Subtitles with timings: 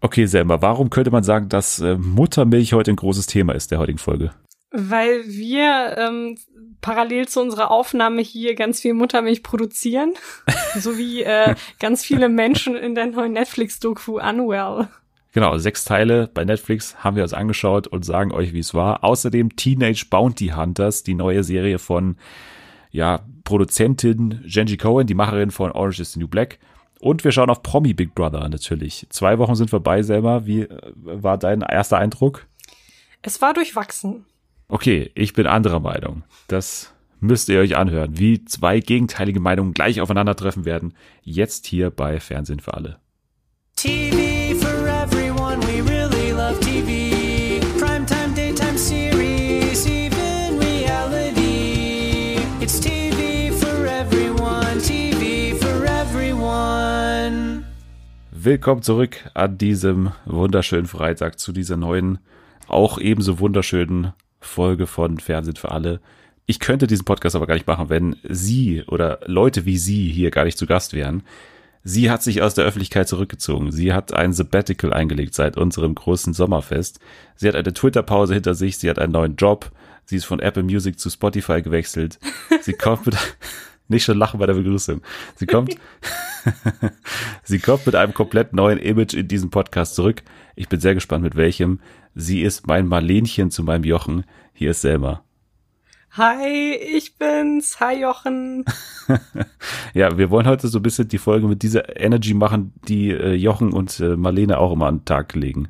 [0.00, 3.78] Okay, Selma, warum könnte man sagen, dass äh, Muttermilch heute ein großes Thema ist der
[3.78, 4.32] heutigen Folge?
[4.70, 6.38] Weil wir ähm,
[6.80, 10.14] parallel zu unserer Aufnahme hier ganz viel Muttermilch produzieren,
[10.78, 14.88] so wie äh, ganz viele Menschen in der neuen Netflix-Doku Unwell.
[15.32, 19.04] Genau, sechs Teile bei Netflix haben wir uns angeschaut und sagen euch, wie es war.
[19.04, 22.16] Außerdem Teenage Bounty Hunters, die neue Serie von
[22.90, 26.58] ja, Produzentin Genji Cohen, die Macherin von Orange is the New Black.
[27.00, 29.06] Und wir schauen auf Promi Big Brother natürlich.
[29.08, 30.46] Zwei Wochen sind vorbei, selber.
[30.46, 32.46] Wie äh, war dein erster Eindruck?
[33.22, 34.26] Es war durchwachsen.
[34.68, 36.22] Okay, ich bin anderer Meinung.
[36.46, 40.94] Das müsst ihr euch anhören, wie zwei gegenteilige Meinungen gleich aufeinandertreffen werden.
[41.22, 42.98] Jetzt hier bei Fernsehen für alle.
[43.76, 44.29] TV.
[58.42, 62.20] Willkommen zurück an diesem wunderschönen Freitag zu dieser neuen,
[62.68, 66.00] auch ebenso wunderschönen Folge von Fernsehen für alle.
[66.46, 70.30] Ich könnte diesen Podcast aber gar nicht machen, wenn Sie oder Leute wie Sie hier
[70.30, 71.22] gar nicht zu Gast wären.
[71.84, 73.72] Sie hat sich aus der Öffentlichkeit zurückgezogen.
[73.72, 76.98] Sie hat ein Sabbatical eingelegt seit unserem großen Sommerfest.
[77.36, 78.78] Sie hat eine Twitter-Pause hinter sich.
[78.78, 79.70] Sie hat einen neuen Job.
[80.06, 82.18] Sie ist von Apple Music zu Spotify gewechselt.
[82.62, 83.16] Sie kommt mit,
[83.90, 85.02] nicht schon lachen bei der Begrüßung.
[85.36, 85.76] Sie kommt,
[87.42, 90.22] sie kommt mit einem komplett neuen Image in diesen Podcast zurück.
[90.56, 91.80] Ich bin sehr gespannt mit welchem.
[92.14, 94.24] Sie ist mein Marlenchen zu meinem Jochen.
[94.52, 95.22] Hier ist Selma.
[96.12, 97.78] Hi, ich bin's.
[97.78, 98.64] Hi, Jochen.
[99.94, 103.34] ja, wir wollen heute so ein bisschen die Folge mit dieser Energy machen, die äh,
[103.34, 105.68] Jochen und äh, Marlene auch immer an den Tag legen.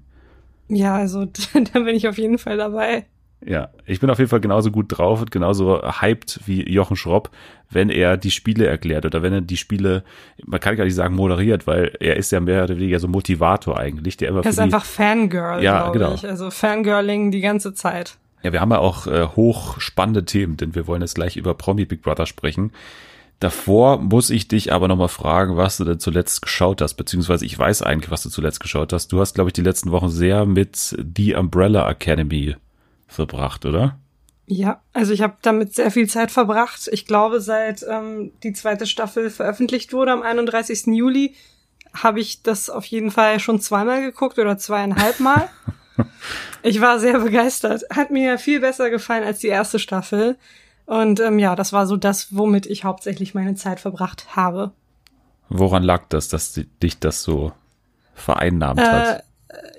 [0.69, 1.27] Ja, also
[1.73, 3.05] da bin ich auf jeden Fall dabei.
[3.45, 7.31] Ja, ich bin auf jeden Fall genauso gut drauf und genauso hyped wie Jochen Schropp,
[7.71, 10.05] wenn er die Spiele erklärt oder wenn er die Spiele,
[10.45, 13.79] man kann gar nicht sagen moderiert, weil er ist ja mehr oder weniger so Motivator
[13.79, 14.45] eigentlich, der immer.
[14.45, 16.15] Er ist die, einfach Fangirl, ja, genau.
[16.15, 16.29] Ich.
[16.29, 18.19] Also Fangirling die ganze Zeit.
[18.43, 21.87] Ja, wir haben ja auch äh, hochspannende Themen, denn wir wollen jetzt gleich über Promi
[21.87, 22.73] Big Brother sprechen.
[23.39, 27.59] Davor muss ich dich aber nochmal fragen, was du denn zuletzt geschaut hast, beziehungsweise ich
[27.59, 29.13] weiß eigentlich, was du zuletzt geschaut hast.
[29.13, 32.57] Du hast, glaube ich, die letzten Wochen sehr mit The Umbrella Academy
[33.11, 33.99] verbracht, oder?
[34.47, 36.89] Ja, also ich habe damit sehr viel Zeit verbracht.
[36.91, 40.87] Ich glaube, seit ähm, die zweite Staffel veröffentlicht wurde am 31.
[40.87, 41.35] Juli,
[41.95, 45.49] habe ich das auf jeden Fall schon zweimal geguckt oder zweieinhalb Mal.
[46.63, 47.85] ich war sehr begeistert.
[47.95, 50.37] Hat mir viel besser gefallen als die erste Staffel.
[50.87, 54.73] Und ähm, ja, das war so das, womit ich hauptsächlich meine Zeit verbracht habe.
[55.49, 57.53] Woran lag das, dass dich das so
[58.15, 59.25] vereinnahmt äh, hat?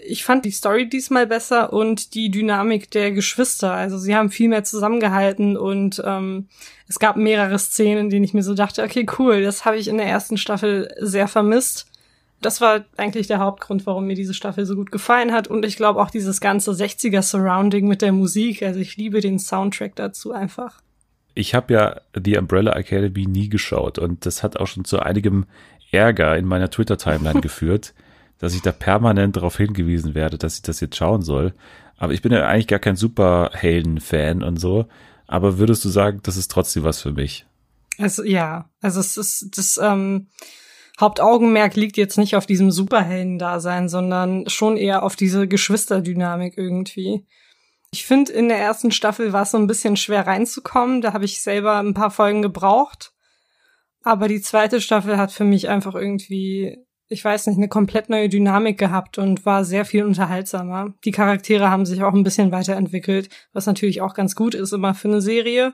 [0.05, 3.71] Ich fand die Story diesmal besser und die Dynamik der Geschwister.
[3.71, 6.47] Also sie haben viel mehr zusammengehalten und ähm,
[6.87, 9.87] es gab mehrere Szenen, in denen ich mir so dachte, okay, cool, das habe ich
[9.87, 11.87] in der ersten Staffel sehr vermisst.
[12.41, 15.47] Das war eigentlich der Hauptgrund, warum mir diese Staffel so gut gefallen hat.
[15.47, 18.63] Und ich glaube auch dieses ganze 60er Surrounding mit der Musik.
[18.63, 20.81] Also ich liebe den Soundtrack dazu einfach.
[21.35, 25.45] Ich habe ja die Umbrella Academy nie geschaut und das hat auch schon zu einigem
[25.91, 27.93] Ärger in meiner Twitter-Timeline geführt
[28.41, 31.53] dass ich da permanent darauf hingewiesen werde, dass ich das jetzt schauen soll.
[31.97, 34.87] Aber ich bin ja eigentlich gar kein Superhelden-Fan und so.
[35.27, 37.45] Aber würdest du sagen, das ist trotzdem was für mich?
[37.99, 40.27] Also ja, also es ist das ähm,
[40.99, 47.25] Hauptaugenmerk liegt jetzt nicht auf diesem Superhelden-Dasein, sondern schon eher auf diese Geschwisterdynamik irgendwie.
[47.91, 51.01] Ich finde, in der ersten Staffel war es so ein bisschen schwer reinzukommen.
[51.01, 53.13] Da habe ich selber ein paar Folgen gebraucht.
[54.03, 56.77] Aber die zweite Staffel hat für mich einfach irgendwie
[57.11, 60.93] ich weiß nicht, eine komplett neue Dynamik gehabt und war sehr viel unterhaltsamer.
[61.03, 64.93] Die Charaktere haben sich auch ein bisschen weiterentwickelt, was natürlich auch ganz gut ist immer
[64.93, 65.73] für eine Serie.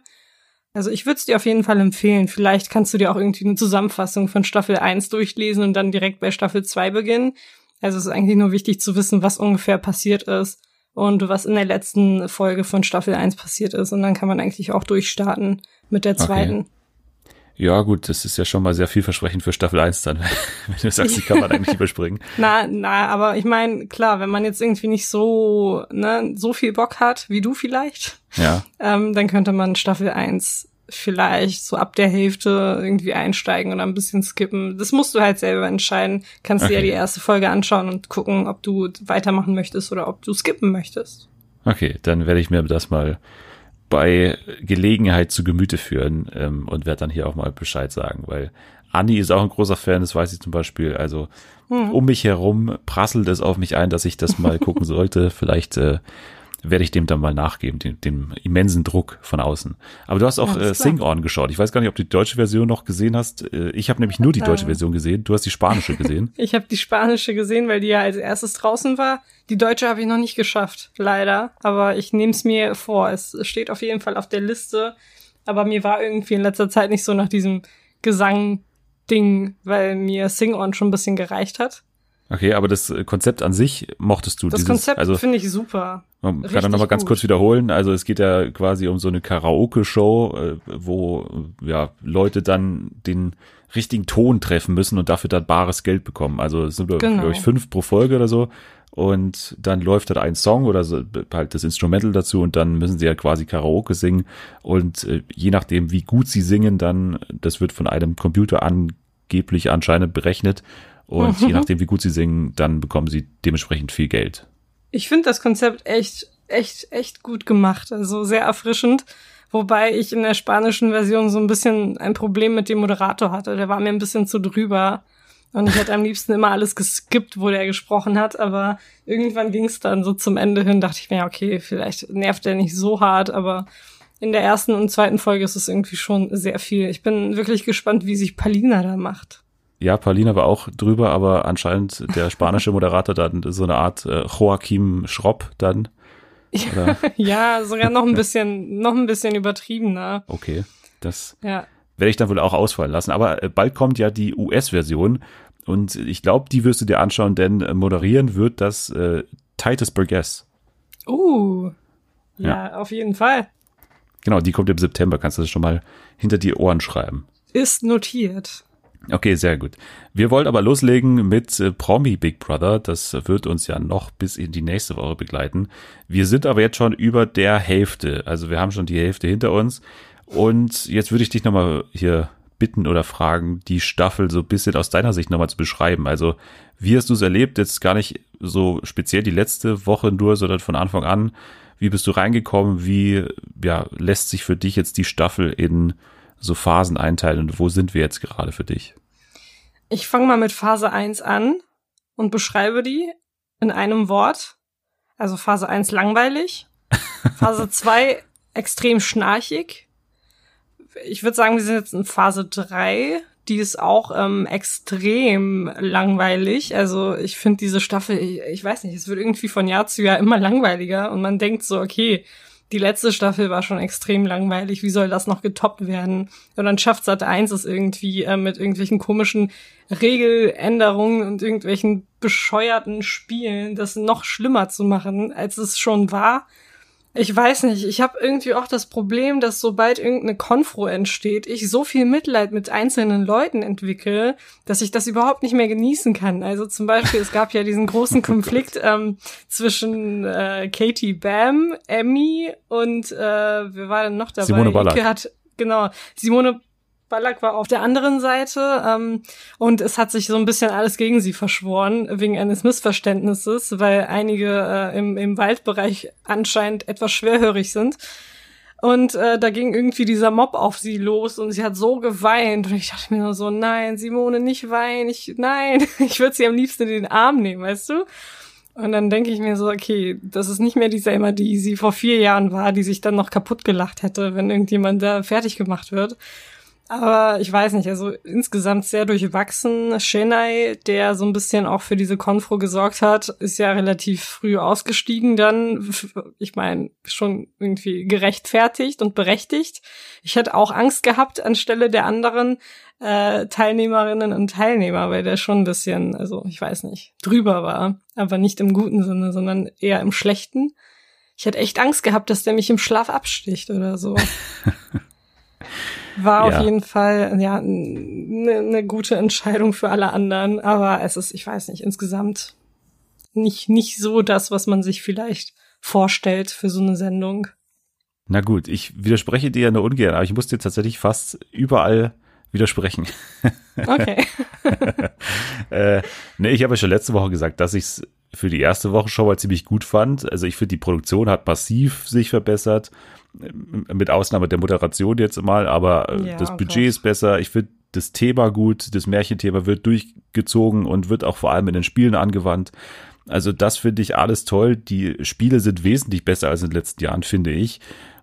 [0.73, 2.27] Also ich würde es dir auf jeden Fall empfehlen.
[2.27, 6.19] Vielleicht kannst du dir auch irgendwie eine Zusammenfassung von Staffel 1 durchlesen und dann direkt
[6.19, 7.33] bei Staffel 2 beginnen.
[7.81, 10.59] Also es ist eigentlich nur wichtig zu wissen, was ungefähr passiert ist
[10.95, 13.91] und was in der letzten Folge von Staffel 1 passiert ist.
[13.91, 15.61] Und dann kann man eigentlich auch durchstarten
[15.91, 16.61] mit der zweiten.
[16.61, 16.71] Okay.
[17.57, 20.19] Ja, gut, das ist ja schon mal sehr vielversprechend für Staffel 1 dann,
[20.67, 22.19] wenn du sagst, die kann man eigentlich überspringen.
[22.37, 26.71] Na, na, aber ich meine, klar, wenn man jetzt irgendwie nicht so, ne, so viel
[26.71, 28.63] Bock hat, wie du vielleicht, ja.
[28.79, 33.95] ähm, dann könnte man Staffel 1 vielleicht so ab der Hälfte irgendwie einsteigen oder ein
[33.95, 34.77] bisschen skippen.
[34.77, 36.23] Das musst du halt selber entscheiden.
[36.43, 36.75] Kannst okay.
[36.75, 40.33] dir ja die erste Folge anschauen und gucken, ob du weitermachen möchtest oder ob du
[40.33, 41.27] skippen möchtest.
[41.65, 43.19] Okay, dann werde ich mir das mal
[43.89, 48.51] bei Gelegenheit zu Gemüte führen ähm, und werde dann hier auch mal Bescheid sagen, weil
[48.91, 50.95] Anni ist auch ein großer Fan, das weiß ich zum Beispiel.
[50.95, 51.27] Also
[51.69, 51.91] mhm.
[51.91, 55.29] um mich herum prasselt es auf mich ein, dass ich das mal gucken sollte.
[55.29, 55.99] Vielleicht äh,
[56.69, 59.75] werde ich dem dann mal nachgeben, dem, dem immensen Druck von außen.
[60.05, 61.51] Aber du hast auch äh, Sing On geschaut.
[61.51, 63.51] Ich weiß gar nicht, ob du die deutsche Version noch gesehen hast.
[63.53, 65.23] Äh, ich habe nämlich nur die deutsche Version gesehen.
[65.23, 66.33] Du hast die spanische gesehen.
[66.37, 69.23] ich habe die spanische gesehen, weil die ja als erstes draußen war.
[69.49, 71.51] Die deutsche habe ich noch nicht geschafft, leider.
[71.63, 73.09] Aber ich nehme es mir vor.
[73.09, 74.95] Es steht auf jeden Fall auf der Liste.
[75.45, 77.61] Aber mir war irgendwie in letzter Zeit nicht so nach diesem
[78.01, 81.83] Gesang-Ding, weil mir Sing On schon ein bisschen gereicht hat.
[82.29, 84.49] Okay, aber das Konzept an sich mochtest du?
[84.49, 86.03] Das dieses, Konzept also, finde ich super.
[86.21, 87.71] Man kann dann nochmal ganz kurz wiederholen.
[87.71, 91.25] Also es geht ja quasi um so eine Karaoke-Show, äh, wo
[91.61, 93.33] ja Leute dann den
[93.75, 96.39] richtigen Ton treffen müssen und dafür dann bares Geld bekommen.
[96.39, 96.99] Also es sind, genau.
[96.99, 98.49] glaube ich, fünf pro Folge oder so.
[98.91, 102.97] Und dann läuft halt ein Song oder so, halt das Instrumental dazu und dann müssen
[102.97, 104.25] sie ja quasi Karaoke singen.
[104.63, 109.69] Und äh, je nachdem, wie gut sie singen, dann, das wird von einem Computer angeblich
[109.69, 110.63] anscheinend berechnet
[111.07, 111.47] und mhm.
[111.47, 114.45] je nachdem, wie gut sie singen, dann bekommen sie dementsprechend viel Geld.
[114.91, 117.91] Ich finde das Konzept echt, echt, echt gut gemacht.
[117.91, 119.05] Also sehr erfrischend.
[119.49, 123.55] Wobei ich in der spanischen Version so ein bisschen ein Problem mit dem Moderator hatte.
[123.55, 125.03] Der war mir ein bisschen zu drüber.
[125.53, 128.37] Und ich hätte am liebsten immer alles geskippt, wo der gesprochen hat.
[128.37, 132.45] Aber irgendwann ging es dann so zum Ende hin, dachte ich mir, okay, vielleicht nervt
[132.45, 133.65] der nicht so hart, aber
[134.19, 136.89] in der ersten und zweiten Folge ist es irgendwie schon sehr viel.
[136.89, 139.43] Ich bin wirklich gespannt, wie sich Palina da macht.
[139.79, 144.25] Ja, Paulina war auch drüber, aber anscheinend der spanische Moderator dann so eine Art äh,
[144.25, 145.87] Joachim Schropp dann.
[146.71, 146.97] Oder?
[147.15, 150.23] ja, sogar noch ein bisschen, noch ein bisschen übertriebener.
[150.27, 150.63] Okay,
[150.99, 151.67] das ja.
[151.97, 153.11] werde ich dann wohl auch ausfallen lassen.
[153.11, 155.23] Aber äh, bald kommt ja die US-Version
[155.67, 159.23] und ich glaube, die wirst du dir anschauen, denn äh, moderieren wird das äh,
[159.57, 160.47] Titus Burgess.
[161.07, 161.71] Uh,
[162.37, 163.47] ja, ja, auf jeden Fall.
[164.23, 165.17] Genau, die kommt im September.
[165.17, 165.81] Kannst du das schon mal
[166.17, 167.27] hinter die Ohren schreiben?
[167.53, 168.65] Ist notiert.
[169.09, 169.71] Okay, sehr gut.
[170.13, 172.79] Wir wollen aber loslegen mit äh, Promi Big Brother.
[172.79, 175.69] Das wird uns ja noch bis in die nächste Woche begleiten.
[176.07, 178.23] Wir sind aber jetzt schon über der Hälfte.
[178.25, 179.81] Also wir haben schon die Hälfte hinter uns.
[180.25, 182.29] Und jetzt würde ich dich nochmal hier
[182.59, 186.07] bitten oder fragen, die Staffel so ein bisschen aus deiner Sicht nochmal zu beschreiben.
[186.07, 186.35] Also
[186.79, 187.57] wie hast du es erlebt?
[187.57, 191.31] Jetzt gar nicht so speziell die letzte Woche nur, sondern von Anfang an.
[191.79, 192.85] Wie bist du reingekommen?
[192.85, 193.23] Wie
[193.63, 195.93] ja, lässt sich für dich jetzt die Staffel in
[196.39, 198.95] so Phasen einteilen und wo sind wir jetzt gerade für dich?
[199.89, 201.57] Ich fange mal mit Phase 1 an
[202.15, 203.11] und beschreibe die
[203.59, 204.57] in einem Wort.
[205.17, 206.67] Also Phase 1 langweilig,
[207.37, 208.23] Phase 2
[208.53, 209.87] extrem schnarchig.
[211.05, 213.21] Ich würde sagen, wir sind jetzt in Phase 3.
[213.47, 216.75] Die ist auch ähm, extrem langweilig.
[216.75, 220.03] Also ich finde diese Staffel, ich, ich weiß nicht, es wird irgendwie von Jahr zu
[220.03, 222.25] Jahr immer langweiliger und man denkt so, okay,
[222.71, 224.83] die letzte Staffel war schon extrem langweilig.
[224.83, 226.29] Wie soll das noch getoppt werden?
[226.55, 229.51] Und dann schafft Sat 1 es irgendwie äh, mit irgendwelchen komischen
[229.89, 236.47] Regeländerungen und irgendwelchen bescheuerten Spielen, das noch schlimmer zu machen, als es schon war.
[237.17, 241.69] Ich weiß nicht, ich habe irgendwie auch das Problem, dass sobald irgendeine Konfro entsteht, ich
[241.69, 246.43] so viel Mitleid mit einzelnen Leuten entwickle, dass ich das überhaupt nicht mehr genießen kann.
[246.43, 249.17] Also zum Beispiel, es gab ja diesen großen Konflikt ähm,
[249.47, 254.47] zwischen äh, Katie Bam, Emmy und äh, wer war denn noch dabei?
[254.47, 255.03] Simone Ballack.
[255.03, 256.61] hat genau Simone
[257.09, 259.23] Ballack war auf der anderen Seite ähm,
[259.57, 264.07] und es hat sich so ein bisschen alles gegen sie verschworen wegen eines Missverständnisses, weil
[264.07, 267.97] einige äh, im, im Waldbereich anscheinend etwas schwerhörig sind.
[268.81, 272.67] Und äh, da ging irgendwie dieser Mob auf sie los und sie hat so geweint
[272.67, 276.45] und ich dachte mir nur so, nein, Simone, nicht weinen, ich, nein, ich würde sie
[276.45, 278.05] am liebsten in den Arm nehmen, weißt du?
[278.75, 281.75] Und dann denke ich mir so, okay, das ist nicht mehr die Selma, die sie
[281.75, 285.55] vor vier Jahren war, die sich dann noch kaputt gelacht hätte, wenn irgendjemand da fertig
[285.55, 286.15] gemacht wird.
[286.89, 289.99] Aber ich weiß nicht, also insgesamt sehr durchwachsen.
[289.99, 294.57] Shenai, der so ein bisschen auch für diese Konfro gesorgt hat, ist ja relativ früh
[294.57, 295.89] ausgestiegen dann.
[296.39, 299.81] Ich meine, schon irgendwie gerechtfertigt und berechtigt.
[300.23, 302.57] Ich hätte auch Angst gehabt anstelle der anderen
[302.99, 307.99] äh, Teilnehmerinnen und Teilnehmer, weil der schon ein bisschen, also ich weiß nicht, drüber war.
[308.15, 310.71] Aber nicht im guten Sinne, sondern eher im schlechten.
[311.35, 314.15] Ich hätte echt Angst gehabt, dass der mich im Schlaf absticht oder so.
[316.17, 316.57] War ja.
[316.57, 321.45] auf jeden Fall ja eine ne gute Entscheidung für alle anderen, aber es ist, ich
[321.45, 322.55] weiß nicht, insgesamt
[323.33, 327.47] nicht nicht so das, was man sich vielleicht vorstellt für so eine Sendung.
[328.27, 332.13] Na gut, ich widerspreche dir ja nur ungern, aber ich muss dir tatsächlich fast überall
[332.51, 333.05] widersprechen.
[333.85, 334.25] Okay.
[335.69, 336.01] äh,
[336.39, 339.07] nee, ich habe ja schon letzte Woche gesagt, dass ich es für die erste Woche
[339.07, 340.31] schon mal ziemlich gut fand.
[340.31, 342.89] Also ich finde, die Produktion hat massiv sich verbessert
[343.33, 346.87] mit Ausnahme der Moderation jetzt mal, aber äh, ja, das Budget okay.
[346.87, 347.39] ist besser.
[347.39, 351.73] Ich finde das Thema gut, das Märchenthema wird durchgezogen und wird auch vor allem in
[351.73, 352.71] den Spielen angewandt.
[353.27, 354.75] Also das finde ich alles toll.
[354.75, 357.79] Die Spiele sind wesentlich besser als in den letzten Jahren, finde ich.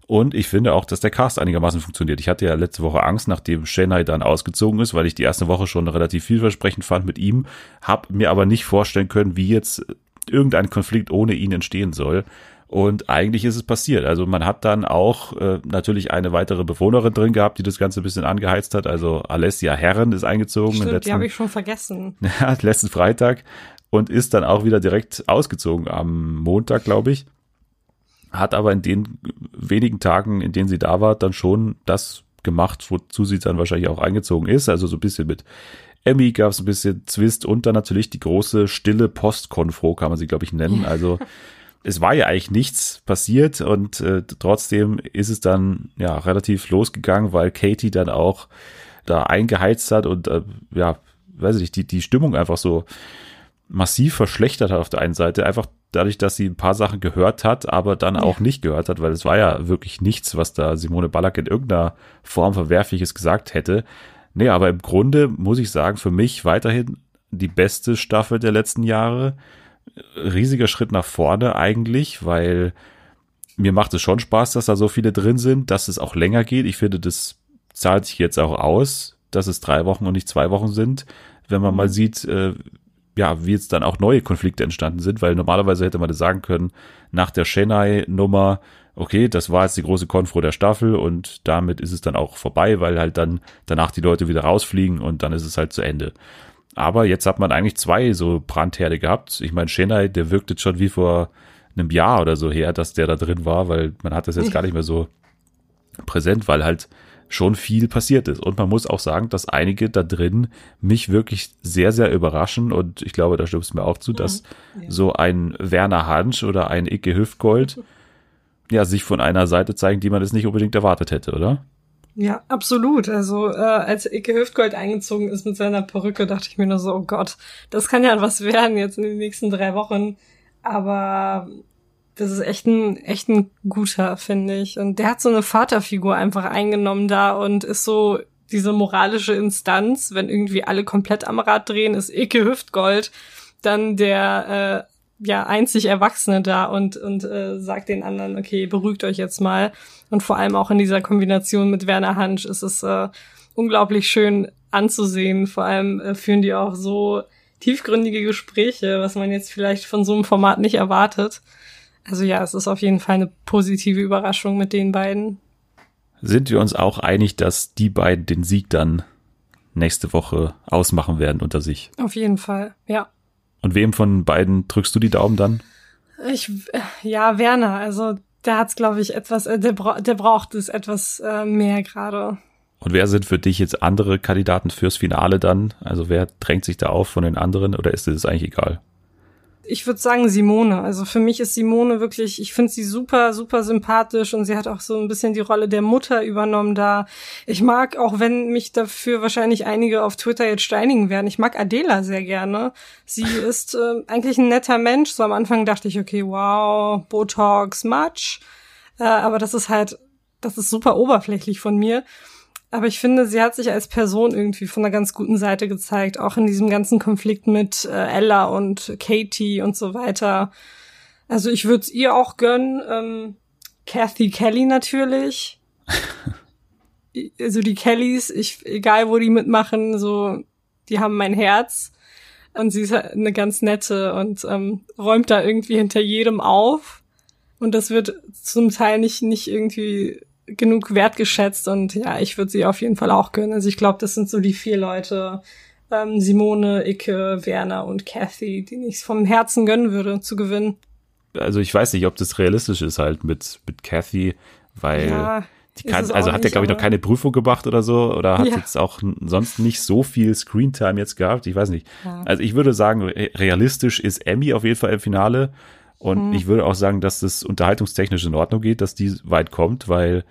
[0.07, 2.21] Und ich finde auch, dass der Cast einigermaßen funktioniert.
[2.21, 5.47] Ich hatte ja letzte Woche Angst, nachdem Shenai dann ausgezogen ist, weil ich die erste
[5.47, 7.47] Woche schon relativ vielversprechend fand mit ihm,
[7.81, 9.85] habe mir aber nicht vorstellen können, wie jetzt
[10.29, 12.25] irgendein Konflikt ohne ihn entstehen soll.
[12.75, 14.05] Und eigentlich ist es passiert.
[14.05, 18.01] Also man hat dann auch äh, natürlich eine weitere Bewohnerin drin gehabt, die das Ganze
[18.01, 18.89] ein bisschen angeheizt hat.
[18.89, 20.75] Also Alessia Herren ist eingezogen.
[20.75, 22.17] Stimmt, letzten, die habe ich schon vergessen.
[22.41, 23.45] Ja, letzten Freitag
[23.91, 27.27] und ist dann auch wieder direkt ausgezogen am Montag, glaube ich.
[28.33, 29.21] Hat aber in den
[29.57, 33.89] wenigen Tagen, in denen sie da war, dann schon das gemacht, wozu sie dann wahrscheinlich
[33.89, 34.69] auch eingezogen ist.
[34.69, 35.45] Also so ein bisschen mit
[36.03, 40.19] Emmy gab es ein bisschen Zwist und dann natürlich die große stille Postkonfro, kann man
[40.19, 40.85] sie, glaube ich, nennen.
[40.89, 41.21] Also
[41.85, 47.33] es war ja eigentlich nichts passiert und äh, trotzdem ist es dann ja relativ losgegangen,
[47.33, 48.49] weil Katie dann auch
[49.05, 50.43] da eingeheizt hat und äh,
[50.75, 50.99] ja,
[51.37, 52.85] weiß ich nicht, die, die Stimmung einfach so
[53.69, 57.45] massiv verschlechtert hat auf der einen Seite, einfach dadurch, dass sie ein paar Sachen gehört
[57.45, 60.77] hat, aber dann auch nicht gehört hat, weil es war ja wirklich nichts, was da
[60.77, 63.85] Simone Ballack in irgendeiner Form Verwerfliches gesagt hätte.
[64.33, 66.97] Nee, aber im Grunde muss ich sagen, für mich weiterhin
[67.31, 69.37] die beste Staffel der letzten Jahre
[70.17, 72.73] riesiger Schritt nach vorne eigentlich, weil
[73.57, 76.45] mir macht es schon Spaß, dass da so viele drin sind, dass es auch länger
[76.45, 76.67] geht.
[76.67, 77.39] Ich finde, das
[77.73, 81.07] zahlt sich jetzt auch aus, dass es drei Wochen und nicht zwei Wochen sind,
[81.49, 82.55] wenn man mal sieht, äh,
[83.17, 86.43] ja, wie jetzt dann auch neue Konflikte entstanden sind, weil normalerweise hätte man das sagen
[86.43, 86.73] können,
[87.13, 88.61] nach der Chennai-Nummer,
[88.97, 92.37] okay, das war jetzt die große Konfro der Staffel und damit ist es dann auch
[92.37, 95.83] vorbei, weil halt dann danach die Leute wieder rausfliegen und dann ist es halt zu
[95.83, 96.13] Ende.
[96.75, 99.41] Aber jetzt hat man eigentlich zwei so Brandherde gehabt.
[99.41, 101.31] Ich meine, Chennai, der wirkt jetzt schon wie vor
[101.77, 104.53] einem Jahr oder so her, dass der da drin war, weil man hat das jetzt
[104.53, 105.09] gar nicht mehr so
[106.07, 106.89] präsent, weil halt
[107.29, 108.41] schon viel passiert ist.
[108.41, 110.49] Und man muss auch sagen, dass einige da drin
[110.81, 112.73] mich wirklich sehr, sehr überraschen.
[112.73, 114.43] Und ich glaube, da stimmst du mir auch zu, dass
[114.81, 114.91] ja.
[114.91, 117.81] so ein Werner Hansch oder ein Icke Hüftgold
[118.71, 121.65] ja sich von einer Seite zeigen, die man es nicht unbedingt erwartet hätte, oder?
[122.17, 123.09] Ja, absolut.
[123.09, 126.95] Also äh, als Icke Hüftgold eingezogen ist mit seiner Perücke, dachte ich mir nur so,
[126.95, 127.37] oh Gott,
[127.71, 130.17] das kann ja was werden jetzt in den nächsten drei Wochen.
[130.63, 131.49] Aber
[132.15, 134.79] das ist echt ein, echt ein guter, finde ich.
[134.79, 138.21] Und der hat so eine Vaterfigur einfach eingenommen da und ist so
[138.53, 143.11] diese moralische Instanz, wenn irgendwie alle komplett am Rad drehen, ist Icke Hüftgold
[143.65, 149.05] dann der äh, ja einzig Erwachsene da und und äh, sagt den anderen, okay, beruhigt
[149.05, 149.73] euch jetzt mal.
[150.11, 153.09] Und vor allem auch in dieser Kombination mit Werner Hansch ist es äh,
[153.55, 155.47] unglaublich schön anzusehen.
[155.47, 157.23] Vor allem äh, führen die auch so
[157.61, 161.41] tiefgründige Gespräche, was man jetzt vielleicht von so einem Format nicht erwartet.
[162.05, 165.39] Also ja, es ist auf jeden Fall eine positive Überraschung mit den beiden.
[166.21, 169.03] Sind wir uns auch einig, dass die beiden den Sieg dann
[169.75, 171.91] nächste Woche ausmachen werden unter sich?
[171.99, 173.09] Auf jeden Fall, ja.
[173.65, 175.63] Und wem von beiden drückst du die Daumen dann?
[176.31, 176.53] Ich,
[177.03, 177.71] ja, Werner.
[177.71, 181.83] Also der hat's, glaube ich, etwas, äh, der, bra der braucht es etwas äh, mehr
[181.83, 182.37] gerade.
[182.81, 185.73] Und wer sind für dich jetzt andere Kandidaten fürs Finale dann?
[185.81, 188.83] Also wer drängt sich da auf von den anderen oder ist es eigentlich egal?
[189.67, 190.83] Ich würde sagen Simone.
[190.83, 194.69] Also für mich ist Simone wirklich, ich finde sie super, super sympathisch und sie hat
[194.69, 197.07] auch so ein bisschen die Rolle der Mutter übernommen da.
[197.47, 201.59] Ich mag, auch wenn mich dafür wahrscheinlich einige auf Twitter jetzt steinigen werden, ich mag
[201.59, 202.73] Adela sehr gerne.
[203.07, 205.11] Sie ist äh, eigentlich ein netter Mensch.
[205.11, 208.41] So am Anfang dachte ich, okay, wow, Botox, much.
[208.99, 209.99] Äh, aber das ist halt,
[210.41, 212.05] das ist super oberflächlich von mir.
[212.75, 216.19] Aber ich finde, sie hat sich als Person irgendwie von einer ganz guten Seite gezeigt,
[216.19, 220.51] auch in diesem ganzen Konflikt mit äh, Ella und Katie und so weiter.
[221.29, 222.83] Also ich würde es ihr auch gönnen.
[222.91, 223.37] Ähm,
[223.87, 225.61] Kathy Kelly natürlich.
[227.41, 230.43] also die Kellys, ich, egal wo die mitmachen, so,
[230.89, 231.93] die haben mein Herz.
[232.55, 237.05] Und sie ist halt eine ganz nette und ähm, räumt da irgendwie hinter jedem auf.
[237.61, 242.65] Und das wird zum Teil nicht, nicht irgendwie genug wertgeschätzt und ja, ich würde sie
[242.65, 243.53] auf jeden Fall auch gönnen.
[243.53, 245.43] Also ich glaube, das sind so die vier Leute,
[245.91, 250.77] ähm, Simone, Icke, Werner und Kathy, die ich vom Herzen gönnen würde zu gewinnen.
[251.39, 254.35] Also ich weiß nicht, ob das realistisch ist halt mit, mit Kathy,
[254.75, 255.45] weil ja,
[255.79, 258.47] die kann, also hat er glaube ich noch keine Prüfung gemacht oder so oder hat
[258.47, 258.57] ja.
[258.57, 261.87] jetzt auch sonst nicht so viel Screentime jetzt gehabt, ich weiß nicht.
[262.05, 262.23] Ja.
[262.25, 265.53] Also ich würde sagen, realistisch ist Emmy auf jeden Fall im Finale
[265.99, 266.33] und mhm.
[266.35, 270.25] ich würde auch sagen, dass das unterhaltungstechnisch in Ordnung geht, dass die weit kommt, weil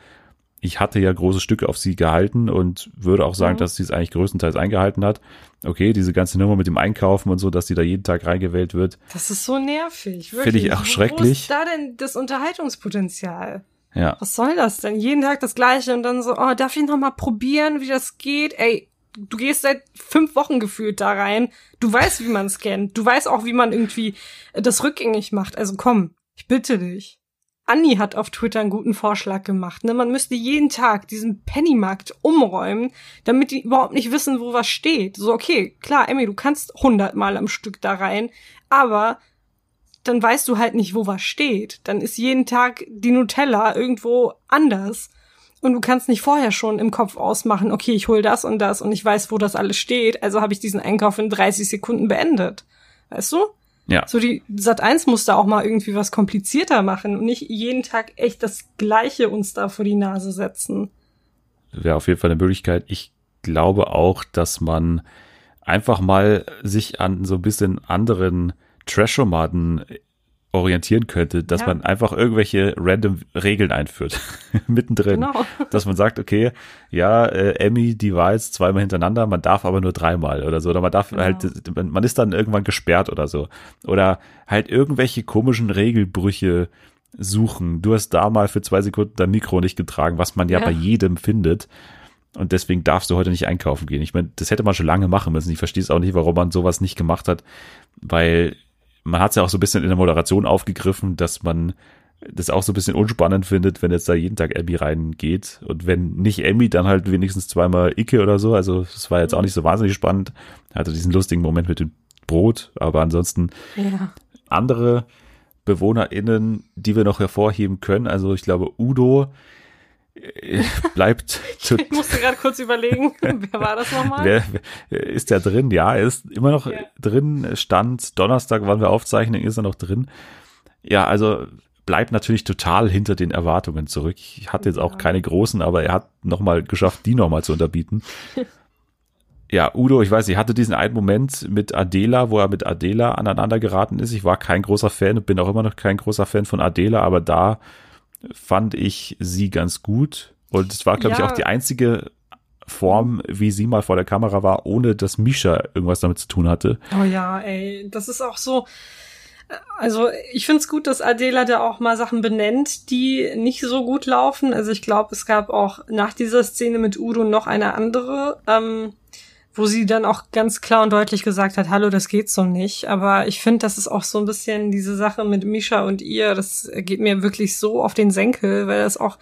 [0.63, 3.59] ich hatte ja große Stücke auf sie gehalten und würde auch sagen, mhm.
[3.59, 5.19] dass sie es eigentlich größtenteils eingehalten hat.
[5.65, 8.73] Okay, diese ganze Nummer mit dem Einkaufen und so, dass sie da jeden Tag reingewählt
[8.73, 8.97] wird.
[9.11, 10.31] Das ist so nervig.
[10.31, 11.19] Finde ich auch schrecklich.
[11.21, 13.65] Wo ist da denn das Unterhaltungspotenzial?
[13.93, 14.15] Ja.
[14.19, 14.95] Was soll das denn?
[14.95, 18.17] Jeden Tag das Gleiche und dann so, oh, darf ich noch mal probieren, wie das
[18.17, 18.53] geht?
[18.57, 21.51] Ey, du gehst seit fünf Wochen gefühlt da rein.
[21.79, 22.97] Du weißt, wie man scannt.
[22.97, 24.15] Du weißt auch, wie man irgendwie
[24.53, 25.57] das rückgängig macht.
[25.57, 27.19] Also komm, ich bitte dich.
[27.65, 29.83] Anni hat auf Twitter einen guten Vorschlag gemacht.
[29.83, 29.93] Ne?
[29.93, 32.91] Man müsste jeden Tag diesen Pennymarkt umräumen,
[33.23, 35.15] damit die überhaupt nicht wissen, wo was steht.
[35.15, 38.29] So, okay, klar, Emmy, du kannst hundertmal am Stück da rein,
[38.69, 39.19] aber
[40.03, 41.79] dann weißt du halt nicht, wo was steht.
[41.85, 45.09] Dann ist jeden Tag die Nutella irgendwo anders.
[45.63, 48.81] Und du kannst nicht vorher schon im Kopf ausmachen, okay, ich hol das und das
[48.81, 52.09] und ich weiß, wo das alles steht, also habe ich diesen Einkauf in 30 Sekunden
[52.09, 52.65] beendet.
[53.09, 53.45] Weißt du?
[53.87, 54.05] Ja.
[54.05, 57.81] So die Sat 1 muss da auch mal irgendwie was komplizierter machen und nicht jeden
[57.81, 60.91] Tag echt das Gleiche uns da vor die Nase setzen.
[61.71, 62.83] Wäre auf jeden Fall eine Möglichkeit.
[62.87, 65.01] Ich glaube auch, dass man
[65.61, 68.51] einfach mal sich an so ein bisschen anderen
[68.85, 69.85] Trash-Formaten
[70.53, 71.67] orientieren könnte, dass ja.
[71.67, 74.21] man einfach irgendwelche random Regeln einführt,
[74.67, 75.21] mittendrin.
[75.21, 75.45] Genau.
[75.71, 76.51] Dass man sagt, okay,
[76.91, 80.69] ja, äh, Emmy, die war jetzt zweimal hintereinander, man darf aber nur dreimal oder so.
[80.69, 81.23] Oder man darf genau.
[81.23, 81.43] halt,
[81.75, 83.49] man ist dann irgendwann gesperrt oder so.
[83.85, 86.69] Oder halt irgendwelche komischen Regelbrüche
[87.17, 87.81] suchen.
[87.81, 90.65] Du hast da mal für zwei Sekunden dein Mikro nicht getragen, was man ja, ja.
[90.65, 91.67] bei jedem findet.
[92.37, 94.01] Und deswegen darfst du heute nicht einkaufen gehen.
[94.03, 95.51] Ich meine, das hätte man schon lange machen müssen.
[95.51, 97.43] Ich verstehe es auch nicht, warum man sowas nicht gemacht hat,
[98.01, 98.55] weil
[99.03, 101.73] man hat es ja auch so ein bisschen in der Moderation aufgegriffen, dass man
[102.31, 105.59] das auch so ein bisschen unspannend findet, wenn jetzt da jeden Tag Emmy reingeht.
[105.65, 108.55] Und wenn nicht Emmy, dann halt wenigstens zweimal Icke oder so.
[108.55, 110.31] Also es war jetzt auch nicht so wahnsinnig spannend.
[110.73, 111.91] Hatte diesen lustigen Moment mit dem
[112.27, 114.13] Brot, aber ansonsten ja.
[114.47, 115.05] andere
[115.65, 118.07] BewohnerInnen, die wir noch hervorheben können.
[118.07, 119.27] Also ich glaube, Udo
[120.15, 121.39] äh, bleibt.
[121.59, 124.23] ich musste gerade kurz überlegen, wer war das nochmal?
[124.23, 124.43] Wer,
[124.89, 125.71] wer, ist der drin?
[125.71, 126.79] Ja, er ist immer noch ja.
[126.99, 127.55] drin.
[127.55, 130.07] Stand Donnerstag, wann wir aufzeichnen, ist er noch drin.
[130.83, 131.47] Ja, also
[131.85, 134.17] bleibt natürlich total hinter den Erwartungen zurück.
[134.17, 138.03] Ich hatte jetzt auch keine großen, aber er hat nochmal geschafft, die nochmal zu unterbieten.
[139.51, 143.13] ja, Udo, ich weiß, ich hatte diesen einen Moment mit Adela, wo er mit Adela
[143.13, 144.13] aneinander geraten ist.
[144.13, 147.01] Ich war kein großer Fan und bin auch immer noch kein großer Fan von Adela,
[147.01, 147.59] aber da
[148.31, 150.33] fand ich sie ganz gut.
[150.49, 151.25] Und es war, glaube ja.
[151.25, 152.11] ich, auch die einzige
[152.67, 156.47] Form, wie sie mal vor der Kamera war, ohne dass Misha irgendwas damit zu tun
[156.47, 156.79] hatte.
[156.99, 158.65] Oh ja, ey, das ist auch so.
[159.77, 163.85] Also ich finde es gut, dass Adela da auch mal Sachen benennt, die nicht so
[163.85, 164.53] gut laufen.
[164.53, 168.41] Also ich glaube, es gab auch nach dieser Szene mit Udo noch eine andere.
[168.47, 168.93] Ähm,
[169.53, 172.89] wo sie dann auch ganz klar und deutlich gesagt hat, hallo, das geht so nicht.
[172.89, 176.33] Aber ich finde, das ist auch so ein bisschen diese Sache mit Misha und ihr,
[176.33, 179.17] das geht mir wirklich so auf den Senkel, weil das auch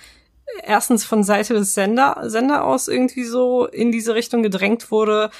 [0.64, 5.32] erstens von Seite des Sender, Sender aus irgendwie so in diese Richtung gedrängt wurde.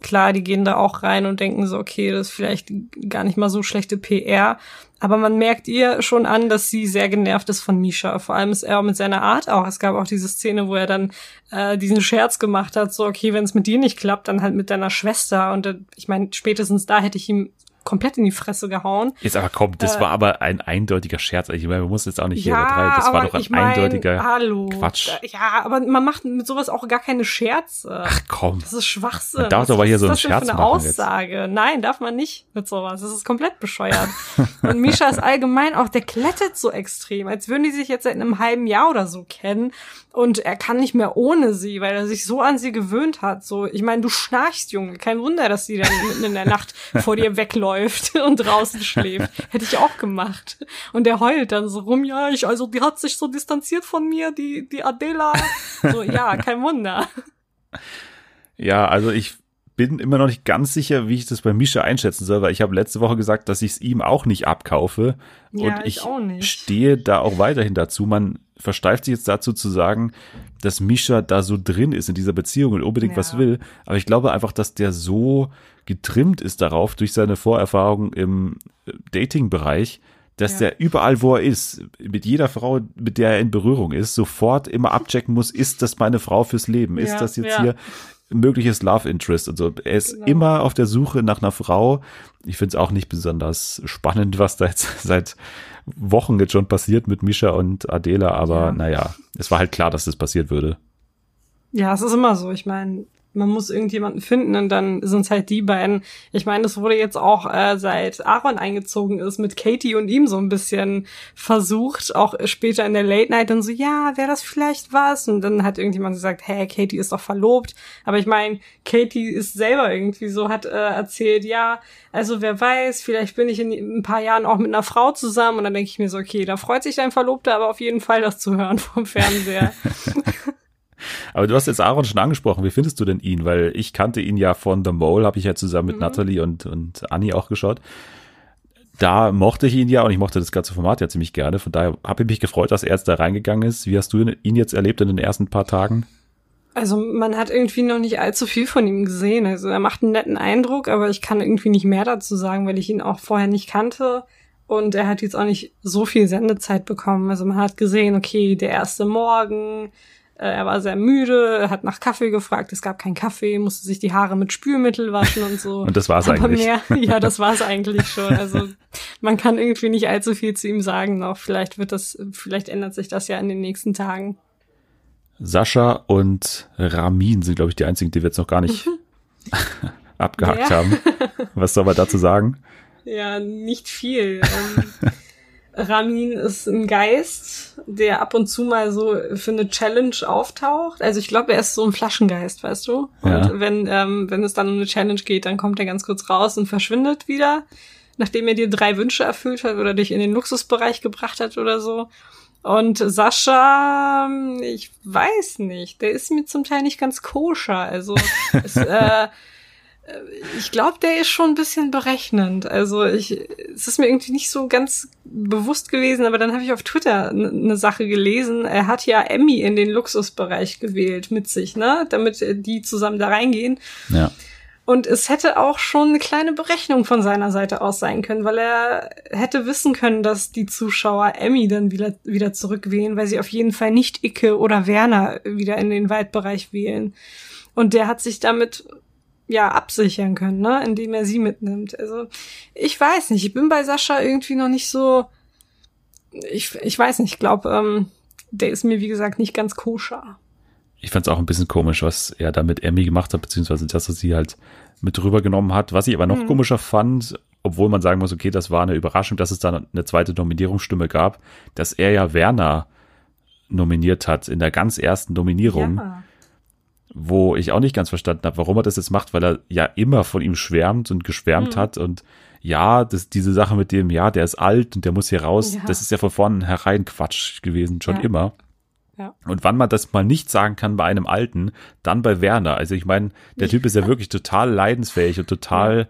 [0.00, 2.70] Klar, die gehen da auch rein und denken so, okay, das ist vielleicht
[3.08, 4.58] gar nicht mal so schlechte PR.
[4.98, 8.18] Aber man merkt ihr schon an, dass sie sehr genervt ist von Misha.
[8.18, 9.66] Vor allem ist er mit seiner Art auch.
[9.66, 11.12] Es gab auch diese Szene, wo er dann
[11.50, 14.54] äh, diesen Scherz gemacht hat, so, okay, wenn es mit dir nicht klappt, dann halt
[14.54, 15.52] mit deiner Schwester.
[15.52, 17.50] Und äh, ich meine, spätestens da hätte ich ihm
[17.86, 19.14] komplett in die Fresse gehauen.
[19.20, 21.48] Jetzt aber komm, das äh, war aber ein eindeutiger Scherz.
[21.48, 22.92] Ich meine, man muss jetzt auch nicht hier ja, übertreiben.
[22.96, 25.10] Das war doch ein mein, eindeutiger hallo, Quatsch.
[25.22, 28.02] Ja, aber man macht mit sowas auch gar keine Scherze.
[28.04, 28.58] Ach komm.
[28.60, 29.42] Das ist Schwachsinn.
[29.42, 31.42] Man darf doch aber hier so einen Scherz für eine machen Aussage?
[31.42, 31.52] Jetzt.
[31.52, 33.00] Nein, darf man nicht mit sowas.
[33.00, 34.08] Das ist komplett bescheuert.
[34.62, 38.14] Und Misha ist allgemein auch, der klettet so extrem, als würden die sich jetzt seit
[38.14, 39.72] einem halben Jahr oder so kennen.
[40.12, 43.44] Und er kann nicht mehr ohne sie, weil er sich so an sie gewöhnt hat.
[43.44, 44.96] So, ich meine, du schnarchst, Junge.
[44.96, 47.75] Kein Wunder, dass sie dann mitten in der Nacht vor dir wegläuft
[48.26, 49.30] und draußen schläft.
[49.50, 50.58] Hätte ich auch gemacht.
[50.92, 54.08] Und der heult dann so rum, ja, ich, also die hat sich so distanziert von
[54.08, 55.32] mir, die, die Adela.
[55.82, 57.08] So, ja, kein Wunder.
[58.56, 59.34] Ja, also ich
[59.76, 62.62] bin immer noch nicht ganz sicher, wie ich das bei Misha einschätzen soll, weil ich
[62.62, 65.16] habe letzte Woche gesagt, dass ich es ihm auch nicht abkaufe.
[65.52, 66.00] Ja, und ich,
[66.38, 68.06] ich stehe da auch weiterhin dazu.
[68.06, 70.12] Man versteift sich jetzt dazu zu sagen,
[70.62, 73.18] dass Misha da so drin ist in dieser Beziehung und unbedingt ja.
[73.18, 73.58] was will.
[73.84, 75.50] Aber ich glaube einfach, dass der so
[75.86, 80.00] getrimmt ist darauf durch seine Vorerfahrung im äh, Dating-Bereich,
[80.36, 80.58] dass ja.
[80.58, 84.68] der überall, wo er ist, mit jeder Frau, mit der er in Berührung ist, sofort
[84.68, 86.98] immer abchecken muss, ist das meine Frau fürs Leben?
[86.98, 87.62] Ist ja, das jetzt ja.
[87.62, 87.74] hier
[88.28, 89.72] mögliches Love Interest und so.
[89.84, 90.26] Er ist genau.
[90.26, 92.02] immer auf der Suche nach einer Frau.
[92.44, 95.36] Ich finde es auch nicht besonders spannend, was da jetzt seit
[95.86, 98.72] Wochen jetzt schon passiert mit Misha und Adela, aber ja.
[98.72, 100.76] naja, es war halt klar, dass das passiert würde.
[101.70, 102.50] Ja, es ist immer so.
[102.50, 106.02] Ich meine, man muss irgendjemanden finden und dann sind es halt die beiden.
[106.32, 110.26] Ich meine, das wurde jetzt auch äh, seit Aaron eingezogen ist mit Katie und ihm
[110.26, 114.42] so ein bisschen versucht, auch später in der Late Night dann so, ja, wäre das
[114.42, 115.28] vielleicht was?
[115.28, 117.74] Und dann hat irgendjemand gesagt, hey, Katie ist doch verlobt.
[118.04, 121.80] Aber ich meine, Katie ist selber irgendwie so, hat äh, erzählt, ja,
[122.12, 125.58] also wer weiß, vielleicht bin ich in ein paar Jahren auch mit einer Frau zusammen
[125.58, 128.00] und dann denke ich mir so, okay, da freut sich dein Verlobter aber auf jeden
[128.00, 129.72] Fall, das zu hören vom Fernseher.
[131.34, 132.64] Aber du hast jetzt Aaron schon angesprochen.
[132.64, 133.44] Wie findest du denn ihn?
[133.44, 136.00] Weil ich kannte ihn ja von The Mole, habe ich ja zusammen mit mhm.
[136.00, 137.80] Natalie und, und Annie auch geschaut.
[138.98, 141.58] Da mochte ich ihn ja und ich mochte das ganze Format ja ziemlich gerne.
[141.58, 143.86] Von daher habe ich mich gefreut, dass er jetzt da reingegangen ist.
[143.86, 146.06] Wie hast du ihn jetzt erlebt in den ersten paar Tagen?
[146.72, 149.46] Also man hat irgendwie noch nicht allzu viel von ihm gesehen.
[149.46, 152.78] Also er macht einen netten Eindruck, aber ich kann irgendwie nicht mehr dazu sagen, weil
[152.78, 154.24] ich ihn auch vorher nicht kannte.
[154.66, 157.30] Und er hat jetzt auch nicht so viel Sendezeit bekommen.
[157.30, 159.90] Also man hat gesehen, okay, der erste Morgen,
[160.38, 163.98] er war sehr müde, er hat nach Kaffee gefragt, es gab keinen Kaffee, musste sich
[163.98, 165.80] die Haare mit Spülmittel waschen und so.
[165.86, 166.64] und das war's eigentlich.
[166.64, 168.36] Mehr, ja, das war's eigentlich schon.
[168.36, 168.68] Also
[169.20, 171.38] man kann irgendwie nicht allzu viel zu ihm sagen noch.
[171.38, 174.36] Vielleicht wird das, vielleicht ändert sich das ja in den nächsten Tagen.
[175.38, 178.88] Sascha und Ramin sind, glaube ich, die einzigen, die wir jetzt noch gar nicht
[180.18, 180.76] abgehakt ja.
[180.76, 180.98] haben.
[181.54, 182.58] Was soll man dazu sagen?
[183.04, 184.40] Ja, nicht viel.
[185.76, 191.02] Ähm, Ramin ist ein Geist, der ab und zu mal so für eine Challenge auftaucht.
[191.02, 193.08] Also ich glaube, er ist so ein Flaschengeist, weißt du?
[193.24, 193.46] Ja.
[193.46, 196.28] Und wenn, ähm, wenn es dann um eine Challenge geht, dann kommt er ganz kurz
[196.30, 197.64] raus und verschwindet wieder,
[198.16, 201.80] nachdem er dir drei Wünsche erfüllt hat oder dich in den Luxusbereich gebracht hat oder
[201.80, 202.08] so.
[202.62, 204.28] Und Sascha,
[204.60, 207.78] ich weiß nicht, der ist mir zum Teil nicht ganz koscher.
[207.78, 208.16] Also
[208.64, 209.28] es, äh,
[210.58, 212.66] ich glaube, der ist schon ein bisschen berechnend.
[212.66, 213.38] Also ich,
[213.74, 217.30] es ist mir irgendwie nicht so ganz bewusst gewesen, aber dann habe ich auf Twitter
[217.30, 218.64] eine Sache gelesen.
[218.64, 223.28] Er hat ja Emmy in den Luxusbereich gewählt mit sich, ne, damit die zusammen da
[223.28, 223.80] reingehen.
[224.08, 224.30] Ja.
[224.84, 228.58] Und es hätte auch schon eine kleine Berechnung von seiner Seite aus sein können, weil
[228.58, 233.48] er hätte wissen können, dass die Zuschauer Emmy dann wieder, wieder zurückwählen, weil sie auf
[233.48, 237.14] jeden Fall nicht Icke oder Werner wieder in den Waldbereich wählen.
[237.74, 238.84] Und der hat sich damit
[239.48, 241.98] ja absichern können, ne, indem er sie mitnimmt.
[241.98, 242.26] Also
[242.74, 245.26] ich weiß nicht, ich bin bei Sascha irgendwie noch nicht so.
[246.32, 248.10] Ich, ich weiß nicht, ich glaube, ähm,
[248.50, 250.38] der ist mir wie gesagt nicht ganz koscher
[251.00, 253.86] ich fand es auch ein bisschen komisch, was er da mit Emmy gemacht hat, beziehungsweise
[253.86, 254.56] dass er sie halt
[255.00, 255.92] mit rübergenommen hat.
[255.92, 256.46] Was ich aber noch mhm.
[256.46, 260.04] komischer fand, obwohl man sagen muss, okay, das war eine Überraschung, dass es dann eine
[260.04, 261.38] zweite Nominierungsstimme gab,
[261.74, 262.86] dass er ja Werner
[263.68, 265.96] nominiert hat in der ganz ersten Nominierung.
[265.96, 266.22] Ja.
[267.18, 269.86] Wo ich auch nicht ganz verstanden habe, warum er das jetzt macht, weil er ja
[269.86, 271.80] immer von ihm schwärmt und geschwärmt mhm.
[271.80, 272.22] hat und
[272.60, 275.74] ja, das, diese Sache mit dem, ja, der ist alt und der muss hier raus,
[275.74, 275.80] ja.
[275.86, 278.22] das ist ja von vornherein Quatsch gewesen, schon ja.
[278.22, 278.52] immer.
[279.16, 279.34] Ja.
[279.46, 282.76] Und wann man das mal nicht sagen kann bei einem Alten, dann bei Werner.
[282.76, 286.08] Also ich meine, der Typ ist ja wirklich total leidensfähig und total,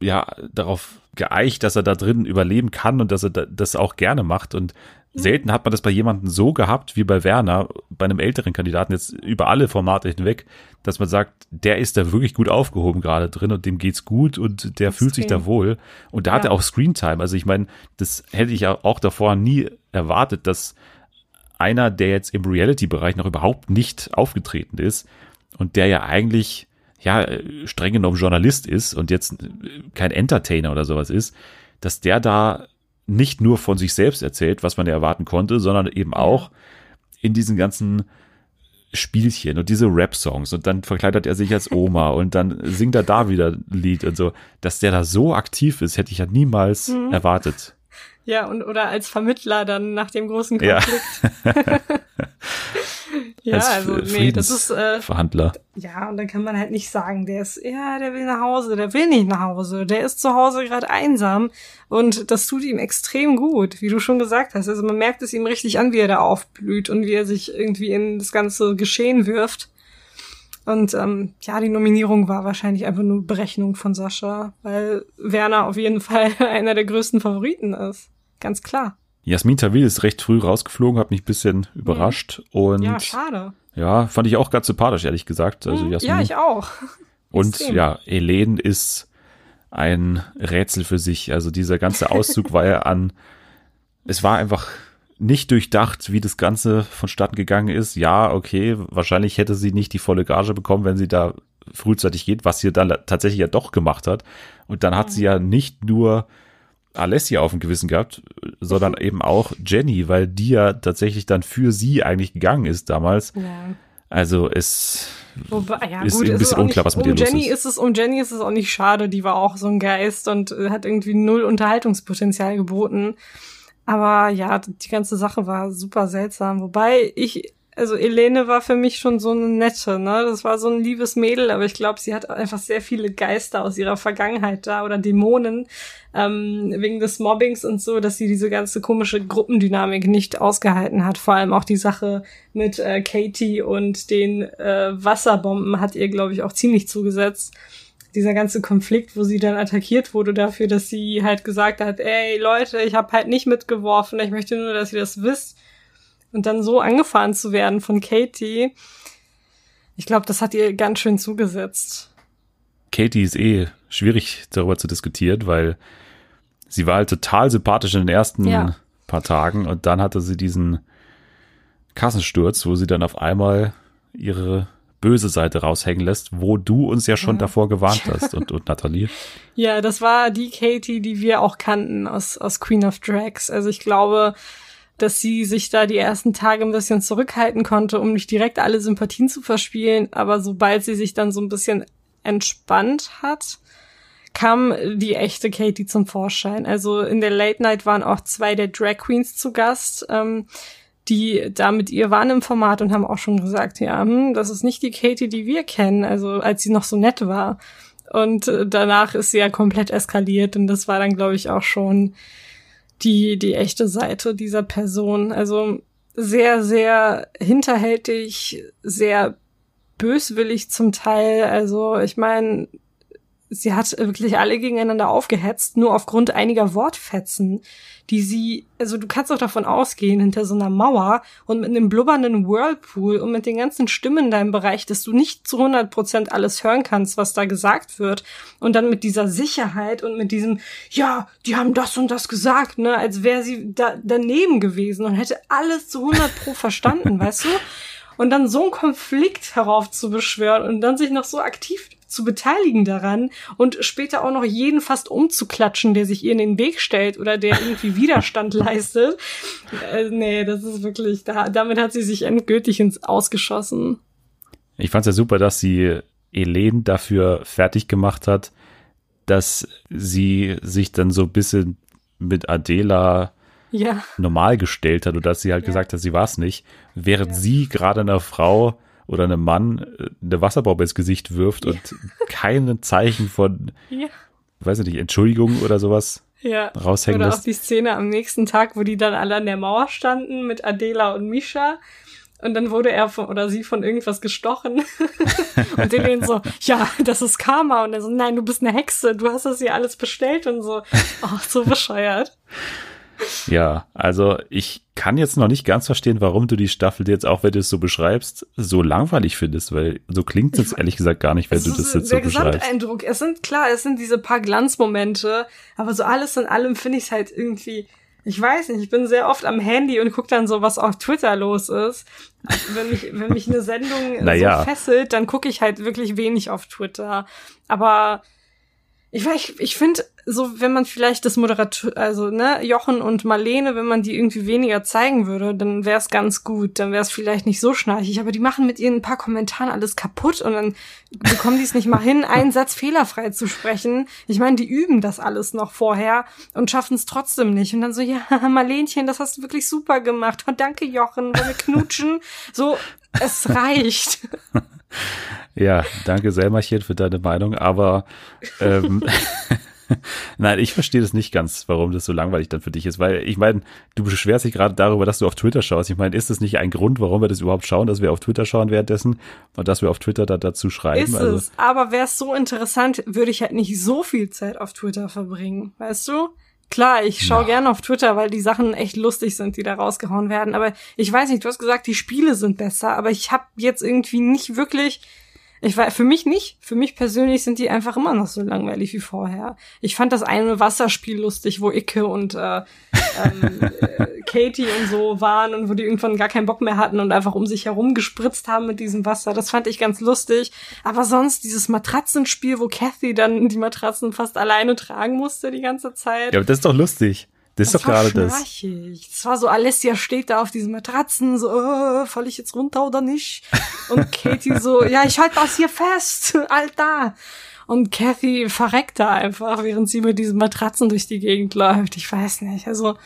[0.00, 4.22] ja, darauf geeicht, dass er da drin überleben kann und dass er das auch gerne
[4.22, 4.54] macht.
[4.54, 4.74] Und.
[5.14, 8.92] Selten hat man das bei jemandem so gehabt wie bei Werner, bei einem älteren Kandidaten
[8.92, 10.44] jetzt über alle Formate hinweg,
[10.82, 14.38] dass man sagt, der ist da wirklich gut aufgehoben gerade drin und dem geht's gut
[14.38, 15.78] und der das fühlt sich da wohl.
[16.10, 16.36] Und da ja.
[16.36, 17.20] hat er auch Screentime.
[17.20, 20.74] Also ich meine, das hätte ich auch davor nie erwartet, dass
[21.58, 25.08] einer, der jetzt im Reality-Bereich noch überhaupt nicht aufgetreten ist
[25.56, 26.66] und der ja eigentlich
[27.00, 27.26] ja
[27.66, 29.36] streng genommen Journalist ist und jetzt
[29.94, 31.36] kein Entertainer oder sowas ist,
[31.80, 32.66] dass der da
[33.06, 36.50] nicht nur von sich selbst erzählt, was man ja erwarten konnte, sondern eben auch
[37.20, 38.04] in diesen ganzen
[38.92, 43.02] Spielchen und diese Rap-Songs und dann verkleidet er sich als Oma und dann singt er
[43.02, 46.26] da wieder ein Lied und so, dass der da so aktiv ist, hätte ich ja
[46.26, 47.12] niemals mhm.
[47.12, 47.74] erwartet.
[48.24, 51.22] Ja, und oder als Vermittler dann nach dem großen Konflikt.
[51.44, 51.80] Ja,
[53.42, 55.52] ja also nee, das ist äh, Verhandler.
[55.74, 58.76] Ja, und dann kann man halt nicht sagen, der ist ja, der will nach Hause,
[58.76, 61.50] der will nicht nach Hause, der ist zu Hause gerade einsam
[61.88, 64.68] und das tut ihm extrem gut, wie du schon gesagt hast.
[64.68, 67.54] Also man merkt es ihm richtig an, wie er da aufblüht und wie er sich
[67.54, 69.70] irgendwie in das ganze Geschehen wirft.
[70.64, 75.76] Und ähm, ja, die Nominierung war wahrscheinlich einfach nur Berechnung von Sascha, weil Werner auf
[75.76, 78.08] jeden Fall einer der größten Favoriten ist.
[78.40, 78.96] Ganz klar.
[79.24, 82.42] Jasmin Tawil ist recht früh rausgeflogen, hat mich ein bisschen überrascht.
[82.52, 82.60] Mhm.
[82.60, 83.52] Und ja, schade.
[83.74, 85.66] Ja, fand ich auch ganz sympathisch, ehrlich gesagt.
[85.66, 85.92] Also mhm.
[85.92, 86.10] Jasmin.
[86.10, 86.68] Ja, ich auch.
[87.30, 89.08] Und ja, Helene ist
[89.72, 91.32] ein Rätsel für sich.
[91.32, 93.12] Also dieser ganze Auszug war ja an,
[94.04, 94.68] es war einfach
[95.18, 97.96] nicht durchdacht, wie das Ganze vonstatten gegangen ist.
[97.96, 101.34] Ja, okay, wahrscheinlich hätte sie nicht die volle Gage bekommen, wenn sie da
[101.72, 104.22] frühzeitig geht, was sie dann tatsächlich ja doch gemacht hat.
[104.68, 105.12] Und dann hat mhm.
[105.12, 106.28] sie ja nicht nur
[106.94, 108.22] Alessia auf dem Gewissen gehabt,
[108.60, 109.06] sondern mhm.
[109.06, 113.32] eben auch Jenny, weil die ja tatsächlich dann für sie eigentlich gegangen ist damals.
[113.36, 113.74] Ja.
[114.08, 115.08] Also es
[115.48, 117.52] Wobei, ja, ist gut, ein bisschen unklar, was mit um ihr Jenny los ist.
[117.52, 117.78] ist es.
[117.78, 120.84] Um Jenny ist es auch nicht schade, die war auch so ein Geist und hat
[120.84, 123.16] irgendwie null Unterhaltungspotenzial geboten.
[123.86, 126.60] Aber ja, die ganze Sache war super seltsam.
[126.60, 130.24] Wobei ich also Elene war für mich schon so eine nette, ne?
[130.24, 133.64] Das war so ein liebes Mädel, aber ich glaube, sie hat einfach sehr viele Geister
[133.64, 135.66] aus ihrer Vergangenheit da oder Dämonen
[136.14, 141.18] ähm, wegen des Mobbings und so, dass sie diese ganze komische Gruppendynamik nicht ausgehalten hat.
[141.18, 146.32] Vor allem auch die Sache mit äh, Katie und den äh, Wasserbomben hat ihr, glaube
[146.32, 147.54] ich, auch ziemlich zugesetzt
[148.14, 152.38] dieser ganze Konflikt, wo sie dann attackiert wurde dafür, dass sie halt gesagt hat, ey
[152.38, 155.56] Leute, ich habe halt nicht mitgeworfen, ich möchte nur, dass ihr das wisst
[156.34, 158.72] und dann so angefahren zu werden von Katie,
[159.96, 162.12] ich glaube, das hat ihr ganz schön zugesetzt.
[162.90, 165.76] Katie ist eh schwierig darüber zu diskutieren, weil
[166.68, 168.76] sie war halt total sympathisch in den ersten ja.
[169.06, 170.80] paar Tagen und dann hatte sie diesen
[171.94, 173.72] Kassensturz, wo sie dann auf einmal
[174.12, 174.66] ihre
[175.00, 177.40] böse Seite raushängen lässt, wo du uns ja schon ja.
[177.40, 179.08] davor gewarnt hast und, und Nathalie.
[179.54, 183.50] Ja, das war die Katie, die wir auch kannten aus, aus Queen of Drags.
[183.50, 184.34] Also ich glaube,
[184.98, 188.80] dass sie sich da die ersten Tage ein bisschen zurückhalten konnte, um nicht direkt alle
[188.80, 190.08] Sympathien zu verspielen.
[190.12, 191.84] Aber sobald sie sich dann so ein bisschen
[192.22, 193.58] entspannt hat,
[194.34, 196.66] kam die echte Katie zum Vorschein.
[196.66, 200.46] Also in der Late Night waren auch zwei der Drag Queens zu Gast, ähm,
[201.08, 204.50] die da mit ihr waren im Format und haben auch schon gesagt, ja, hm, das
[204.50, 207.58] ist nicht die Katie, die wir kennen, also als sie noch so nett war.
[208.12, 211.62] Und äh, danach ist sie ja komplett eskaliert und das war dann, glaube ich, auch
[211.62, 212.14] schon
[213.02, 215.32] die, die echte Seite dieser Person.
[215.32, 215.80] Also
[216.14, 219.36] sehr, sehr hinterhältig, sehr
[219.98, 221.44] böswillig zum Teil.
[221.44, 222.68] Also ich meine,
[223.50, 227.60] sie hat wirklich alle gegeneinander aufgehetzt, nur aufgrund einiger Wortfetzen,
[228.10, 231.88] die sie, also du kannst doch davon ausgehen, hinter so einer Mauer und mit einem
[231.88, 235.90] blubbernden Whirlpool und mit den ganzen Stimmen in deinem Bereich, dass du nicht zu 100
[235.90, 238.24] Prozent alles hören kannst, was da gesagt wird.
[238.60, 242.78] Und dann mit dieser Sicherheit und mit diesem, ja, die haben das und das gesagt,
[242.78, 247.44] ne, als wäre sie da daneben gewesen und hätte alles zu 100 pro verstanden, weißt
[247.44, 247.48] du?
[248.16, 253.30] Und dann so einen Konflikt heraufzubeschwören und dann sich noch so aktiv zu beteiligen daran
[253.56, 257.36] und später auch noch jeden fast umzuklatschen, der sich ihr in den Weg stellt oder
[257.38, 259.18] der irgendwie Widerstand leistet.
[259.92, 263.98] Äh, nee, das ist wirklich, da, damit hat sie sich endgültig ins Ausgeschossen.
[264.76, 266.00] Ich fand's ja super, dass sie
[266.32, 268.52] Elen dafür fertig gemacht hat,
[269.26, 271.76] dass sie sich dann so ein bisschen
[272.18, 273.32] mit Adela
[273.70, 274.04] ja.
[274.18, 275.66] normal gestellt hat oder dass sie halt ja.
[275.66, 277.34] gesagt hat, sie war es nicht, während ja.
[277.34, 281.80] sie gerade einer Frau oder einem Mann äh, eine Wasserbombe ins Gesicht wirft und
[282.28, 284.08] keine Zeichen von, ja.
[284.60, 286.68] weiß ich nicht, Entschuldigung oder sowas ja.
[286.68, 287.40] raushängen Oder lässt.
[287.40, 290.64] auch die Szene am nächsten Tag, wo die dann alle an der Mauer standen mit
[290.64, 291.78] Adela und Misha.
[292.42, 294.84] Und dann wurde er von, oder sie von irgendwas gestochen.
[295.78, 297.84] und den so, ja, das ist Karma.
[297.84, 300.62] Und er so, nein, du bist eine Hexe, du hast das hier alles bestellt und
[300.62, 300.82] so.
[301.22, 302.36] Oh, so bescheuert.
[303.46, 307.42] Ja, also ich kann jetzt noch nicht ganz verstehen, warum du die Staffel jetzt, auch
[307.42, 311.34] wenn du es so beschreibst, so langweilig findest, weil so klingt es ehrlich gesagt gar
[311.34, 312.36] nicht, wenn du das jetzt so beschreibst.
[312.36, 315.46] Der Gesamteindruck, es sind klar, es sind diese paar Glanzmomente,
[315.76, 317.86] aber so alles in allem finde ich es halt irgendwie,
[318.24, 320.96] ich weiß nicht, ich bin sehr oft am Handy und gucke dann so, was auf
[320.98, 322.06] Twitter los ist.
[322.72, 324.58] Wenn mich, wenn mich eine Sendung naja.
[324.58, 327.26] so fesselt, dann gucke ich halt wirklich wenig auf Twitter.
[327.68, 328.22] Aber
[329.14, 333.24] ich weiß, ich, ich finde, so, wenn man vielleicht das Moderator, also, ne, Jochen und
[333.24, 336.80] Marlene, wenn man die irgendwie weniger zeigen würde, dann wäre es ganz gut.
[336.80, 338.18] Dann wäre es vielleicht nicht so schnarchig.
[338.18, 340.74] Aber die machen mit ihren paar Kommentaren alles kaputt und dann
[341.12, 344.08] bekommen die es nicht mal hin, einen Satz fehlerfrei zu sprechen.
[344.26, 347.72] Ich meine, die üben das alles noch vorher und schaffen es trotzdem nicht.
[347.72, 350.44] Und dann so, ja, Marlenchen, das hast du wirklich super gemacht.
[350.48, 352.20] Oh, danke, Jochen, wollen wir knutschen?
[352.52, 352.76] So,
[353.20, 354.28] es reicht.
[355.54, 358.04] Ja, danke Selmerchen für deine Meinung, aber
[358.60, 359.02] ähm,
[360.38, 363.28] Nein, ich verstehe das nicht ganz, warum das so langweilig dann für dich ist, weil
[363.28, 363.62] ich meine,
[363.94, 365.90] du beschwerst dich gerade darüber, dass du auf Twitter schaust.
[365.90, 368.20] Ich meine, ist das nicht ein Grund, warum wir das überhaupt schauen, dass wir auf
[368.20, 369.20] Twitter schauen währenddessen
[369.56, 371.04] und dass wir auf Twitter da dazu schreiben?
[371.04, 374.60] Ist also, es, aber wäre es so interessant, würde ich halt nicht so viel Zeit
[374.60, 376.28] auf Twitter verbringen, weißt du?
[376.74, 377.46] Klar, ich schaue ja.
[377.46, 380.56] gerne auf Twitter, weil die Sachen echt lustig sind, die da rausgehauen werden.
[380.56, 383.80] Aber ich weiß nicht, du hast gesagt, die Spiele sind besser, aber ich habe jetzt
[383.80, 385.00] irgendwie nicht wirklich
[385.64, 386.58] ich war für mich nicht.
[386.60, 389.56] Für mich persönlich sind die einfach immer noch so langweilig wie vorher.
[389.80, 395.20] Ich fand das eine Wasserspiel lustig, wo Icke und äh, ähm, äh, Katie und so
[395.20, 397.94] waren und wo die irgendwann gar keinen Bock mehr hatten und einfach um sich herum
[397.94, 399.32] gespritzt haben mit diesem Wasser.
[399.32, 400.52] Das fand ich ganz lustig.
[400.82, 405.94] Aber sonst dieses Matratzenspiel, wo Kathy dann die Matratzen fast alleine tragen musste die ganze
[405.94, 406.34] Zeit.
[406.34, 407.28] Ja, aber das ist doch lustig.
[407.56, 408.32] Das, das ist doch gerade das.
[409.10, 412.84] Das war so, Alessia steht da auf diesen Matratzen, so, äh, fall ich jetzt runter
[412.84, 413.44] oder nicht?
[413.90, 417.14] Und Katie so, ja, ich halte das hier fest, Alter.
[417.66, 421.96] Und Kathy verreckt da einfach, während sie mit diesen Matratzen durch die Gegend läuft.
[421.96, 422.96] Ich weiß nicht, also,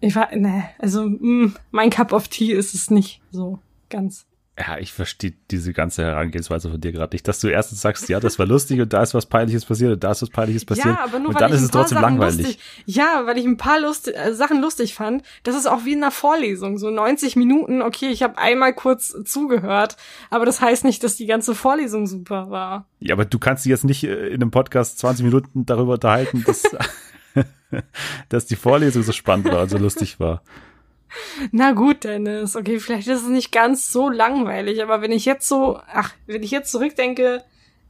[0.00, 3.58] Ich war, ne, also mh, mm, mein Cup of Tea ist es nicht so
[3.90, 4.26] ganz.
[4.60, 8.20] Ja, ich verstehe diese ganze Herangehensweise von dir gerade nicht, dass du erstens sagst, ja,
[8.20, 10.96] das war lustig und da ist was Peinliches passiert und da ist was Peinliches passiert.
[10.96, 12.46] Ja, aber nur und weil dann ich ist es trotzdem Sachen langweilig.
[12.46, 15.22] Lustig, ja, weil ich ein paar lustig, äh, Sachen lustig fand.
[15.44, 17.80] Das ist auch wie in einer Vorlesung, so 90 Minuten.
[17.80, 19.96] Okay, ich habe einmal kurz zugehört,
[20.28, 22.86] aber das heißt nicht, dass die ganze Vorlesung super war.
[22.98, 26.44] Ja, aber du kannst dich jetzt nicht äh, in einem Podcast 20 Minuten darüber unterhalten,
[26.44, 26.64] dass,
[28.28, 30.42] dass die Vorlesung so spannend war und so lustig war.
[31.52, 32.56] Na gut, Dennis.
[32.56, 36.42] Okay, vielleicht ist es nicht ganz so langweilig, aber wenn ich jetzt so, ach, wenn
[36.42, 37.42] ich jetzt zurückdenke,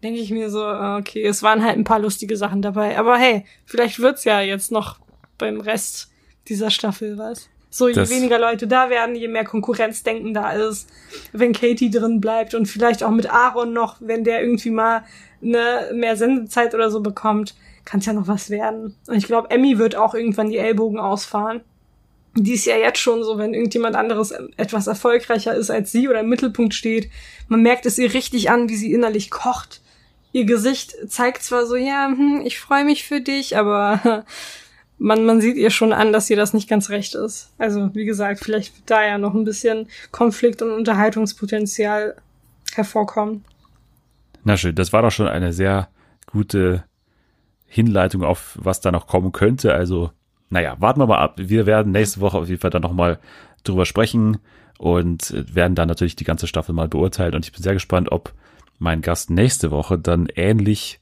[0.03, 2.99] denke ich mir so, ah, okay, es waren halt ein paar lustige Sachen dabei.
[2.99, 4.99] Aber hey, vielleicht wird's ja jetzt noch
[5.39, 6.11] beim Rest
[6.49, 7.49] dieser Staffel was.
[7.73, 10.91] So, je das weniger Leute da werden, je mehr Konkurrenzdenken da ist,
[11.33, 15.05] wenn Katie drin bleibt und vielleicht auch mit Aaron noch, wenn der irgendwie mal
[15.41, 17.55] ne, mehr Sendezeit oder so bekommt,
[17.85, 18.97] kann's ja noch was werden.
[19.07, 21.61] Und ich glaube, Emmy wird auch irgendwann die Ellbogen ausfahren
[22.35, 26.21] die ist ja jetzt schon so, wenn irgendjemand anderes etwas erfolgreicher ist als sie oder
[26.21, 27.11] im Mittelpunkt steht.
[27.49, 29.81] Man merkt es ihr richtig an, wie sie innerlich kocht.
[30.33, 34.25] Ihr Gesicht zeigt zwar so, ja, hm, ich freue mich für dich, aber
[34.99, 37.53] man, man sieht ihr schon an, dass ihr das nicht ganz recht ist.
[37.59, 42.17] Also, wie gesagt, vielleicht wird da ja noch ein bisschen Konflikt und Unterhaltungspotenzial
[42.75, 43.45] hervorkommen.
[44.45, 45.89] Na schön, das war doch schon eine sehr
[46.27, 46.85] gute
[47.67, 49.75] Hinleitung auf was da noch kommen könnte.
[49.75, 50.11] Also
[50.51, 51.35] naja, warten wir mal ab.
[51.37, 53.19] Wir werden nächste Woche auf jeden Fall dann nochmal
[53.65, 54.39] drüber sprechen
[54.79, 57.35] und werden dann natürlich die ganze Staffel mal beurteilen.
[57.35, 58.33] Und ich bin sehr gespannt, ob
[58.79, 61.01] mein Gast nächste Woche dann ähnlich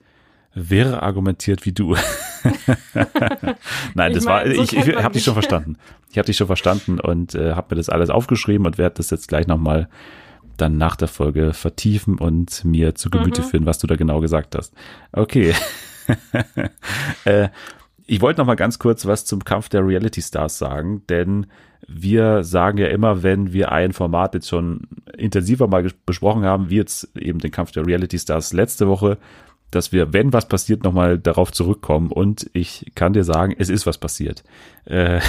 [0.54, 1.94] wirr argumentiert wie du.
[3.94, 5.76] Nein, ich das mein, war, so ich, ich habe dich schon verstanden.
[6.11, 9.11] Ich habe dich schon verstanden und äh, habe mir das alles aufgeschrieben und werde das
[9.11, 9.88] jetzt gleich nochmal
[10.56, 13.46] dann nach der Folge vertiefen und mir zu Gemüte mhm.
[13.46, 14.74] führen, was du da genau gesagt hast.
[15.12, 15.54] Okay.
[17.24, 17.48] äh,
[18.08, 21.46] ich wollte noch mal ganz kurz was zum Kampf der Reality Stars sagen, denn
[21.86, 26.76] wir sagen ja immer, wenn wir ein Format jetzt schon intensiver mal besprochen haben, wie
[26.76, 29.18] jetzt eben den Kampf der Reality Stars letzte Woche,
[29.70, 32.10] dass wir, wenn was passiert, noch mal darauf zurückkommen.
[32.10, 34.42] Und ich kann dir sagen, es ist was passiert.
[34.86, 35.20] Äh,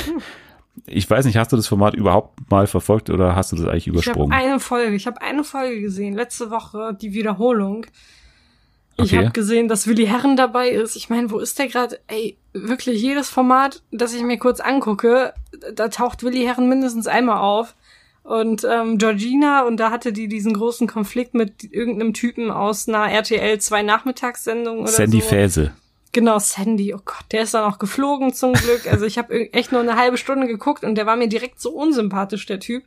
[0.86, 3.88] ich weiß nicht, hast du das Format überhaupt mal verfolgt oder hast du das eigentlich
[3.88, 4.32] übersprungen?
[4.32, 7.86] Ich habe eine Folge, ich habe eine Folge gesehen, letzte Woche, die Wiederholung.
[9.00, 9.18] Ich okay.
[9.18, 10.96] habe gesehen, dass Willi Herren dabei ist.
[10.96, 12.00] Ich meine, wo ist der gerade?
[12.08, 15.34] Ey, wirklich jedes Format, das ich mir kurz angucke,
[15.74, 17.76] da taucht Willi Herren mindestens einmal auf.
[18.24, 23.10] Und ähm, Georgina, und da hatte die diesen großen Konflikt mit irgendeinem Typen aus einer
[23.12, 25.28] RTL 2 Nachmittagssendung oder Sandy so.
[25.28, 25.74] Fäse.
[26.12, 26.94] Genau, Sandy.
[26.94, 28.88] Oh Gott, der ist dann auch geflogen zum Glück.
[28.92, 31.72] Also ich habe echt nur eine halbe Stunde geguckt und der war mir direkt so
[31.72, 32.84] unsympathisch, der Typ.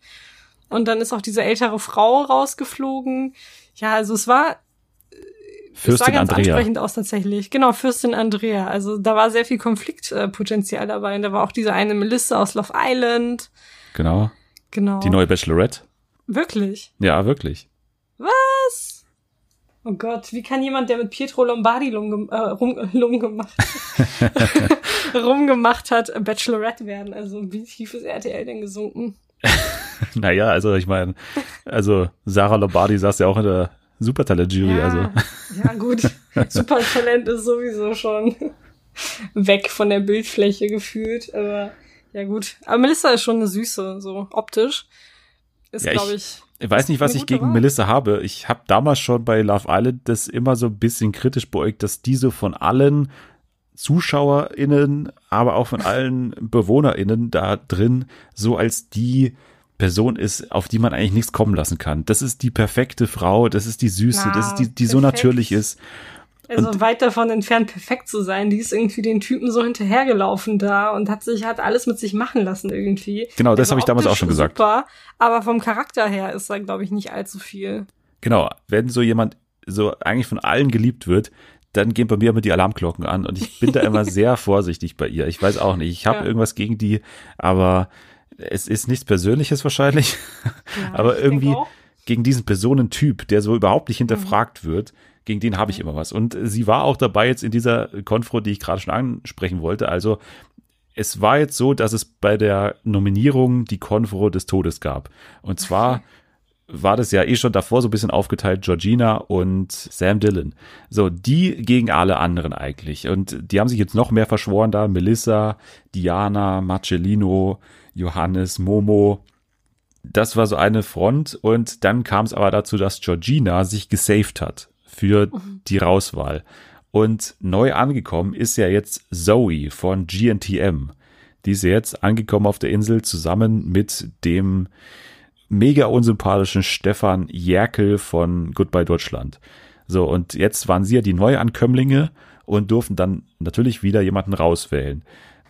[0.69, 3.35] Und dann ist auch diese ältere Frau rausgeflogen.
[3.77, 4.57] Ja, also es war
[5.83, 6.55] Fürstin das sah ganz Andrea.
[6.55, 7.51] ansprechend aus tatsächlich.
[7.51, 8.69] Genau, Fürstin Andrea.
[8.69, 11.17] Also da war sehr viel Konfliktpotenzial dabei.
[11.17, 13.51] Und da war auch diese eine Melissa aus Love Island.
[13.95, 14.31] Genau.
[14.71, 15.01] Genau.
[15.01, 15.81] Die neue Bachelorette.
[16.29, 16.93] Wirklich?
[17.01, 17.69] Ja, wirklich.
[18.19, 19.05] Was?
[19.85, 23.53] Oh Gott, wie kann jemand, der mit Pietro Lombardi rum, äh, rum, rum gemacht,
[25.15, 27.13] rumgemacht hat, Bachelorette werden?
[27.13, 29.17] Also wie tief ist RTL denn gesunken?
[30.15, 31.15] naja, also ich meine,
[31.65, 33.71] also Sarah Lombardi saß ja auch in der
[34.03, 34.99] Supertalent-Jury, ja, also.
[35.63, 36.03] Ja, gut.
[36.49, 38.35] Supertalent ist sowieso schon
[39.35, 41.73] weg von der Bildfläche gefühlt, aber
[42.13, 42.57] ja gut.
[42.67, 44.87] Aber Melissa ist schon eine Süße, so optisch.
[45.71, 46.43] Ist, ja, glaube ich.
[46.59, 47.53] Ich weiß nicht, was ich gegen Wahl.
[47.53, 48.21] Melissa habe.
[48.23, 52.03] Ich habe damals schon bei Love Island das immer so ein bisschen kritisch beäugt, dass
[52.03, 53.11] diese von allen
[53.75, 59.35] ZuschauerInnen, aber auch von allen BewohnerInnen da drin so als die
[59.83, 62.05] Person ist, auf die man eigentlich nichts kommen lassen kann.
[62.05, 65.01] Das ist die perfekte Frau, das ist die Süße, Na, das ist die, die so
[65.01, 65.77] natürlich ist.
[66.49, 68.49] Also und weit davon entfernt, perfekt zu sein.
[68.49, 72.15] Die ist irgendwie den Typen so hinterhergelaufen da und hat sich, hat alles mit sich
[72.15, 73.27] machen lassen irgendwie.
[73.37, 74.57] Genau, das habe ich damals auch schon gesagt.
[74.57, 74.87] Super,
[75.19, 77.89] aber vom Charakter her ist da, glaube ich, nicht allzu viel.
[78.21, 81.33] Genau, wenn so jemand so eigentlich von allen geliebt wird,
[81.73, 84.97] dann gehen bei mir immer die Alarmglocken an und ich bin da immer sehr vorsichtig
[84.97, 85.27] bei ihr.
[85.27, 86.25] Ich weiß auch nicht, ich habe ja.
[86.27, 87.01] irgendwas gegen die,
[87.37, 87.89] aber
[88.39, 91.55] es ist nichts Persönliches wahrscheinlich, ja, aber irgendwie
[92.05, 94.69] gegen diesen Personentyp, der so überhaupt nicht hinterfragt mhm.
[94.69, 94.93] wird,
[95.25, 96.13] gegen den habe ich immer was.
[96.13, 99.89] Und sie war auch dabei jetzt in dieser Konfro, die ich gerade schon ansprechen wollte.
[99.89, 100.19] Also
[100.95, 105.11] es war jetzt so, dass es bei der Nominierung die Konfro des Todes gab.
[105.41, 106.03] Und zwar
[106.69, 110.55] war das ja eh schon davor so ein bisschen aufgeteilt, Georgina und Sam Dillon.
[110.91, 113.09] So, die gegen alle anderen eigentlich.
[113.09, 114.89] Und die haben sich jetzt noch mehr verschworen da.
[114.89, 115.59] Melissa,
[115.95, 117.59] Diana, Marcellino,
[117.95, 119.25] Johannes, Momo.
[120.03, 124.41] Das war so eine Front und dann kam es aber dazu, dass Georgina sich gesaved
[124.41, 125.61] hat für mhm.
[125.67, 126.45] die Rauswahl.
[126.91, 130.91] Und neu angekommen ist ja jetzt Zoe von GNTM.
[131.47, 134.69] Die ist jetzt angekommen auf der Insel zusammen mit dem
[135.49, 139.41] mega unsympathischen Stefan Jerkel von Goodbye Deutschland.
[139.87, 142.11] So, und jetzt waren sie ja die Neuankömmlinge
[142.45, 145.03] und durften dann natürlich wieder jemanden rauswählen.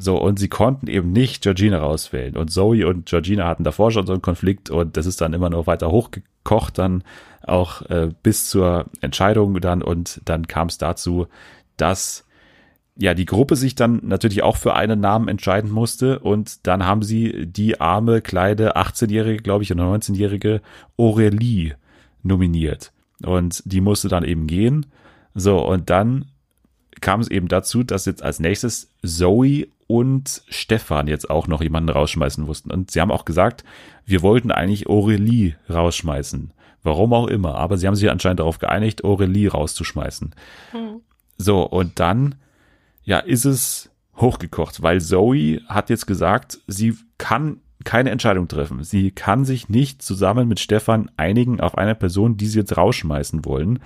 [0.02, 2.36] So, und sie konnten eben nicht Georgina rauswählen.
[2.36, 5.48] Und Zoe und Georgina hatten davor schon so einen Konflikt und das ist dann immer
[5.48, 7.04] noch weiter hochgekocht, dann
[7.42, 9.80] auch äh, bis zur Entscheidung dann.
[9.80, 11.28] Und dann kam es dazu,
[11.76, 12.24] dass
[12.96, 17.02] ja, die Gruppe sich dann natürlich auch für einen Namen entscheiden musste und dann haben
[17.02, 20.62] sie die arme, kleine 18-jährige, glaube ich, oder 19-jährige
[20.96, 21.76] Aurelie
[22.24, 22.92] nominiert.
[23.24, 24.86] Und die musste dann eben gehen.
[25.34, 26.26] So, und dann
[27.00, 31.90] kam es eben dazu, dass jetzt als nächstes Zoe und Stefan jetzt auch noch jemanden
[31.90, 32.70] rausschmeißen mussten.
[32.70, 33.62] Und sie haben auch gesagt,
[34.06, 36.50] wir wollten eigentlich Aurelie rausschmeißen.
[36.82, 37.56] Warum auch immer.
[37.56, 40.34] Aber sie haben sich anscheinend darauf geeinigt, Aurelie rauszuschmeißen.
[40.70, 41.00] Hm.
[41.36, 42.36] So, und dann
[43.04, 48.82] ja, ist es hochgekocht, weil Zoe hat jetzt gesagt, sie kann keine Entscheidung treffen.
[48.84, 53.44] Sie kann sich nicht zusammen mit Stefan einigen auf eine Person, die sie jetzt rausschmeißen
[53.44, 53.80] wollen,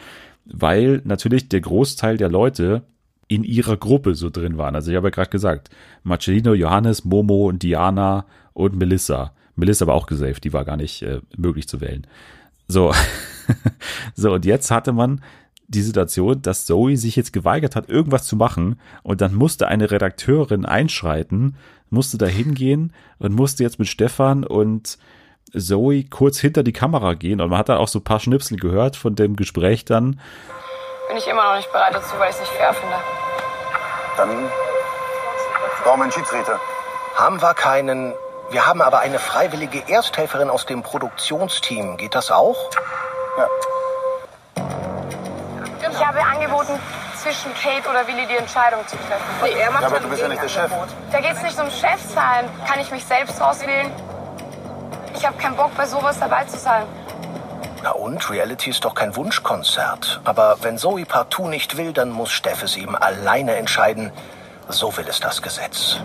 [0.44, 2.84] weil natürlich der Großteil der Leute
[3.29, 4.74] in ihrer Gruppe so drin waren.
[4.74, 5.70] Also ich habe ja gerade gesagt,
[6.05, 9.33] Marcelino, Johannes, Momo, Diana und Melissa.
[9.57, 12.07] Melissa war auch gesaved, die war gar nicht äh, möglich zu wählen.
[12.68, 12.93] So.
[14.14, 15.22] so, und jetzt hatte man
[15.68, 19.91] die Situation, dass Zoe sich jetzt geweigert hat, irgendwas zu machen und dann musste eine
[19.91, 21.57] Redakteurin einschreiten,
[21.91, 24.99] musste da hingehen und musste jetzt mit Stefan und
[25.57, 28.59] Zoe kurz hinter die Kamera gehen und man hat dann auch so ein paar Schnipsel
[28.59, 30.20] gehört von dem Gespräch dann.
[31.09, 32.96] Bin ich immer noch nicht bereit dazu, weil ich es nicht fair finde.
[34.16, 34.50] Dann
[35.84, 36.59] brauchen wir einen Schiedsrichter.
[37.14, 38.12] Haben wir keinen.
[38.50, 41.96] Wir haben aber eine freiwillige Ersthelferin aus dem Produktionsteam.
[41.96, 42.57] Geht das auch?
[43.36, 43.48] Ja.
[45.90, 46.78] Ich habe angeboten,
[47.22, 49.24] zwischen Kate oder Willi die Entscheidung zu treffen.
[49.42, 50.70] Nee, er macht ja, aber du bist ja nicht der Chef.
[51.11, 52.48] Da geht es nicht um Chef sein.
[52.68, 53.90] Kann ich mich selbst auswählen?
[55.14, 56.86] Ich habe keinen Bock, bei sowas dabei zu sein.
[57.83, 58.31] Na und?
[58.31, 60.20] Reality ist doch kein Wunschkonzert.
[60.24, 64.11] Aber wenn Zoe partout nicht will, dann muss Steff es eben alleine entscheiden.
[64.68, 66.01] So will es das Gesetz.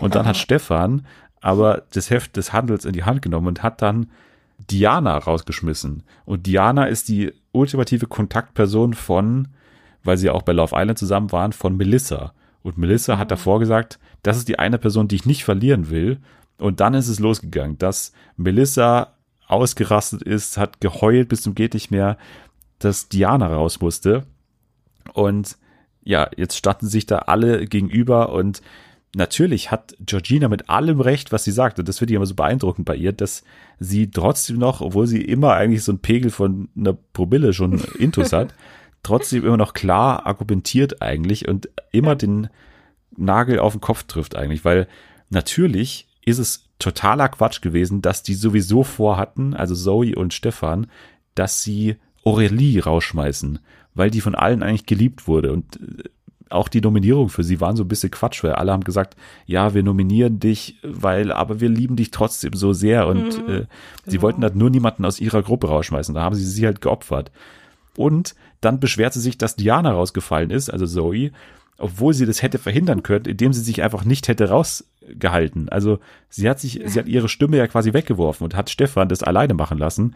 [0.00, 1.06] Und dann hat Stefan
[1.40, 4.10] aber das Heft des Handels in die Hand genommen und hat dann
[4.70, 6.02] Diana rausgeschmissen.
[6.24, 9.48] Und Diana ist die ultimative Kontaktperson von,
[10.02, 12.32] weil sie auch bei Love Island zusammen waren, von Melissa.
[12.62, 16.18] Und Melissa hat davor gesagt, das ist die eine Person, die ich nicht verlieren will.
[16.58, 19.14] Und dann ist es losgegangen, dass Melissa
[19.48, 22.16] ausgerastet ist, hat geheult bis zum geht nicht mehr,
[22.78, 24.24] dass Diana raus musste.
[25.12, 25.56] Und
[26.04, 28.62] ja, jetzt standen sich da alle gegenüber und
[29.14, 31.78] natürlich hat Georgina mit allem recht, was sie sagt.
[31.78, 33.42] Und das finde ich immer so beeindruckend bei ihr, dass
[33.78, 38.32] sie trotzdem noch, obwohl sie immer eigentlich so ein Pegel von einer Promille schon intus
[38.32, 38.54] hat,
[39.02, 42.48] trotzdem immer noch klar argumentiert eigentlich und immer den
[43.16, 44.86] Nagel auf den Kopf trifft eigentlich, weil
[45.30, 50.86] natürlich ist es totaler Quatsch gewesen, dass die sowieso vorhatten, also Zoe und Stefan,
[51.34, 53.58] dass sie Aurelie rausschmeißen,
[53.94, 56.04] weil die von allen eigentlich geliebt wurde und äh,
[56.50, 59.16] auch die Nominierung für sie waren so ein bisschen Quatsch, weil alle haben gesagt,
[59.46, 63.66] ja, wir nominieren dich, weil, aber wir lieben dich trotzdem so sehr und mhm, äh,
[64.04, 64.22] sie genau.
[64.22, 66.14] wollten halt nur niemanden aus ihrer Gruppe rausschmeißen.
[66.14, 67.30] Da haben sie sie halt geopfert.
[67.96, 71.32] Und dann beschwert sie sich, dass Diana rausgefallen ist, also Zoe,
[71.76, 74.48] obwohl sie das hätte verhindern können, indem sie sich einfach nicht hätte
[75.08, 75.68] rausgehalten.
[75.68, 75.98] Also
[76.28, 76.88] sie hat sich, ja.
[76.88, 80.14] sie hat ihre Stimme ja quasi weggeworfen und hat Stefan das alleine machen lassen.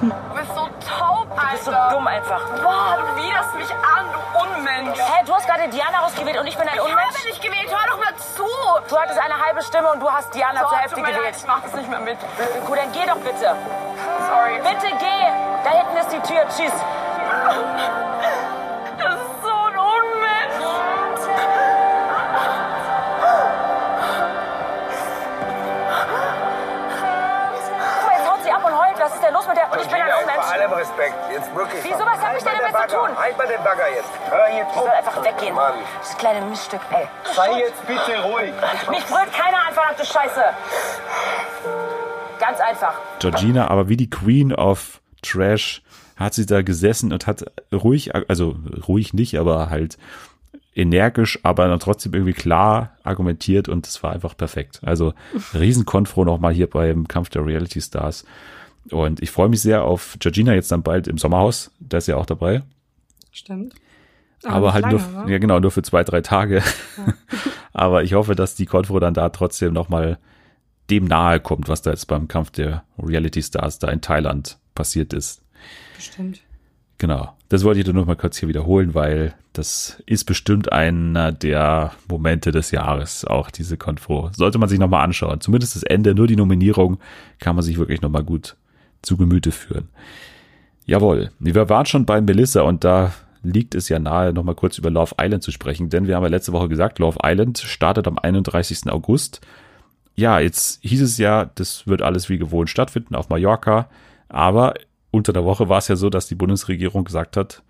[0.00, 1.48] Du bist so taub, Alter.
[1.48, 2.40] Du bist so dumm einfach.
[2.62, 4.98] Boah, du widerst mich an, du Unmensch.
[4.98, 6.98] Hä, du hast gerade Diana rausgewählt und ich bin ein Unmensch?
[6.98, 8.48] Ich habe nicht gewählt, hör doch mal zu.
[8.88, 11.16] Du hattest eine halbe Stimme und du hast Diana so, zur Hälfte gewählt.
[11.24, 12.18] Leid, ich mach das nicht mehr mit.
[12.66, 13.54] Gut, dann geh doch bitte.
[14.28, 14.58] Sorry.
[14.62, 15.24] Bitte geh.
[15.64, 16.46] Da hinten ist die Tür.
[16.48, 16.72] Tschüss.
[29.38, 29.70] Los mit der?
[29.72, 30.36] Und ich bin ein Unmensch.
[30.36, 31.84] Bei allem Respekt, jetzt wirklich.
[31.84, 33.10] Wieso, was hab ich denn damit zu tun?
[33.16, 34.10] Halt mal den Bagger jetzt.
[34.30, 35.54] Hör hier Ich soll einfach weggehen.
[35.54, 35.74] Mann.
[36.00, 37.06] Das kleine Miststück, ey.
[37.34, 38.52] Sei jetzt bitte ruhig.
[38.90, 40.42] Mich brüllt keiner an, verdammte Scheiße.
[42.38, 42.94] Ganz einfach.
[43.18, 45.82] Georgina, aber wie die Queen of Trash
[46.16, 49.98] hat sie da gesessen und hat ruhig, also ruhig nicht, aber halt
[50.74, 54.80] energisch, aber dann trotzdem irgendwie klar argumentiert und es war einfach perfekt.
[54.84, 55.12] Also
[55.52, 58.24] Riesenkonfro nochmal hier beim Kampf der Reality Stars.
[58.90, 61.70] Und ich freue mich sehr auf Georgina jetzt dann bald im Sommerhaus.
[61.80, 62.62] Da ist ja auch dabei.
[63.32, 63.74] Stimmt.
[64.44, 66.62] Aber, aber halt lange, nur, ja genau, nur für zwei, drei Tage.
[66.96, 67.14] Ja.
[67.72, 70.18] aber ich hoffe, dass die Konfro dann da trotzdem nochmal
[70.90, 75.12] dem nahe kommt, was da jetzt beim Kampf der Reality Stars da in Thailand passiert
[75.12, 75.42] ist.
[75.96, 76.40] Bestimmt.
[76.98, 77.34] Genau.
[77.48, 81.92] Das wollte ich dann noch mal kurz hier wiederholen, weil das ist bestimmt einer der
[82.08, 84.30] Momente des Jahres, auch diese Konfro.
[84.36, 85.40] Sollte man sich noch mal anschauen.
[85.40, 86.98] Zumindest das Ende, nur die Nominierung
[87.38, 88.56] kann man sich wirklich noch mal gut
[89.02, 89.88] zu Gemüte führen.
[90.86, 91.30] Jawohl.
[91.38, 94.90] Wir waren schon bei Melissa und da liegt es ja nahe, noch mal kurz über
[94.90, 98.18] Love Island zu sprechen, denn wir haben ja letzte Woche gesagt, Love Island startet am
[98.18, 98.90] 31.
[98.90, 99.40] August.
[100.14, 103.88] Ja, jetzt hieß es ja, das wird alles wie gewohnt stattfinden auf Mallorca,
[104.28, 104.74] aber
[105.10, 107.62] unter der Woche war es ja so, dass die Bundesregierung gesagt hat,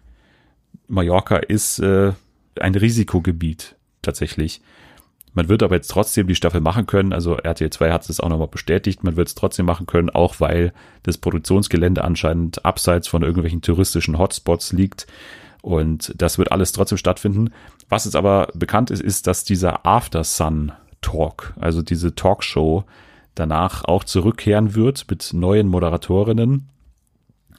[0.86, 2.12] Mallorca ist äh,
[2.58, 4.62] ein Risikogebiet tatsächlich.
[5.38, 7.12] Man wird aber jetzt trotzdem die Staffel machen können.
[7.12, 9.04] Also RTL 2 hat es auch nochmal bestätigt.
[9.04, 10.72] Man wird es trotzdem machen können, auch weil
[11.04, 15.06] das Produktionsgelände anscheinend abseits von irgendwelchen touristischen Hotspots liegt.
[15.62, 17.50] Und das wird alles trotzdem stattfinden.
[17.88, 20.72] Was jetzt aber bekannt ist, ist, dass dieser After Sun
[21.02, 22.82] Talk, also diese Talkshow,
[23.36, 26.68] danach auch zurückkehren wird mit neuen Moderatorinnen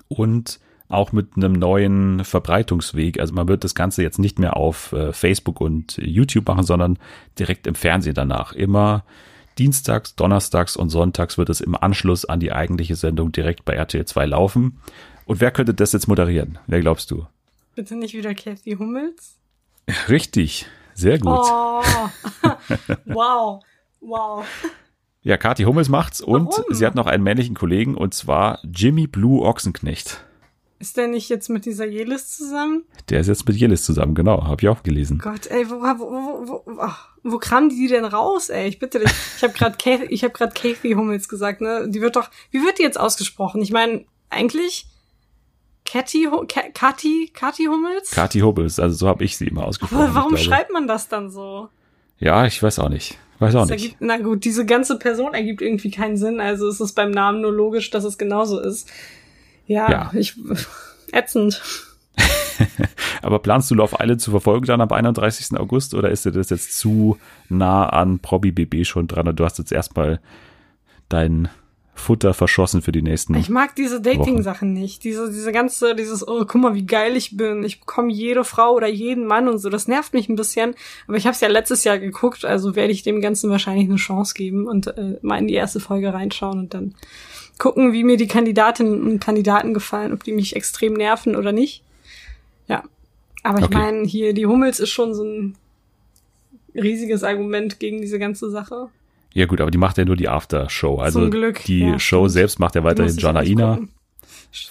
[0.09, 0.59] und
[0.89, 3.19] auch mit einem neuen Verbreitungsweg.
[3.19, 6.97] Also man wird das Ganze jetzt nicht mehr auf äh, Facebook und YouTube machen, sondern
[7.37, 8.53] direkt im Fernsehen danach.
[8.53, 9.05] Immer
[9.59, 14.05] dienstags, donnerstags und sonntags wird es im Anschluss an die eigentliche Sendung direkt bei RTL
[14.05, 14.79] 2 laufen.
[15.25, 16.57] Und wer könnte das jetzt moderieren?
[16.65, 17.27] Wer glaubst du?
[17.75, 19.37] Bitte nicht wieder Kathy Hummels?
[20.09, 20.65] Richtig,
[20.95, 21.39] sehr gut.
[21.39, 21.83] Oh.
[23.05, 23.63] wow.
[24.01, 24.45] Wow.
[25.21, 26.73] Ja, Kathi Hummels macht's und Warum?
[26.73, 30.25] sie hat noch einen männlichen Kollegen und zwar Jimmy Blue Ochsenknecht.
[30.79, 32.85] Ist der nicht jetzt mit dieser Jelis zusammen?
[33.09, 35.19] Der ist jetzt mit Jelis zusammen, genau, habe ich auch gelesen.
[35.21, 38.69] Gott, ey, wo, wo, wo, wo, ach, wo kramen die denn raus, ey?
[38.69, 39.11] Ich bitte dich.
[39.35, 41.89] Ich habe gerade ich habe gerade Kathy Hummels gesagt, ne?
[41.89, 43.61] Die wird doch, wie wird die jetzt ausgesprochen?
[43.61, 44.87] Ich meine, eigentlich
[45.83, 46.29] Cathy,
[46.73, 48.11] Kathi, Kathi Hummels?
[48.11, 50.03] Kathi Hummels, also so habe ich sie immer ausgesprochen.
[50.03, 51.67] Aber warum schreibt man das dann so?
[52.19, 53.17] Ja, ich weiß auch nicht.
[53.39, 53.83] Weiß auch Das nicht.
[53.83, 57.41] ergibt, na gut, diese ganze Person ergibt irgendwie keinen Sinn, also es ist beim Namen
[57.41, 58.89] nur logisch, dass es genauso ist.
[59.69, 60.11] Ja, Ja.
[60.13, 60.35] ich
[61.13, 61.61] ätzend.
[63.21, 65.57] Aber planst du Love Island zu verfolgen dann am 31.
[65.57, 67.17] August oder ist dir das jetzt zu
[67.47, 70.19] nah an Probi BB schon dran und du hast jetzt erstmal
[71.07, 71.47] dein
[71.93, 73.35] Futter verschossen für die nächsten?
[73.35, 75.03] Ich mag diese Dating-Sachen nicht.
[75.03, 77.63] Diese, diese ganze, dieses, oh, guck mal, wie geil ich bin.
[77.63, 79.69] Ich bekomme jede Frau oder jeden Mann und so.
[79.69, 80.75] Das nervt mich ein bisschen.
[81.07, 83.97] Aber ich habe es ja letztes Jahr geguckt, also werde ich dem Ganzen wahrscheinlich eine
[83.97, 86.95] Chance geben und äh, mal in die erste Folge reinschauen und dann
[87.59, 91.83] gucken, wie mir die Kandidatinnen und Kandidaten gefallen, ob die mich extrem nerven oder nicht.
[92.67, 92.83] Ja.
[93.43, 93.77] Aber ich Okay.
[93.77, 95.55] meine, hier, die Hummels ist schon so ein
[96.75, 98.89] riesiges Argument gegen diese ganze Sache.
[99.33, 100.97] Ja gut, aber die macht ja nur die After-Show.
[100.97, 103.79] Also Zum Glück, die ja, Show selbst macht ja weiterhin Jana Ina.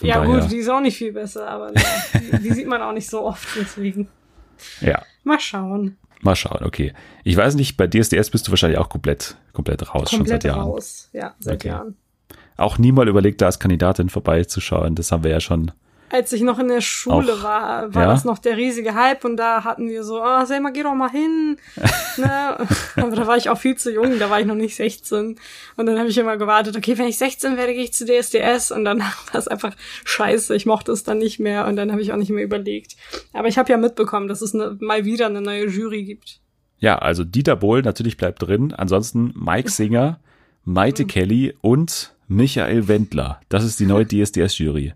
[0.01, 2.93] ja daher- gut, die ist auch nicht viel besser, aber die, die sieht man auch
[2.93, 4.09] nicht so oft, deswegen.
[4.81, 5.97] Ja, Mal schauen.
[6.23, 6.93] mal schauen, okay.
[7.23, 10.51] Ich weiß nicht, bei DSDS bist du wahrscheinlich auch komplett, komplett raus, schon Komplett seit
[10.53, 10.63] Jahren.
[10.69, 11.09] raus.
[11.13, 11.69] Ja, seit Okay.
[11.69, 11.97] Jahren.
[12.59, 14.95] Auch nie mal überlegt, da als Kandidatin vorbeizuschauen.
[14.95, 15.71] Das haben wir ja schon.
[16.11, 18.09] Als ich noch in der Schule Auch, war, war ja?
[18.09, 21.11] das noch der riesige Hype und da hatten wir so, ah, Selma, geh doch mal
[21.11, 21.59] hin.
[22.17, 22.67] ne?
[22.97, 25.39] Aber da war ich auch viel zu jung, da war ich noch nicht 16.
[25.77, 28.71] Und dann habe ich immer gewartet, okay, wenn ich 16 werde, gehe ich zu DSDS
[28.73, 29.01] und dann
[29.33, 30.57] war es einfach scheiße.
[30.57, 32.97] Ich mochte es dann nicht mehr und dann habe ich auch nicht mehr überlegt.
[33.35, 36.41] Aber ich habe ja mitbekommen, dass es ne, mal wieder eine neue Jury gibt.
[36.79, 38.73] Ja, also Dieter Bohlen natürlich bleibt drin.
[38.75, 40.21] Ansonsten Mike Singer,
[40.65, 41.09] Maite Mhm.
[41.09, 43.41] Kelly und Michael Wendler.
[43.49, 44.95] Das ist die neue DSDS-Jury.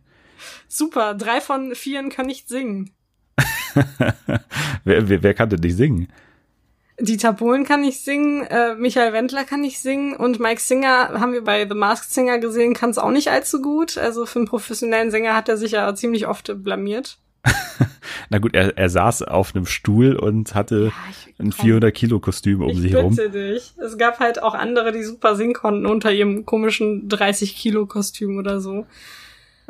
[0.69, 2.91] Super, drei von vieren kann nicht singen.
[4.85, 6.09] Wer, wer, wer kann denn nicht singen?
[7.01, 11.33] Dieter Bohlen kann nicht singen, äh, Michael Wendler kann nicht singen und Mike Singer haben
[11.33, 13.97] wir bei The Masked Singer gesehen, kann es auch nicht allzu gut.
[13.97, 17.19] Also für einen professionellen Sänger hat er sich ja ziemlich oft blamiert.
[18.31, 22.63] Na gut, er, er saß auf einem Stuhl und hatte ich- ein 400 Kilo Kostüm
[22.63, 23.17] um ich sich herum.
[23.17, 23.75] bitte dich.
[23.85, 28.39] Es gab halt auch andere, die super singen konnten unter ihrem komischen 30 Kilo Kostüm
[28.39, 28.87] oder so.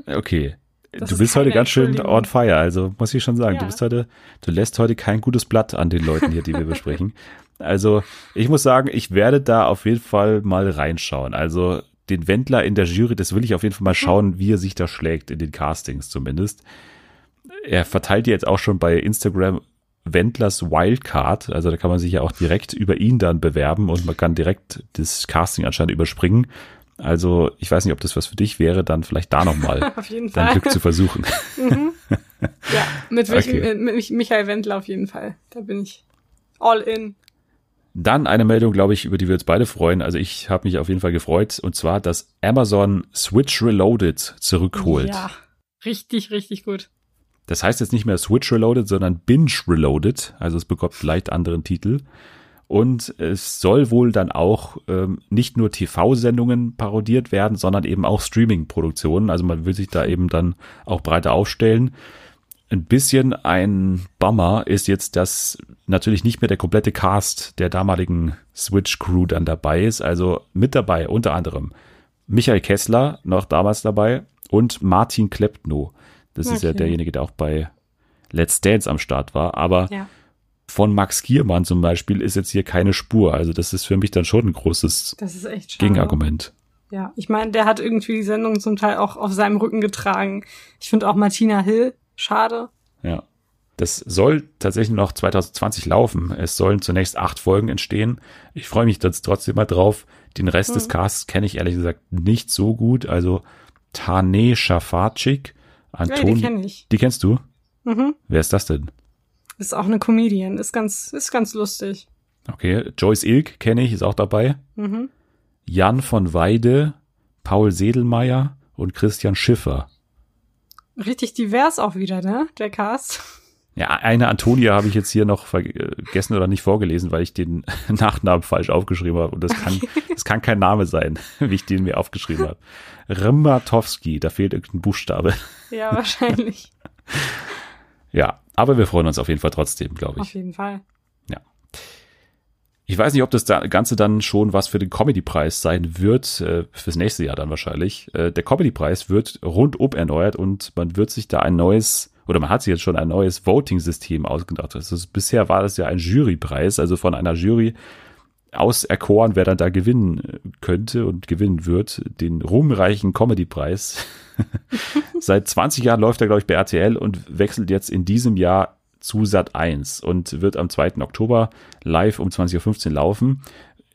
[0.07, 0.57] Okay.
[0.93, 3.63] Das du ist bist heute ganz schön on fire, also muss ich schon sagen, du
[3.63, 3.67] Ja.
[3.67, 4.07] bist heute,
[4.43, 7.15] du lässt heute kein gutes Blatt an den Leuten hier, die wir besprechen.
[7.59, 8.03] Also,
[8.35, 11.33] ich muss sagen, ich werde da auf jeden Fall mal reinschauen.
[11.33, 14.53] Also, den Wendler in der Jury, das will ich auf jeden Fall mal schauen, wie
[14.53, 16.65] er sich da schlägt, in den Castings zumindest.
[17.65, 19.61] Er verteilt jetzt auch schon bei Instagram
[20.05, 24.05] Wendlers Wildcard, also da kann man sich ja auch direkt über ihn dann bewerben und
[24.05, 26.49] man kann direkt das Casting anscheinend überspringen.
[26.99, 30.11] Also, ich weiß nicht, ob das was für dich wäre, dann vielleicht da nochmal Auf
[30.11, 30.61] jeden dein Fall.
[30.61, 31.25] Glück zu versuchen.
[32.73, 33.71] Ja, mit, welchem, Okay.
[33.71, 35.37] äh, mit Mich- Michael Wendler auf jeden Fall.
[35.51, 36.05] Da bin ich
[36.59, 37.15] all in.
[37.95, 40.03] Dann eine Meldung, glaube ich, über die wir uns beide freuen.
[40.03, 41.61] Also ich habe mich auf jeden Fall gefreut.
[41.61, 45.11] Und zwar, dass Amazon Switch Reloaded zurückholt.
[45.11, 45.31] Ja,
[45.85, 46.91] richtig, richtig gut.
[47.53, 50.33] Das heißt jetzt nicht mehr Switch Reloaded, sondern Binge Reloaded.
[50.39, 51.99] Also es bekommt leicht anderen Titel.
[52.67, 58.23] Und es soll wohl dann auch ähm, nicht nur TV-Sendungen parodiert werden, sondern eben auch
[58.23, 59.29] Streaming-Produktionen.
[59.29, 60.55] Also man will sich da eben dann
[60.87, 61.91] auch breiter aufstellen.
[62.71, 68.33] Ein bisschen ein Bummer ist jetzt, dass natürlich nicht mehr der komplette Cast der damaligen
[68.57, 70.01] Switch-Crew dann dabei ist.
[70.01, 71.73] Also mit dabei unter anderem
[72.27, 75.93] Michael Kessler, noch damals dabei, und Martin Kleptno.
[76.35, 76.79] Das ist ja Okay.
[76.79, 77.71] derjenige, der auch bei
[78.31, 79.57] Let's Dance am Start war.
[79.57, 80.09] Aber Ja.
[80.69, 83.35] von Max Giermann zum Beispiel ist jetzt hier keine Spur.
[83.35, 85.87] Also das ist für mich dann schon ein großes Das ist echt schade.
[85.87, 86.53] Gegenargument.
[86.91, 90.45] Ja, ich meine, der hat irgendwie die Sendung zum Teil auch auf seinem Rücken getragen.
[90.81, 92.69] Ich finde auch Martina Hill schade.
[93.03, 93.23] Ja.
[93.79, 96.31] Das soll tatsächlich noch 2020 laufen.
[96.31, 98.21] Es sollen zunächst acht Folgen entstehen.
[98.53, 100.07] Ich freue mich jetzt trotzdem mal drauf.
[100.37, 103.07] Den Rest des Casts kenne ich ehrlich gesagt nicht so gut.
[103.07, 103.43] Also
[103.95, 104.55] Tane
[105.93, 106.87] Shafarczyk, Ja, die Anton, kenne ich.
[106.91, 107.39] die kennst du?
[107.85, 108.15] Mhm.
[108.29, 108.91] Wer ist das denn?
[109.59, 110.59] Ist auch eine Comedian.
[110.59, 112.07] Ist ganz, ist ganz lustig.
[112.51, 114.57] Okay, Joyce Ilk kenne ich, ist auch dabei.
[114.77, 115.11] Mhm.
[115.65, 116.95] Jan von Weide,
[117.45, 119.89] Paul Sedelmeier und Christian Schiffer.
[120.97, 122.49] Richtig divers auch wieder, ne?
[122.59, 123.21] Der Cast.
[123.75, 127.65] Ja, eine Antonia habe ich jetzt hier noch vergessen oder nicht vorgelesen, weil ich den
[127.89, 129.35] Nachnamen falsch aufgeschrieben habe.
[129.35, 132.59] Und das kann, das kann kein Name sein, wie ich den mir aufgeschrieben habe.
[133.09, 135.33] Rimmatowski, da fehlt irgendein Buchstabe.
[135.71, 136.71] Ja, wahrscheinlich.
[138.13, 140.35] Ja, aber wir freuen uns auf jeden Fall trotzdem, glaube Auf ich.
[140.35, 140.81] jeden Fall.
[142.85, 146.41] Ich weiß nicht, ob das da- Ganze dann schon was für den Comedy-Preis sein wird,
[146.43, 148.13] äh, fürs nächste Jahr dann wahrscheinlich.
[148.13, 152.49] Äh, der Comedy-Preis wird rundum erneuert und man wird sich da ein neues, oder man
[152.49, 154.75] hat sich jetzt schon ein neues Voting-System ausgedacht.
[154.75, 157.75] Ist, bisher war das ja ein Jurypreis, also von einer Jury
[158.53, 164.07] auserkoren, wer dann da gewinnen äh, könnte und gewinnen wird, den ruhmreichen Comedy-Preis.
[165.21, 168.79] Seit 20 Jahren läuft er, glaube ich, bei RTL und wechselt jetzt in diesem Jahr
[169.01, 171.03] zu Sat 1 und wird am 2.
[171.03, 171.51] Oktober
[171.85, 173.43] live um 20.15 Uhr laufen.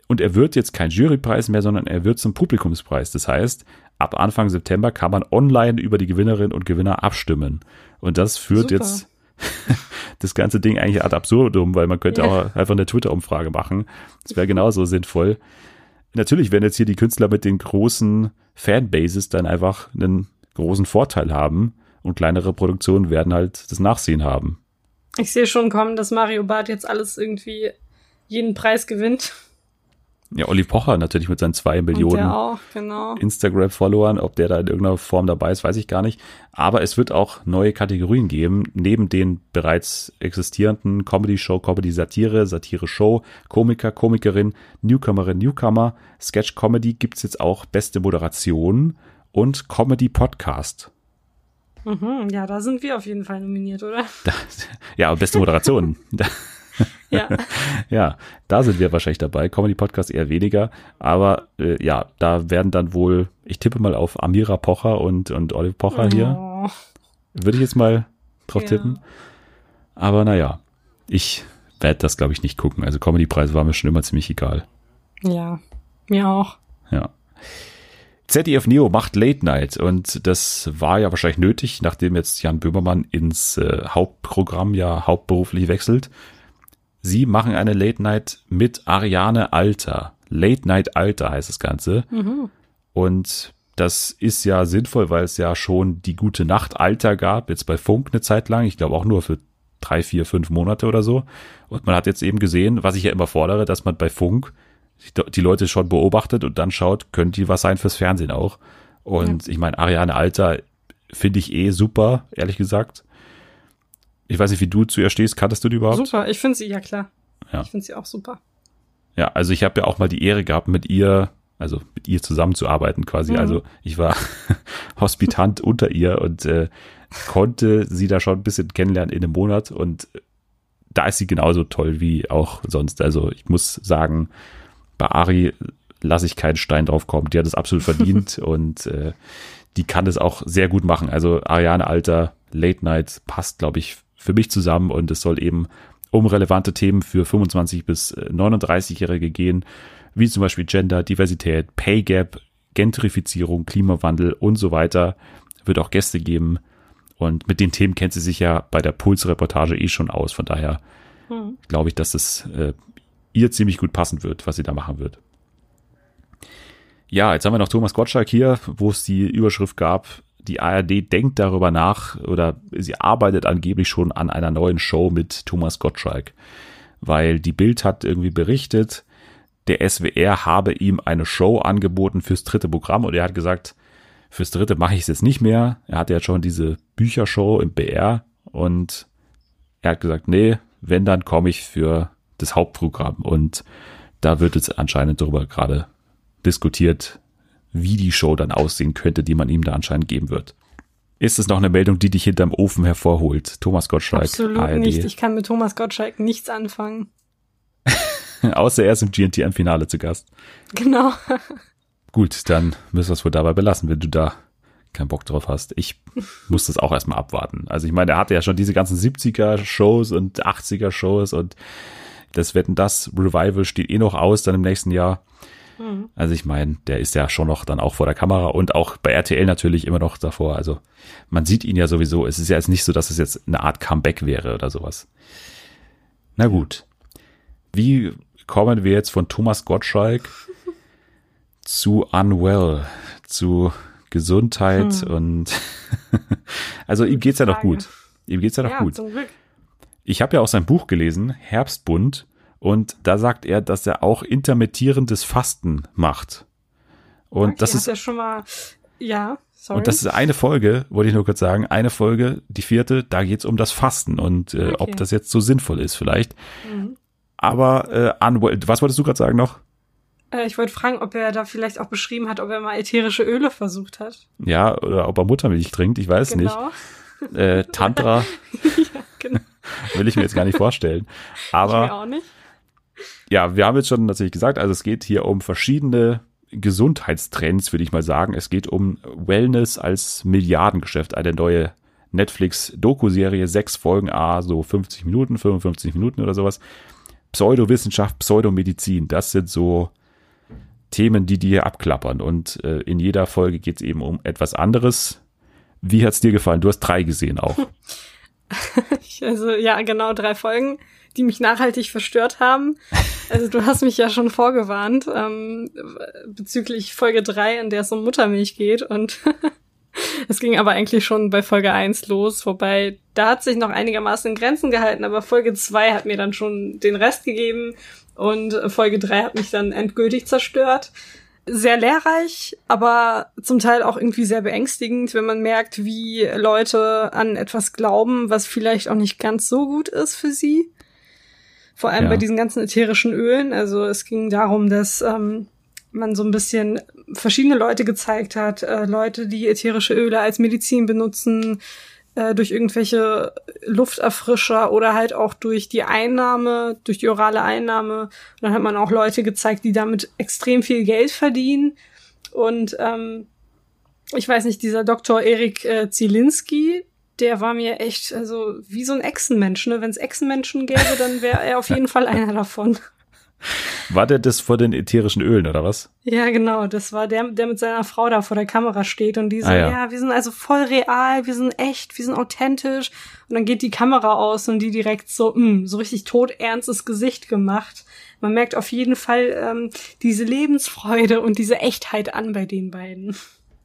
[0.07, 3.09] Und er wird jetzt kein Jurypreis mehr, sondern er wird zum Publikumspreis.
[3.09, 3.65] Das heißt,
[3.99, 7.61] ab Anfang September kann man online über die Gewinnerinnen und Gewinner abstimmen.
[7.99, 8.75] Und das führt Super.
[8.83, 9.07] jetzt
[10.19, 12.27] das ganze Ding eigentlich ad absurdum, weil man könnte Ja.
[12.27, 13.85] auch einfach eine Twitter-Umfrage machen.
[14.23, 15.37] Das wäre genauso sinnvoll.
[16.13, 21.31] Natürlich werden jetzt hier die Künstler mit den großen Fanbases dann einfach einen großen Vorteil
[21.31, 24.59] haben und kleinere Produktionen werden halt das Nachsehen haben.
[25.19, 27.71] Ich sehe schon kommen, dass Mario Barth jetzt alles irgendwie
[28.27, 29.33] jeden Preis gewinnt.
[30.32, 32.32] Ja, Olli Pocher natürlich mit seinen zwei Millionen
[32.73, 33.15] genau.
[33.15, 36.19] Instagram-Followern, ob der da in irgendeiner Form dabei ist, weiß ich gar nicht.
[36.51, 43.91] Aber es wird auch neue Kategorien geben, neben den bereits existierenden Comedy-Show, Comedy-Satire, Satire-Show, Komiker,
[43.91, 48.97] Komikerin, Newcomerin, Newcomer, Sketch-Comedy gibt's jetzt auch beste Moderation
[49.32, 50.91] und Comedy-Podcast.
[51.86, 54.03] Mhm, ja, da sind wir auf jeden Fall nominiert, oder?
[54.97, 55.95] Ja, und beste Moderation.
[57.09, 57.29] Ja.
[57.89, 59.49] ja, da sind wir wahrscheinlich dabei.
[59.49, 60.71] Comedy-Podcast eher weniger.
[60.99, 65.53] Aber äh, ja, da werden dann wohl, ich tippe mal auf Amira Pocher und, und
[65.53, 66.35] Olive Pocher hier.
[66.37, 66.69] Oh.
[67.33, 68.05] Würde ich jetzt mal
[68.47, 68.67] drauf Ja.
[68.69, 68.99] tippen.
[69.95, 70.59] Aber naja,
[71.07, 71.43] ich
[71.79, 72.83] werde das, glaube ich, nicht gucken.
[72.83, 74.65] Also Comedy-Preise waren mir schon immer ziemlich egal.
[75.23, 75.59] Ja,
[76.09, 76.57] mir auch.
[76.91, 77.09] Ja.
[78.27, 83.05] ZDF Neo macht Late Night und das war ja wahrscheinlich nötig, nachdem jetzt Jan Böhmermann
[83.11, 86.09] ins äh, Hauptprogramm ja hauptberuflich wechselt.
[87.07, 90.13] Sie machen eine Late Night mit Ariane Alter.
[90.29, 92.03] Late Night Alter heißt das Ganze.
[92.93, 97.65] Und das ist ja sinnvoll, weil es ja schon die gute Nacht Alter gab, jetzt
[97.65, 98.65] bei Funk eine Zeit lang.
[98.65, 99.37] Ich glaube auch nur für
[99.81, 101.23] drei, vier, fünf Monate oder so.
[101.69, 104.51] Und man hat jetzt eben gesehen, was ich ja immer fordere, dass man bei Funk
[105.35, 108.57] die- Leute schon beobachtet und dann schaut, könnte die was sein fürs Fernsehen auch.
[109.03, 110.57] Und ich meine, Ariane Alter
[111.13, 113.03] finde ich eh super, ehrlich gesagt.
[114.28, 115.38] Ich weiß nicht, wie du zu ihr stehst.
[115.38, 115.97] Kanntest du die überhaupt?
[115.97, 117.09] Super, ich finde sie, ja klar.
[117.51, 117.61] Ja.
[117.61, 118.41] Ich finde sie auch super.
[119.15, 122.21] Ja, also ich habe ja auch mal die Ehre gehabt, mit ihr, also mit ihr
[122.21, 123.34] zusammenzuarbeiten quasi.
[123.34, 123.39] Mhm.
[123.39, 124.15] Also ich war
[124.99, 126.69] Hospitant unter ihr und äh,
[127.28, 130.07] konnte sie da schon ein bisschen kennenlernen in einem Monat und
[130.89, 133.01] da ist sie genauso toll wie auch sonst.
[133.01, 134.30] Also ich muss sagen,
[134.97, 135.53] bei Ari
[136.01, 137.30] lasse ich keinen Stein drauf kommen.
[137.30, 139.13] Die hat es absolut verdient und äh,
[139.78, 141.09] die kann es auch sehr gut machen.
[141.09, 145.68] Also Ariane Alter, Late Night passt, glaube ich, für mich zusammen und es soll eben
[146.11, 149.63] um relevante Themen für 25 bis äh, 39-Jährige gehen,
[150.15, 152.41] wie zum Beispiel Gender, Diversität, Pay Gap,
[152.74, 155.15] Gentrifizierung, Klimawandel und so weiter.
[155.65, 156.59] Wird auch Gäste geben.
[157.18, 160.32] Und mit den Themen kennt sie sich ja bei der Puls-Reportage eh schon aus.
[160.32, 160.80] Von daher
[161.28, 161.57] Hm.
[161.68, 162.74] glaube ich, dass es äh,
[163.34, 165.20] ihr ziemlich gut passen wird, was sie da machen wird.
[167.09, 170.07] Ja, jetzt haben wir noch Thomas Gottschalk hier, wo es die Überschrift gab,
[170.47, 175.45] die ARD denkt darüber nach oder sie arbeitet angeblich schon an einer neuen Show mit
[175.45, 176.33] Thomas Gottschalk.
[176.99, 179.05] weil die Bild hat irgendwie berichtet,
[179.67, 183.75] der SWR habe ihm eine Show angeboten fürs dritte Programm und er hat gesagt,
[184.29, 185.79] fürs dritte mache ich es jetzt nicht mehr.
[185.87, 189.07] Er hatte ja schon diese Büchershow im BR und
[189.81, 193.17] er hat gesagt, nee, wenn, dann komme ich für das Hauptprogramm.
[193.17, 193.63] Und
[194.21, 195.87] da wird jetzt anscheinend darüber gerade
[196.45, 197.19] diskutiert,
[197.74, 200.55] wie die Show dann aussehen könnte, die man ihm da anscheinend geben wird.
[201.20, 203.59] Ist es noch eine Meldung, die dich hinterm Ofen hervorholt?
[203.59, 204.24] Thomas Gottschalk.
[204.24, 204.80] Absolut ARD.
[204.80, 205.03] nicht.
[205.03, 207.09] Ich kann mit Thomas Gottschalk nichts anfangen.
[208.41, 210.28] Außer er ist im GNT im Finale zu Gast.
[210.76, 211.11] Genau.
[212.11, 214.34] Gut, dann müssen wir es wohl dabei belassen, wenn du da
[214.93, 215.74] keinen Bock drauf hast.
[215.76, 215.99] Ich
[216.49, 217.65] muss das auch erstmal abwarten.
[217.68, 221.55] Also ich meine, er hatte ja schon diese ganzen 70er-Shows und 80er-Shows und
[222.32, 225.24] das Wetten das Revival steht eh noch aus dann im nächsten Jahr.
[226.15, 228.97] Also ich meine, der ist ja schon noch dann auch vor der Kamera und auch
[228.97, 230.55] bei RTL natürlich immer noch davor.
[230.55, 230.80] Also
[231.30, 232.25] man sieht ihn ja sowieso.
[232.25, 235.07] Es ist ja jetzt nicht so, dass es jetzt eine Art Comeback wäre oder sowas.
[236.36, 236.86] Na gut.
[237.73, 238.13] Wie
[238.47, 240.30] kommen wir jetzt von Thomas Gottschalk
[241.61, 242.86] zu Unwell,
[243.23, 243.71] zu
[244.09, 245.51] Gesundheit und
[246.88, 247.89] also ihm geht's ja noch gut.
[248.25, 248.99] Ihm geht's ja noch ja, gut.
[250.03, 252.25] Ich habe ja auch sein Buch gelesen, Herbstbund,
[252.59, 256.45] und da sagt er, dass er auch intermittierendes Fasten macht.
[257.29, 258.43] Und Okay, das ist ja schon mal.
[258.99, 259.77] Ja, sorry.
[259.79, 263.23] und das ist eine Folge, wollte ich nur kurz sagen, eine Folge, die vierte, da
[263.23, 264.75] geht's um das Fasten und äh, Okay.
[264.79, 266.33] ob das jetzt so sinnvoll ist vielleicht.
[267.37, 269.59] Aber äh, Unwell, was wolltest du gerade sagen noch?
[270.31, 273.23] äh, ich wollte fragen, ob er da vielleicht auch beschrieben hat, ob er mal ätherische
[273.23, 274.27] Öle versucht hat.
[274.43, 276.69] Ja, oder ob er Muttermilch trinkt, ich weiß Genau.
[277.21, 277.35] nicht.
[277.37, 278.23] Äh, Tantra
[279.19, 279.39] genau.
[279.95, 281.07] will ich mir jetzt gar nicht vorstellen.
[281.47, 282.23] Ich mir Aber auch nicht.
[283.30, 286.21] Ja, wir haben jetzt schon natürlich gesagt, also es geht hier um verschiedene
[286.51, 288.34] Gesundheitstrends, würde ich mal sagen.
[288.34, 291.71] Es geht um Wellness als Milliardengeschäft, eine neue
[292.11, 296.59] Netflix-Doku-Serie, sechs Folgen, A, so 50 Minuten, 55 Minuten oder sowas.
[297.34, 299.89] Pseudowissenschaft, Pseudomedizin, das sind so
[300.89, 302.21] Themen, die die hier abklappern.
[302.21, 305.21] Und äh, in jeder Folge geht es eben um etwas anderes.
[305.82, 306.61] Wie hat's dir gefallen?
[306.61, 307.57] Du hast drei gesehen auch.
[309.19, 310.78] Also ja, genau drei Folgen,
[311.18, 312.78] die mich nachhaltig verstört haben.
[313.30, 315.70] Also du hast mich ja schon vorgewarnt ähm,
[316.28, 319.20] bezüglich Folge drei, in der es um Muttermilch geht und
[320.28, 324.30] es ging aber eigentlich schon bei Folge eins los, wobei da hat sich noch einigermaßen
[324.30, 327.76] in Grenzen gehalten, aber Folge zwei hat mir dann schon den Rest gegeben
[328.15, 330.91] und Folge drei hat mich dann endgültig zerstört.
[331.49, 337.38] Sehr lehrreich, aber zum Teil auch irgendwie sehr beängstigend, wenn man merkt, wie Leute an
[337.38, 340.70] etwas glauben, was vielleicht auch nicht ganz so gut ist für sie.
[341.78, 342.09] Vor allem Ja.
[342.09, 343.53] bei diesen ganzen ätherischen Ölen.
[343.53, 345.45] Also es ging darum, dass ähm,
[345.91, 346.82] man so ein bisschen
[347.13, 351.61] verschiedene Leute gezeigt hat, äh, Leute, die ätherische Öle als Medizin benutzen,
[352.15, 353.32] äh, durch irgendwelche
[353.63, 358.01] Lufterfrischer oder halt auch durch die Einnahme, durch die orale Einnahme.
[358.01, 358.11] Und
[358.41, 361.78] dann hat man auch Leute gezeigt, die damit extrem viel Geld verdienen.
[362.32, 363.28] Und ähm,
[364.15, 365.21] ich weiß nicht, dieser Dr.
[365.21, 366.86] Erik äh, Zielinski,
[367.20, 369.68] der war mir echt, also wie so ein Echsenmensch.
[369.68, 369.82] Ne?
[369.82, 372.78] Wenn es Echsenmenschen gäbe, dann wäre er auf jeden Fall einer davon.
[373.89, 375.91] War der das vor den ätherischen Ölen oder was?
[376.03, 376.65] Ja, genau.
[376.65, 379.47] Das war der, der mit seiner Frau da vor der Kamera steht und die so,
[379.47, 379.70] Ah, ja.
[379.70, 379.91] ja.
[379.91, 382.89] wir sind also voll real, wir sind echt, wir sind authentisch.
[383.30, 387.30] Und dann geht die Kamera aus und die direkt so, mh, so richtig todernstes Gesicht
[387.30, 387.86] gemacht.
[388.22, 389.70] Man merkt auf jeden Fall ähm,
[390.01, 393.15] diese Lebensfreude und diese Echtheit an bei den beiden.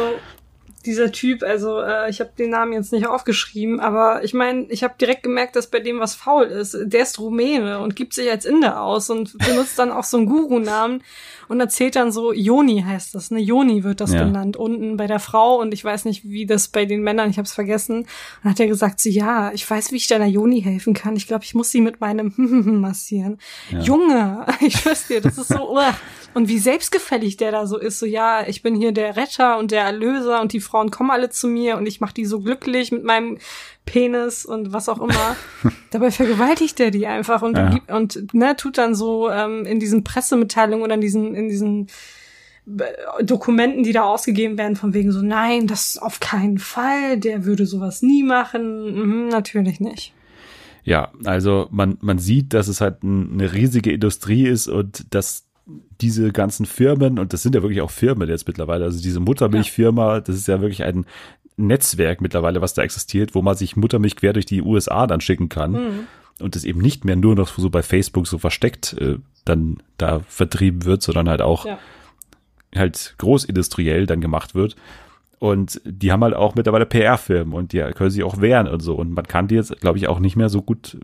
[0.85, 4.83] dieser Typ, also äh, ich habe den Namen jetzt nicht aufgeschrieben, aber ich meine, ich
[4.83, 6.77] habe direkt gemerkt, dass bei dem was faul ist.
[6.81, 10.25] Der ist Rumäne und gibt sich als Inder aus und benutzt dann auch so einen
[10.27, 11.03] Guru-Namen
[11.47, 13.39] und erzählt dann so, Joni heißt das, ne?
[13.39, 14.23] Joni wird das Ja.
[14.23, 17.37] genannt, unten bei der Frau und ich weiß nicht, wie das bei den Männern, ich
[17.37, 18.07] habe es vergessen.
[18.43, 21.15] Und hat er gesagt, so, ja, ich weiß, wie ich deiner Joni helfen kann.
[21.15, 22.33] Ich glaube, ich muss sie mit meinem
[22.81, 23.37] massieren.
[23.81, 25.93] Junge, ich schwör's dir, das ist so, uah.
[26.35, 29.71] Und wie selbstgefällig der da so ist, so, ja, ich bin hier der Retter und
[29.71, 32.91] der Erlöser und die Frauen kommen alle zu mir und ich mache die so glücklich
[32.91, 33.39] mit meinem
[33.85, 35.35] Penis und was auch immer.
[35.91, 37.79] Dabei vergewaltigt er die einfach und, Ja.
[37.87, 41.87] und ne, tut dann so ähm, in diesen Pressemitteilungen oder in diesen, in diesen
[42.67, 47.45] äh, Dokumenten, die da ausgegeben werden, von wegen so, nein, das auf keinen Fall, der
[47.45, 49.23] würde sowas nie machen.
[49.23, 50.13] Mhm, natürlich nicht.
[50.83, 55.44] Ja, also man, man sieht, dass es halt ein, eine riesige Industrie ist und dass
[56.01, 60.19] diese ganzen Firmen, und das sind ja wirklich auch Firmen jetzt mittlerweile, also diese Muttermilchfirma,
[60.21, 61.05] das ist ja wirklich ein
[61.57, 65.49] Netzwerk mittlerweile, was da existiert, wo man sich Muttermilch quer durch die USA dann schicken
[65.49, 66.07] kann
[66.39, 70.19] und das eben nicht mehr nur noch so bei Facebook so versteckt äh, dann da
[70.27, 71.79] vertrieben wird, sondern halt auch Ja.
[72.75, 74.75] halt großindustriell dann gemacht wird.
[75.39, 78.95] Und die haben halt auch mittlerweile PR-Firmen und die können sich auch wehren und so.
[78.95, 80.97] Und man kann die jetzt, glaube ich, auch nicht mehr so gut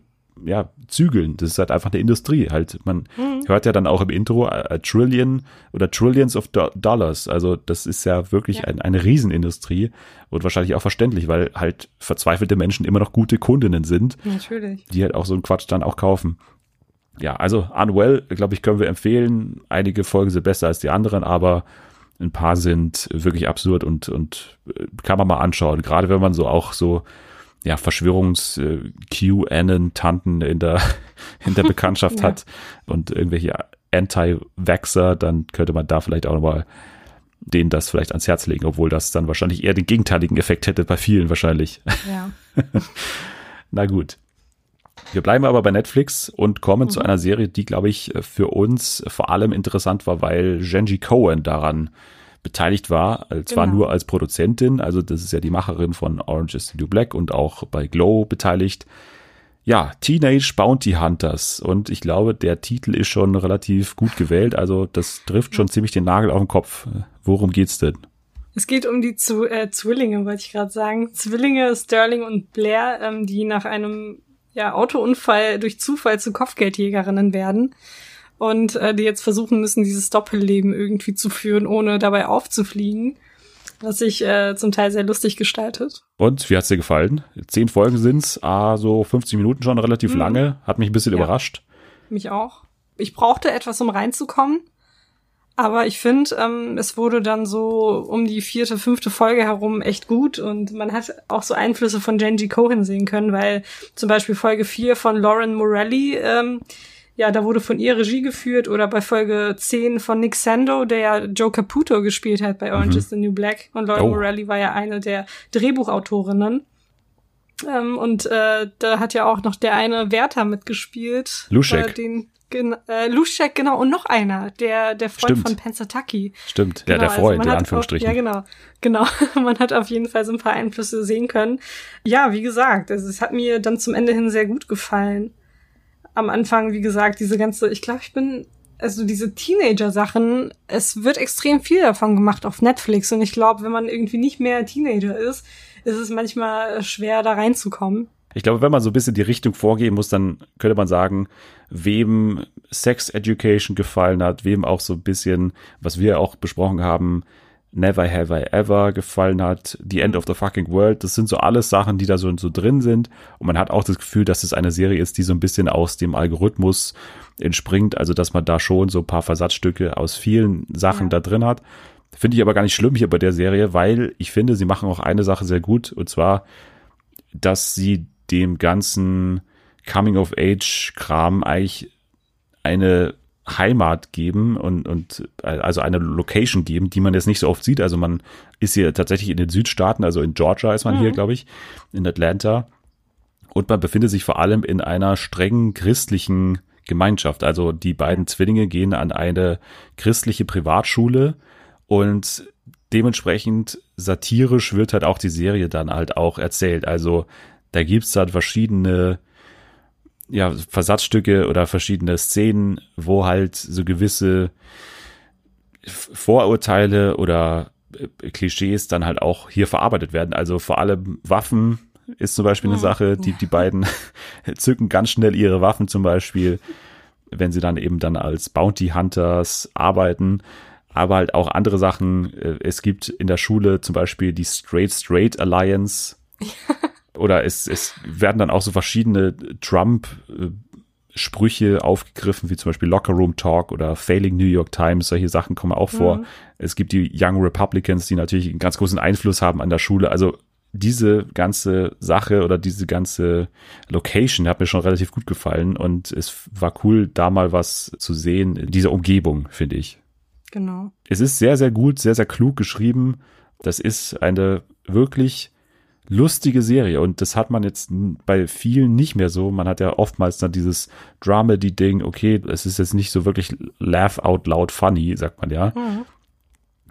[0.44, 1.36] ja, zügeln.
[1.36, 2.48] Das ist halt einfach eine Industrie.
[2.50, 3.04] Halt, man
[3.46, 7.28] hört ja dann auch im Intro a, a Trillion oder Trillions of Do Dollars.
[7.28, 8.64] Also das ist ja wirklich Ja.
[8.64, 9.90] Ein, eine Riesenindustrie
[10.30, 14.84] und wahrscheinlich auch verständlich, weil halt verzweifelte Menschen immer noch gute Kundinnen sind Natürlich.
[14.86, 16.38] die halt auch so einen Quatsch dann auch kaufen.
[17.20, 19.60] Ja, also Unwell, glaube ich, können wir empfehlen.
[19.68, 21.64] Einige Folgen sind besser als die anderen, aber
[22.18, 25.82] ein paar sind wirklich absurd und, und äh, kann man mal anschauen.
[25.82, 27.02] Gerade wenn man so auch so,
[27.64, 30.80] ja, Verschwörungs-QAnon-Tanten in der,
[31.46, 32.26] in der Bekanntschaft Ja.
[32.28, 32.44] hat
[32.86, 33.54] und irgendwelche
[33.92, 36.66] Anti-Vaxxer, dann könnte man da vielleicht auch nochmal
[37.40, 40.84] denen das vielleicht ans Herz legen, obwohl das dann wahrscheinlich eher den gegenteiligen Effekt hätte
[40.84, 41.82] bei vielen wahrscheinlich.
[42.08, 42.30] Ja.
[43.72, 44.18] Na gut.
[45.12, 47.06] Wir bleiben aber bei Netflix und kommen zu Mhm.
[47.06, 51.90] einer Serie, die, glaube ich, für uns vor allem interessant war, weil Genji Cohen daran
[52.42, 53.78] beteiligt war, zwar Genau.
[53.78, 57.14] nur als Produzentin, also das ist ja die Macherin von Orange is the New Black
[57.14, 58.86] und auch bei Glow beteiligt.
[59.64, 64.86] Ja, Teenage Bounty Hunters und ich glaube, der Titel ist schon relativ gut gewählt, also
[64.86, 66.88] das trifft schon ziemlich den Nagel auf den Kopf.
[67.22, 67.96] Worum geht's denn?
[68.54, 71.14] Es geht um die Zu äh, Zwillinge, wollte ich gerade sagen.
[71.14, 74.18] Zwillinge Sterling und Blair, ähm, die nach einem
[74.52, 77.74] ja, Autounfall durch Zufall zu Kopfgeldjägerinnen werden
[78.42, 83.16] und äh, die jetzt versuchen müssen, dieses Doppelleben irgendwie zu führen, ohne dabei aufzufliegen,
[83.80, 86.02] was sich äh, zum Teil sehr lustig gestaltet.
[86.16, 87.22] Und wie hat's dir gefallen?
[87.46, 91.18] Zehn Folgen sind's, ah, so 50 Minuten schon relativ lange, hat mich ein bisschen Mhm.
[91.18, 91.24] Ja.
[91.24, 91.62] überrascht.
[92.10, 92.64] Mich auch.
[92.96, 94.60] Ich brauchte etwas, um reinzukommen.
[95.54, 100.08] Aber ich finde, ähm, es wurde dann so um die vierte, fünfte Folge herum echt
[100.08, 103.62] gut und man hat auch so Einflüsse von Genji Cohen sehen können, weil
[103.94, 106.60] zum Beispiel Folge 4 von Lauren Morelli, ähm,
[107.16, 110.98] ja, da wurde von ihr Regie geführt oder bei Folge 10 von Nick Sando, der
[110.98, 114.08] ja Joe Caputo gespielt hat bei Orange is the New Black und Lauren Oh.
[114.08, 116.64] Morelli war ja eine der Drehbuchautorinnen.
[117.68, 121.46] Ähm, und äh, da hat ja auch noch der eine Wärter mitgespielt.
[121.50, 121.90] Luschek.
[121.90, 123.78] Äh, den, gen, äh, Luschek, genau.
[123.78, 125.48] Und noch einer, der, der Freund Stimmt.
[125.48, 126.32] von Pensataki.
[126.46, 128.08] Stimmt, ja, Genau, der also Freund, man in Anführungsstrichen.
[128.08, 128.44] Auch, ja, genau.
[128.80, 129.06] Genau.
[129.40, 131.60] Man hat auf jeden Fall so ein paar Einflüsse sehen können.
[132.04, 135.32] Ja, wie gesagt, also es hat mir dann zum Ende hin sehr gut gefallen.
[136.14, 138.46] Am Anfang, wie gesagt, diese ganze, ich glaube, ich bin,
[138.78, 143.72] also diese Teenager-Sachen, es wird extrem viel davon gemacht auf Netflix und ich glaube, wenn
[143.72, 145.46] man irgendwie nicht mehr Teenager ist,
[145.84, 148.08] ist es manchmal schwer, da reinzukommen.
[148.34, 151.28] Ich glaube, wenn man so ein bisschen die Richtung vorgehen muss, dann könnte man sagen,
[151.68, 157.24] wem Sex Education gefallen hat, wem auch so ein bisschen, was wir auch besprochen haben,
[157.74, 161.02] Never Have I Ever gefallen hat, The End of the Fucking World.
[161.02, 163.08] Das sind so alles Sachen, die da so, so drin sind.
[163.38, 165.68] Und man hat auch das Gefühl, dass es eine Serie ist, die so ein bisschen
[165.68, 166.92] aus dem Algorithmus
[167.40, 167.96] entspringt.
[167.96, 171.10] Also, dass man da schon so ein paar Versatzstücke aus vielen Sachen Ja.
[171.10, 171.62] da drin hat.
[172.14, 174.88] Finde ich aber gar nicht schlimm hier bei der Serie, weil ich finde, sie machen
[174.88, 175.92] auch eine Sache sehr gut.
[175.92, 176.44] Und zwar,
[177.32, 179.40] dass sie dem ganzen
[179.90, 181.90] Coming-of-Age-Kram eigentlich
[182.62, 183.14] eine
[183.48, 187.80] Heimat geben und, und also eine Location geben, die man jetzt nicht so oft sieht.
[187.80, 188.22] Also man
[188.60, 191.46] ist hier tatsächlich in den Südstaaten, also in Georgia ist man hier, glaube ich,
[191.92, 192.68] in Atlanta.
[193.52, 197.44] Und man befindet sich vor allem in einer strengen christlichen Gemeinschaft.
[197.44, 199.58] Also die beiden Zwillinge gehen an eine
[199.96, 201.34] christliche Privatschule
[201.86, 202.44] und
[202.92, 206.86] dementsprechend satirisch wird halt auch die Serie dann halt auch erzählt.
[206.86, 207.26] Also
[207.72, 209.18] da gibt's dann verschiedene
[210.28, 214.50] ja, Versatzstücke oder verschiedene Szenen, wo halt so gewisse
[215.86, 220.32] Vorurteile oder äh, Klischees dann halt auch hier verarbeitet werden.
[220.32, 221.78] Also vor allem Waffen
[222.18, 223.86] ist zum Beispiel eine Sache, die, die beiden
[224.56, 226.60] zücken ganz schnell ihre Waffen zum Beispiel,
[227.30, 230.40] wenn sie dann eben dann als Bounty Hunters arbeiten.
[230.94, 232.34] Aber halt auch andere Sachen.
[232.38, 236.16] Äh, Es gibt in der Schule zum Beispiel die Straight Straight Alliance.
[237.16, 243.36] Oder es, es werden dann auch so verschiedene Trump-Sprüche aufgegriffen, wie zum Beispiel Locker Room
[243.36, 245.08] Talk oder Failing New York Times.
[245.08, 246.24] Solche Sachen kommen auch vor.
[246.58, 250.10] Es gibt die Young Republicans, die natürlich einen ganz großen Einfluss haben an der Schule.
[250.10, 250.38] Also
[250.72, 253.48] diese ganze Sache oder diese ganze
[253.90, 258.14] Location hat mir schon relativ gut gefallen und es war cool, da mal was zu
[258.14, 259.98] sehen in dieser Umgebung, finde ich.
[260.50, 260.92] Genau.
[261.08, 263.18] Es ist sehr, sehr gut, sehr, sehr klug geschrieben.
[263.60, 265.51] Das ist eine wirklich
[266.12, 267.90] lustige Serie und das hat man jetzt
[268.26, 269.50] bei vielen nicht mehr so.
[269.50, 270.88] Man hat ja oftmals dann dieses
[271.20, 275.72] Dramedy-Ding, okay, es ist jetzt nicht so wirklich laugh out loud funny, sagt man ja.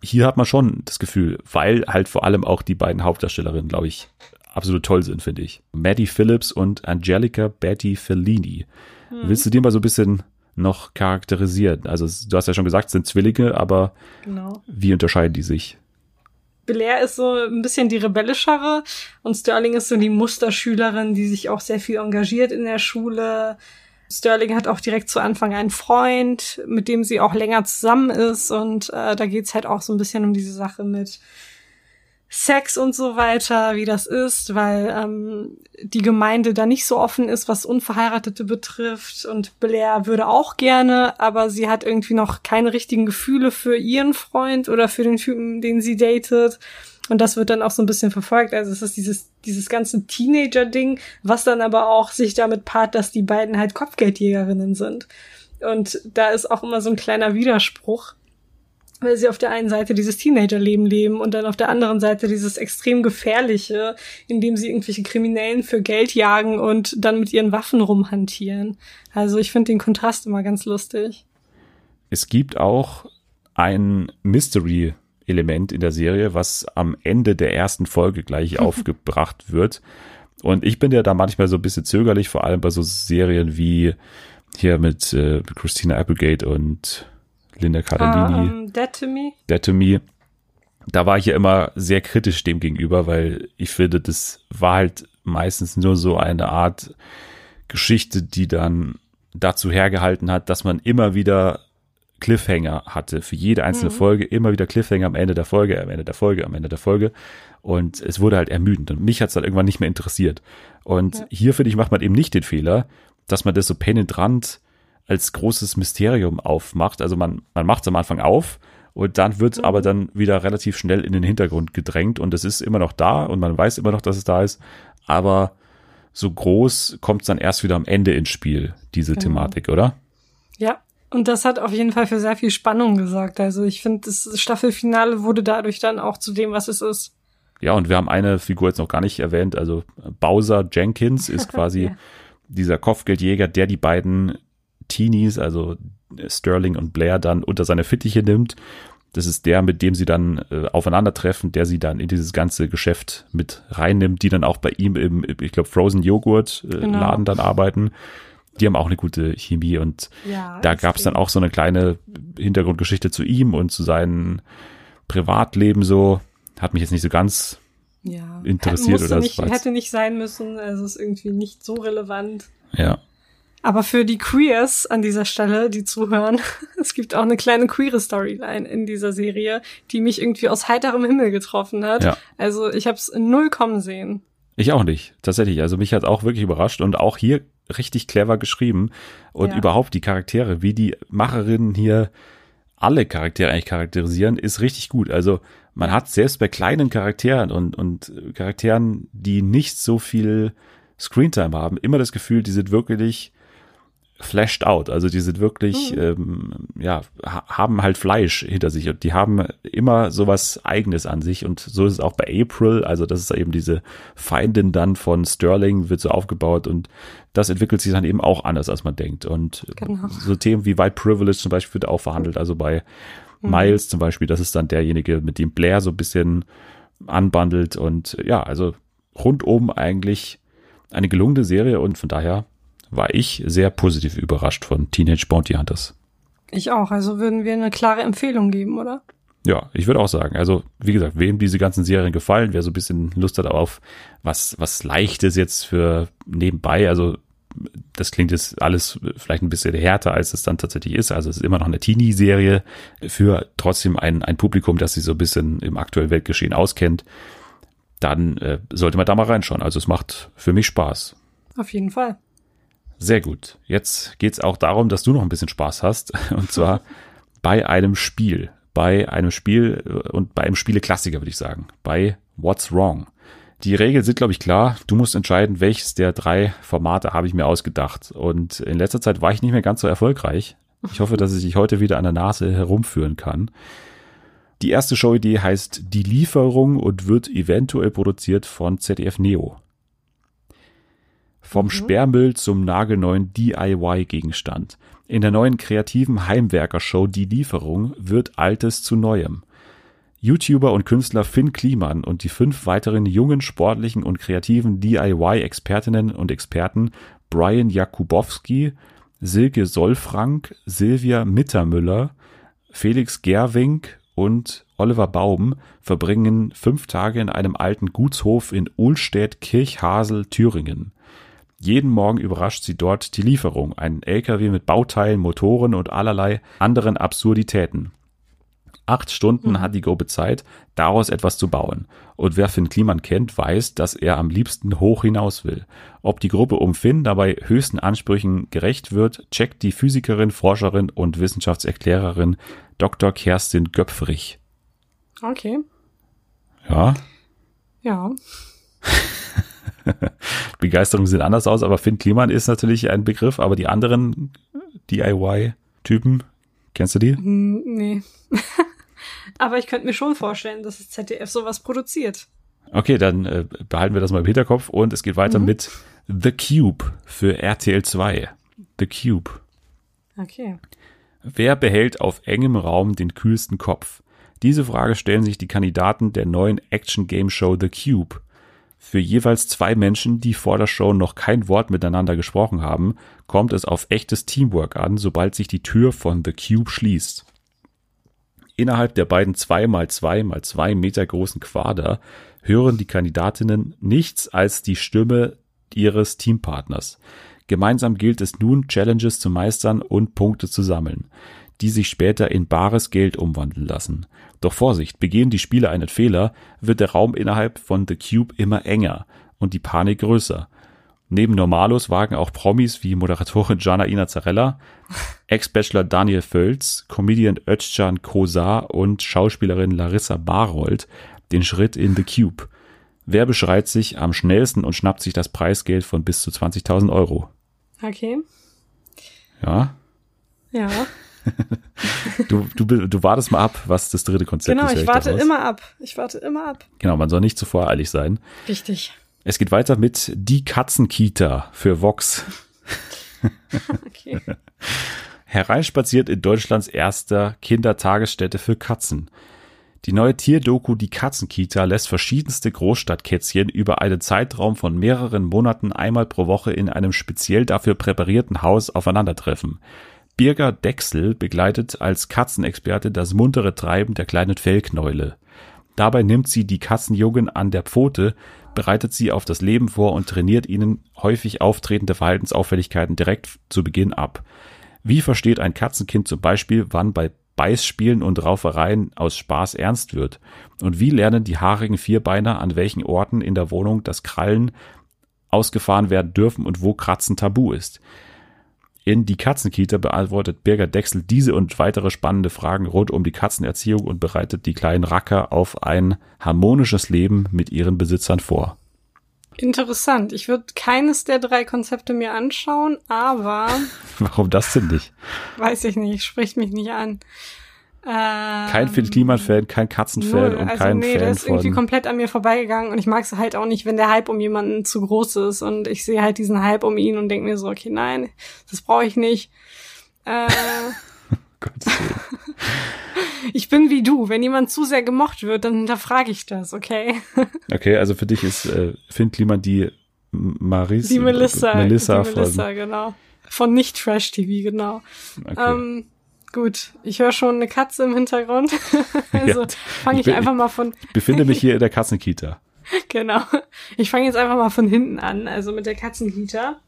[0.02, 3.88] Hier hat man schon das Gefühl, weil halt vor allem auch die beiden Hauptdarstellerinnen, glaube
[3.88, 4.10] ich,
[4.54, 5.62] absolut toll sind, finde ich.
[5.72, 8.66] Maddie Phillips und Angelica Betty Fellini.
[9.12, 10.24] Willst du dir mal so ein bisschen
[10.56, 11.86] noch charakterisieren?
[11.86, 13.92] Also du hast ja schon gesagt, es sind Zwillinge, aber
[14.24, 14.64] Genau.
[14.68, 15.78] wie unterscheiden die sich?
[16.66, 18.84] Blair ist so ein bisschen die rebellischere
[19.24, 23.58] und Sterling ist so die Musterschülerin, die sich auch sehr viel engagiert in der Schule.
[24.10, 28.52] Sterling hat auch direkt zu Anfang einen Freund, mit dem sie auch länger zusammen ist
[28.52, 31.20] und äh, da geht's halt auch so ein bisschen um diese Sache mit
[32.34, 37.28] Sex und so weiter, wie das ist, weil ähm, die Gemeinde da nicht so offen
[37.28, 39.26] ist, was Unverheiratete betrifft.
[39.26, 44.14] Und Blair würde auch gerne, aber sie hat irgendwie noch keine richtigen Gefühle für ihren
[44.14, 46.58] Freund oder für den Typen, den sie datet.
[47.10, 48.54] Und das wird dann auch so ein bisschen verfolgt.
[48.54, 53.12] Also es ist dieses, dieses ganze Teenager-Ding, was dann aber auch sich damit paart, dass
[53.12, 55.10] die beiden halt Kopfgeldjägerinnen sind.
[55.60, 58.14] Und da ist auch immer so ein kleiner Widerspruch
[59.02, 62.28] weil sie auf der einen Seite dieses Teenagerleben leben und dann auf der anderen Seite
[62.28, 63.96] dieses extrem gefährliche,
[64.28, 68.78] in dem sie irgendwelche Kriminellen für Geld jagen und dann mit ihren Waffen rumhantieren.
[69.14, 71.26] Also ich finde den Kontrast immer ganz lustig.
[72.12, 73.10] Es gibt auch
[73.56, 79.82] ein Mystery-Element in der Serie, was am Ende der ersten Folge gleich aufgebracht wird.
[80.44, 83.58] Und ich bin ja da manchmal so ein bisschen zögerlich, vor allem bei so Serien
[83.58, 83.96] wie
[84.58, 87.11] hier mit äh, Christina Applegate und
[87.62, 88.50] Linda Cardellini.
[88.50, 89.34] Um, Dead to Me.
[89.50, 90.02] Dead to Me,
[90.88, 95.08] da war ich ja immer sehr kritisch dem gegenüber, weil ich finde, das war halt
[95.24, 96.96] meistens nur so eine Art
[97.68, 98.96] Geschichte, die dann
[99.34, 101.62] dazu hergehalten hat, dass man immer wieder
[102.20, 103.22] Cliffhanger hatte.
[103.22, 106.46] Für jede einzelne Folge immer wieder Cliffhanger am Ende der Folge, am Ende der Folge,
[106.46, 107.12] am Ende der Folge.
[107.62, 108.92] Und es wurde halt ermüdend.
[108.92, 110.42] Und mich hat es dann irgendwann nicht mehr interessiert.
[110.84, 112.88] Und hier, finde ich, macht man eben nicht den Fehler,
[113.28, 114.60] dass man das so penetrant
[115.08, 117.02] als großes Mysterium aufmacht.
[117.02, 118.60] Also man, man macht es am Anfang auf
[118.94, 122.44] und dann wird es aber dann wieder relativ schnell in den Hintergrund gedrängt und es
[122.46, 124.60] ist immer noch da und man weiß immer noch, dass es da ist,
[125.06, 125.54] aber
[126.14, 129.96] so groß kommt es dann erst wieder am Ende ins Spiel, diese Thematik, oder?
[130.58, 130.82] Ja.
[131.14, 133.42] Und das hat auf jeden Fall für sehr viel Spannung gesorgt.
[133.42, 137.14] Also ich finde, das Staffelfinale wurde dadurch dann auch zu dem, was es ist.
[137.60, 139.84] Ja, und wir haben eine Figur jetzt noch gar nicht erwähnt, also
[140.22, 141.98] Bowser Jenkins ist quasi Ja.
[142.48, 144.38] dieser Kopfgeldjäger, der die beiden
[144.92, 145.78] Teenies, also
[146.28, 148.56] Sterling und Blair, dann unter seine Fittiche nimmt.
[149.14, 152.70] Das ist der, mit dem sie dann äh, aufeinandertreffen, der sie dann in dieses ganze
[152.70, 157.00] Geschäft mit reinnimmt, die dann auch bei ihm im, ich glaube, Frozen Joghurt äh, Genau.
[157.00, 157.92] Laden dann arbeiten.
[158.60, 161.50] Die haben auch eine gute Chemie und Ja, da gab es dann auch so eine
[161.50, 161.98] kleine
[162.38, 164.42] Hintergrundgeschichte zu ihm und zu seinem
[165.08, 166.22] Privatleben so.
[166.60, 167.60] Hat mich jetzt nicht so ganz
[168.04, 168.42] ja.
[168.44, 170.58] interessiert Musste oder so hätte nicht sein müssen.
[170.58, 172.46] Also ist irgendwie nicht so relevant.
[172.74, 173.00] Ja.
[173.64, 176.40] Aber für die Queers an dieser Stelle, die zuhören,
[176.80, 179.62] es gibt auch eine kleine queere Storyline in dieser Serie,
[179.92, 182.04] die mich irgendwie aus heiterem Himmel getroffen hat.
[182.04, 182.18] Ja.
[182.38, 184.22] Also ich habe es null kommen sehen.
[184.56, 185.62] Ich auch nicht, tatsächlich.
[185.62, 187.42] Also mich hat auch wirklich überrascht und auch hier
[187.78, 188.90] richtig clever geschrieben
[189.32, 189.58] und Ja.
[189.58, 192.12] überhaupt die Charaktere, wie die Macherinnen hier
[192.76, 195.12] alle Charaktere eigentlich charakterisieren, ist richtig gut.
[195.12, 195.40] Also
[195.76, 200.54] man hat selbst bei kleinen Charakteren und, und Charakteren, die nicht so viel
[201.00, 203.32] Screentime haben, immer das Gefühl, die sind wirklich
[204.22, 204.90] flashed out.
[204.90, 209.46] Also die sind wirklich, ähm, ja, ha haben halt Fleisch hinter sich und die haben
[209.64, 211.46] immer sowas Eigenes an sich.
[211.46, 212.84] Und so ist es auch bei April.
[212.84, 213.82] Also das ist eben diese
[214.16, 216.88] Feindin dann von Sterling, wird so aufgebaut und
[217.34, 219.26] das entwickelt sich dann eben auch anders, als man denkt.
[219.26, 220.08] Und Genau.
[220.10, 222.38] so Themen wie White Privilege zum Beispiel wird auch verhandelt.
[222.38, 222.84] Also bei
[223.42, 226.46] Miles zum Beispiel, das ist dann derjenige, mit dem Blair so ein bisschen
[227.08, 228.76] anbandelt und ja, also
[229.18, 230.40] rundum eigentlich
[230.92, 232.46] eine gelungene Serie und von daher
[232.92, 235.96] war ich sehr positiv überrascht von Teenage Bounty Hunters.
[236.52, 236.92] Ich auch.
[236.92, 239.02] Also würden wir eine klare Empfehlung geben, oder?
[239.46, 242.70] Ja, ich würde auch sagen, also wie gesagt, wem diese ganzen Serien gefallen, wer so
[242.70, 243.82] ein bisschen Lust hat auf
[244.22, 247.18] was, was Leichtes jetzt für nebenbei, also
[247.94, 251.12] das klingt jetzt alles vielleicht ein bisschen härter, als es dann tatsächlich ist.
[251.12, 252.64] Also es ist immer noch eine Teenie-Serie
[253.08, 257.04] für trotzdem ein, ein Publikum, das sich so ein bisschen im aktuellen Weltgeschehen auskennt.
[258.00, 259.62] Dann äh, sollte man da mal reinschauen.
[259.62, 261.16] Also es macht für mich Spaß.
[261.58, 262.18] Auf jeden Fall.
[263.02, 263.58] Sehr gut.
[263.66, 266.14] Jetzt geht's auch darum, dass du noch ein bisschen Spaß hast.
[266.32, 266.82] Und zwar
[267.42, 268.52] bei einem Spiel.
[268.76, 271.68] Bei einem Spiel äh, und bei einem Spieleklassiker, würde ich sagen.
[271.84, 273.08] Bei What's Wrong.
[273.64, 274.78] Die Regeln sind, glaube ich, klar.
[274.86, 278.12] Du musst entscheiden, welches der drei Formate habe ich mir ausgedacht.
[278.12, 280.56] Und in letzter Zeit war ich nicht mehr ganz so erfolgreich.
[280.92, 283.50] Ich hoffe, dass ich dich heute wieder an der Nase herumführen kann.
[284.62, 289.58] Die erste Showidee heißt Die Lieferung und wird eventuell produziert von ZDF Neo.
[291.52, 294.78] Vom Sperrmüll zum nagelneuen DIY-Gegenstand.
[295.10, 299.44] In der neuen kreativen Heimwerker-Show Die Lieferung wird Altes zu Neuem.
[300.22, 306.32] YouTuber und Künstler Finn Kliman und die fünf weiteren jungen, sportlichen und kreativen DIY-Expertinnen und
[306.32, 306.92] Experten
[307.30, 308.72] Brian Jakubowski,
[309.20, 312.12] Silke Solfrank, Silvia Mittermüller,
[312.72, 320.94] Felix Gerwink und Oliver Baum verbringen fünf Tage in einem alten Gutshof in Uhlstedt-Kirchhasel, Thüringen.
[321.64, 326.98] Jeden Morgen überrascht sie dort die Lieferung, ein LKW mit Bauteilen, Motoren und allerlei anderen
[326.98, 327.92] Absurditäten.
[328.88, 330.44] Acht Stunden hat die Gruppe Zeit,
[330.74, 331.88] daraus etwas zu bauen.
[332.16, 335.68] Und wer Finn Kliman kennt, weiß, dass er am liebsten hoch hinaus will.
[336.02, 341.20] Ob die Gruppe um Finn dabei höchsten Ansprüchen gerecht wird, checkt die Physikerin, Forscherin und
[341.20, 342.38] Wissenschaftserklärerin
[342.80, 343.12] Dr.
[343.12, 344.40] Kerstin Göpfrich.
[345.22, 345.60] Okay.
[346.68, 346.96] Ja,
[347.84, 348.10] Ja.
[350.60, 354.32] Begeisterungen sehen anders aus, aber Finn Kliman ist natürlich ein Begriff, aber die anderen
[354.90, 356.24] DIY-Typen,
[356.74, 357.16] kennst du die?
[357.18, 358.04] Nee.
[359.38, 362.28] Aber ich könnte mir schon vorstellen, dass das ZDF sowas produziert.
[362.72, 365.70] Okay, dann äh, behalten wir das mal im Hinterkopf und es geht weiter mit
[366.08, 368.30] The Cube für RTL 2.
[368.80, 369.32] The Cube.
[370.18, 370.58] Okay.
[371.24, 374.02] Wer behält auf engem Raum den kühlsten Kopf?
[374.44, 378.22] Diese Frage stellen sich die Kandidaten der neuen Action-Game-Show The Cube.
[378.84, 382.96] Für jeweils zwei Menschen, die vor der Show noch kein Wort miteinander gesprochen haben,
[383.28, 387.24] kommt es auf echtes Teamwork an, sobald sich die Tür von The Cube schließt.
[388.58, 392.02] Innerhalb der beiden 2 mal 2 mal 2 Meter großen Quader
[392.42, 395.38] hören die Kandidatinnen nichts als die Stimme
[395.74, 396.98] ihres Teampartners.
[397.46, 401.12] Gemeinsam gilt es nun, Challenges zu meistern und Punkte zu sammeln,
[401.62, 404.08] die sich später in bares Geld umwandeln lassen.
[404.42, 408.66] Doch Vorsicht, begehen die Spieler einen Fehler, wird der Raum innerhalb von The Cube immer
[408.66, 409.06] enger
[409.38, 410.50] und die Panik größer.
[411.10, 414.60] Neben Normalos wagen auch Promis wie Moderatorin Jana Inazarella,
[415.28, 420.88] Ex-Bachelor Daniel Völz, Comedian Özcan Kosar und Schauspielerin Larissa Barold
[421.32, 422.48] den Schritt in The Cube.
[423.06, 427.30] Wer beschreit sich am schnellsten und schnappt sich das Preisgeld von bis zu 20.000 Euro?
[427.82, 428.20] Okay.
[429.46, 429.76] Ja,
[430.52, 430.70] Ja.
[432.30, 434.76] Du, du, du wartest mal ab, was das dritte Konzept genau, ist.
[434.76, 435.24] höre ich warte daraus.
[435.24, 435.62] immer ab.
[435.80, 436.66] Ich warte immer ab.
[436.80, 438.20] Genau, man soll nicht zu voreilig sein.
[438.48, 438.94] Richtig.
[439.24, 442.24] Es geht weiter mit Die Katzenkita für Vox.
[443.86, 444.20] Okay.
[445.26, 449.12] Hereinspaziert in Deutschlands erster Kindertagesstätte für Katzen.
[449.86, 456.06] Die neue Tierdoku Die Katzenkita lässt verschiedenste Großstadtkätzchen über einen Zeitraum von mehreren Monaten einmal
[456.06, 459.60] pro Woche in einem speziell dafür präparierten Haus aufeinandertreffen.
[460.22, 465.16] Birger Dexel begleitet als Katzenexperte das muntere Treiben der kleinen Fellknäule.
[465.76, 468.14] Dabei nimmt sie die Katzenjungen an der Pfote,
[468.54, 473.94] bereitet sie auf das Leben vor und trainiert ihnen häufig auftretende Verhaltensauffälligkeiten direkt zu Beginn
[473.94, 474.24] ab.
[474.84, 480.20] Wie versteht ein Katzenkind zum Beispiel, wann bei Beißspielen und Raufereien aus Spaß ernst wird?
[480.62, 484.52] Und wie lernen die haarigen Vierbeiner, an welchen Orten in der Wohnung das Krallen
[485.30, 487.82] ausgefahren werden dürfen und wo Kratzen tabu ist?
[488.84, 493.82] In die Katzenkita beantwortet Birger Dexel diese und weitere spannende Fragen rund um die Katzenerziehung
[493.82, 498.58] und bereitet die kleinen Racker auf ein harmonisches Leben mit ihren Besitzern vor.
[499.38, 500.14] Interessant.
[500.14, 503.50] Ich würde keines der drei Konzepte mir anschauen, aber
[504.00, 504.94] Warum das denn nicht?
[505.38, 507.00] weiß ich nicht, spricht mich nicht an.
[507.84, 511.88] Ähm, Kein Phil Kliman-Fan, kein Katzenfan und also kein nee, Fan der ist irgendwie komplett
[511.88, 514.66] an mir vorbeigegangen und ich mag es halt auch nicht, wenn der Hype um jemanden
[514.66, 517.50] zu groß ist und ich sehe halt diesen Hype um ihn und denke mir so,
[517.50, 518.10] okay, nein,
[518.52, 519.32] das brauche ich nicht.
[520.04, 520.28] Äh,
[523.34, 524.10] ich bin wie du.
[524.10, 526.96] Wenn jemand zu sehr gemocht wird, dann hinterfrage ich das, okay?
[527.54, 529.70] Okay, also für dich ist äh, Finn Kliman die
[530.12, 531.54] Maris, Die Melissa.
[531.56, 532.96] Melissa, die Melissa, von, genau.
[533.30, 534.82] Von nicht Trash TV, genau.
[535.24, 535.52] okay.
[535.52, 535.86] Ähm,
[536.34, 538.52] gut, ich höre schon eine Katze im Hintergrund.
[539.12, 539.48] also Ja.
[539.84, 542.40] fange Ich ich bin- einfach mal von, befinde mich hier in der Katzenkita.
[542.90, 543.22] genau.
[543.78, 546.60] Ich fange jetzt einfach mal von hinten an, also mit der Katzenkita.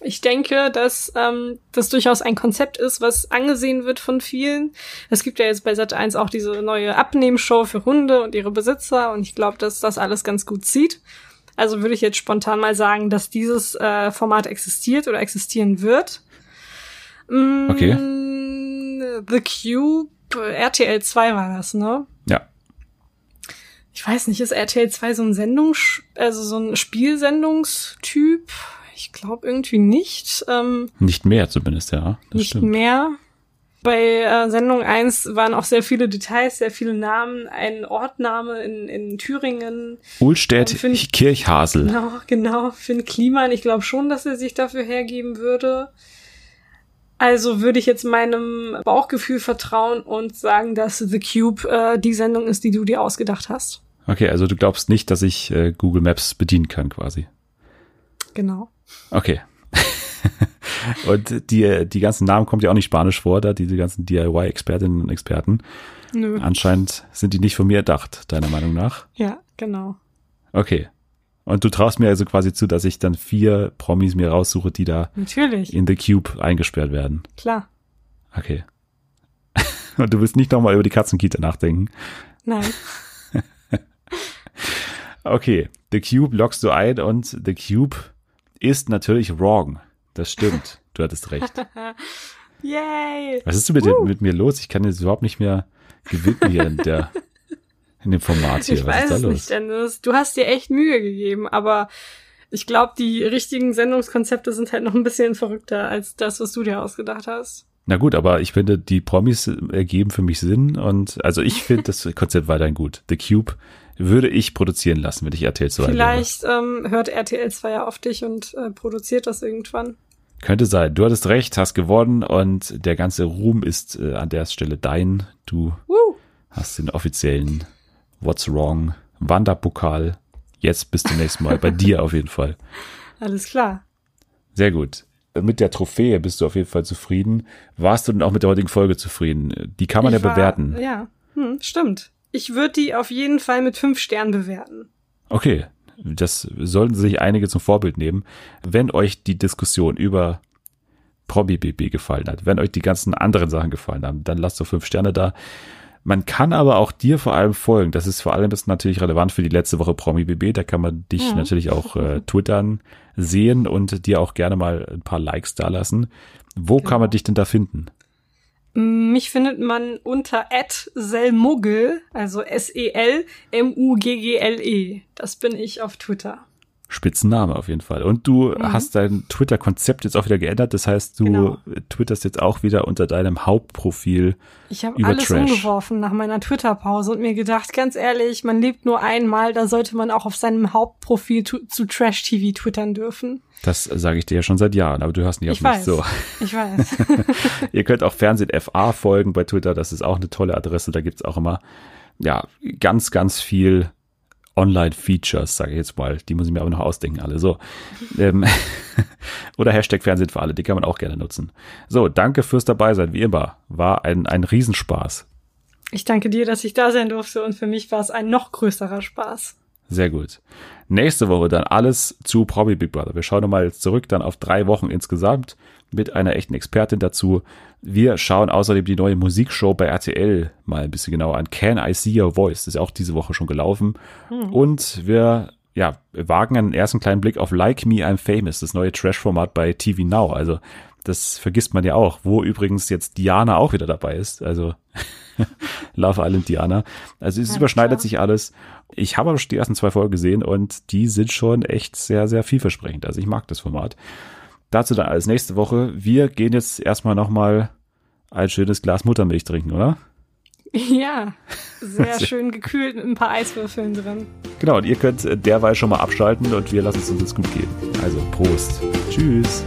[0.00, 4.72] Ich denke, dass ähm, das durchaus ein Konzept ist, was angesehen wird von vielen.
[5.10, 9.10] Es gibt ja jetzt bei Sat1 auch diese neue Abnehmshow für Hunde und ihre Besitzer
[9.12, 11.00] und ich glaube, dass das alles ganz gut zieht.
[11.56, 16.22] Also würde ich jetzt spontan mal sagen, dass dieses äh, Format existiert oder existieren wird.
[17.28, 17.96] Mm, Okay.
[19.00, 22.06] The Cube, RTL 2 war das, ne?
[22.26, 22.48] Ja.
[23.94, 28.50] Ich weiß nicht, ist RTL 2 so ein Sendungs, also so ein Spielsendungstyp?
[28.94, 30.44] Ich glaube irgendwie nicht.
[30.48, 32.18] Ähm, Nicht mehr zumindest, ja.
[32.30, 32.64] Das nicht stimmt.
[32.64, 33.10] mehr.
[33.82, 38.88] Bei äh, Sendung 1 waren auch sehr viele Details, sehr viele Namen, ein Ortname in,
[38.88, 39.98] in Thüringen.
[40.18, 41.86] Und Finn- Kirchhasel.
[41.86, 42.70] Genau, genau.
[42.72, 45.90] Finn Kliman, ich glaube schon, dass er sich dafür hergeben würde.
[47.18, 52.46] Also würde ich jetzt meinem Bauchgefühl vertrauen und sagen, dass The Cube äh, die Sendung
[52.46, 53.82] ist, die du dir ausgedacht hast.
[54.06, 57.26] Okay, also du glaubst nicht, dass ich äh, Google Maps bedienen kann quasi.
[58.34, 58.70] Genau.
[59.10, 59.40] Okay.
[61.06, 65.02] und die, die ganzen Namen kommt ja auch nicht Spanisch vor, da diese ganzen DIY-Expertinnen
[65.02, 65.58] und Experten.
[66.14, 66.38] Nö.
[66.40, 69.06] Anscheinend sind die nicht von mir erdacht, deiner Meinung nach.
[69.14, 69.96] Ja, genau.
[70.52, 70.88] Okay.
[71.48, 74.84] Und du traust mir also quasi zu, dass ich dann vier Promis mir raussuche, die
[74.84, 75.72] da Natürlich.
[75.72, 77.22] in The Cube eingesperrt werden.
[77.38, 77.70] Klar.
[78.36, 78.64] Okay.
[79.96, 81.88] Und du willst nicht nochmal über die Katzenkita nachdenken.
[82.44, 82.66] Nein.
[85.24, 87.96] Okay, The Cube loggst du ein und The Cube
[88.60, 89.78] ist natürlich wrong.
[90.14, 90.80] Das stimmt.
[90.94, 91.52] Du hattest recht.
[92.62, 93.42] Yay.
[93.44, 94.58] Was ist denn mit, mit mir los?
[94.60, 95.66] Ich kann jetzt überhaupt nicht mehr
[96.08, 97.10] gewinnen hier in der
[98.04, 98.76] in dem Format hier.
[98.76, 99.32] Ich Was weiß ist da es los?
[99.32, 100.00] nicht, Dennis.
[100.00, 101.88] Du hast dir echt Mühe gegeben, aber
[102.50, 106.62] ich glaube, die richtigen Sendungskonzepte sind halt noch ein bisschen verrückter als das, was du
[106.62, 107.66] dir ausgedacht hast.
[107.86, 111.82] Na gut, aber ich finde, die Promis ergeben für mich Sinn und also ich finde
[111.84, 113.02] das Konzept weiterhin gut.
[113.08, 113.54] The Cube
[113.96, 115.92] würde ich produzieren lassen, wenn ich RTL 2 wäre.
[115.92, 119.96] Vielleicht ähm, hört RTL 2 ja auf dich und äh, produziert das irgendwann.
[120.40, 120.94] Könnte sein.
[120.94, 125.26] Du hattest recht, hast gewonnen und der ganze Ruhm ist äh, an der Stelle dein.
[125.46, 126.14] Du Woo.
[126.50, 127.64] hast den offiziellen
[128.20, 130.18] What's Wrong Wanderpokal.
[130.60, 132.56] Jetzt bis zum nächsten Mal bei dir auf jeden Fall.
[133.20, 133.84] Alles klar.
[134.54, 135.04] Sehr gut.
[135.40, 137.46] Mit der Trophäe bist du auf jeden Fall zufrieden.
[137.76, 139.72] Warst du denn auch mit der heutigen Folge zufrieden?
[139.78, 140.76] Die kann man Ich ja war- bewerten.
[140.80, 142.10] Ja, hm, stimmt.
[142.32, 144.88] Ich würde die auf jeden Fall mit fünf Sternen bewerten.
[145.28, 145.66] Okay,
[146.02, 148.24] das sollten sich einige zum Vorbild nehmen.
[148.66, 150.40] Wenn euch die Diskussion über
[151.28, 154.66] Promi BB gefallen hat, wenn euch die ganzen anderen Sachen gefallen haben, dann lasst doch
[154.66, 155.34] fünf Sterne da.
[156.08, 157.90] Man kann aber auch dir vor allem folgen.
[157.92, 160.54] Das ist vor allem jetzt natürlich relevant für die letzte Woche Promi BB.
[160.54, 161.34] Da kann man dich Ja.
[161.34, 162.80] natürlich auch äh, twittern
[163.14, 166.06] sehen und dir auch gerne mal ein paar Likes dalassen.
[166.56, 166.98] Wo kann Genau.
[167.00, 167.86] man dich denn da finden?
[168.72, 170.46] Mich findet man unter
[170.94, 175.02] @selmuggel, also S E L M U G G L E.
[175.14, 176.38] Das bin ich auf Twitter.
[176.90, 178.02] Spitzenname auf jeden Fall.
[178.02, 178.72] Und du Mhm.
[178.72, 180.72] hast dein Twitter-Konzept jetzt auch wieder geändert.
[180.72, 181.58] Das heißt, du Genau.
[181.90, 184.36] twitterst jetzt auch wieder unter deinem Hauptprofil.
[184.70, 185.50] Ich habe alles Trash.
[185.50, 189.96] umgeworfen nach meiner Twitter-Pause und mir gedacht, ganz ehrlich, man lebt nur einmal, da sollte
[189.96, 193.42] man auch auf seinem Hauptprofil zu Trash TV twittern dürfen.
[193.64, 195.72] Das sage ich dir ja schon seit Jahren, aber du hörst nicht auf Ich mich.
[195.72, 195.84] weiß.
[195.84, 196.02] So.
[196.40, 196.96] Ich weiß.
[197.72, 199.74] Ihr könnt auch Fernsehen FA folgen bei Twitter.
[199.74, 200.90] Das ist auch eine tolle Adresse.
[200.90, 201.60] Da gibt's auch immer
[202.18, 202.46] ja
[202.80, 203.90] ganz, ganz viel
[204.58, 206.18] Online-Features, sage ich jetzt mal.
[206.28, 207.38] Die muss ich mir aber noch ausdenken, alle.
[207.38, 207.58] So.
[208.18, 208.44] ähm,
[209.56, 211.52] oder Hashtag Fernsehen für alle, die kann man auch gerne nutzen.
[211.88, 213.56] So, danke fürs dabei sein, wie immer.
[213.68, 215.26] War ein, ein Riesenspaß.
[215.92, 218.52] Ich danke dir, dass ich da sein durfte und für mich war es ein noch
[218.52, 219.56] größerer Spaß.
[219.88, 220.40] Sehr gut.
[220.88, 223.14] Nächste Woche dann alles zu Promi Big Brother.
[223.14, 225.56] Wir schauen nochmal zurück dann auf drei Wochen insgesamt
[225.90, 227.42] mit einer echten Expertin dazu.
[227.80, 231.50] Wir schauen außerdem die neue Musikshow bei RTL mal ein bisschen genauer an.
[231.50, 232.64] Can I See Your Voice?
[232.64, 233.94] Das ist auch diese Woche schon gelaufen.
[234.28, 234.52] Hm.
[234.52, 238.90] Und wir ja, wagen einen ersten kleinen Blick auf Like Me I'm Famous, das neue
[238.90, 240.32] Trash-Format bei TV Now.
[240.32, 240.58] Also
[241.04, 244.42] das vergisst man ja auch, wo übrigens jetzt Diana auch wieder dabei ist.
[244.42, 244.74] Also
[245.94, 246.84] Love Island Diana.
[247.20, 248.02] Also es ja, überschneidet klar.
[248.02, 248.52] sich alles.
[248.94, 252.28] Ich habe aber schon die ersten zwei Folgen gesehen und die sind schon echt sehr,
[252.28, 253.06] sehr vielversprechend.
[253.06, 253.96] Also ich mag das Format.
[254.70, 255.92] Dazu dann alles nächste Woche.
[255.94, 257.70] Wir gehen jetzt erstmal nochmal
[258.30, 259.96] ein schönes Glas Muttermilch trinken, oder?
[260.72, 261.32] Ja,
[261.80, 264.26] sehr schön gekühlt mit ein paar Eiswürfeln drin.
[264.58, 267.50] Genau, und ihr könnt derweil schon mal abschalten und wir lassen es uns jetzt gut
[267.54, 267.68] gehen.
[268.02, 268.82] Also Prost.
[269.10, 269.64] Tschüss.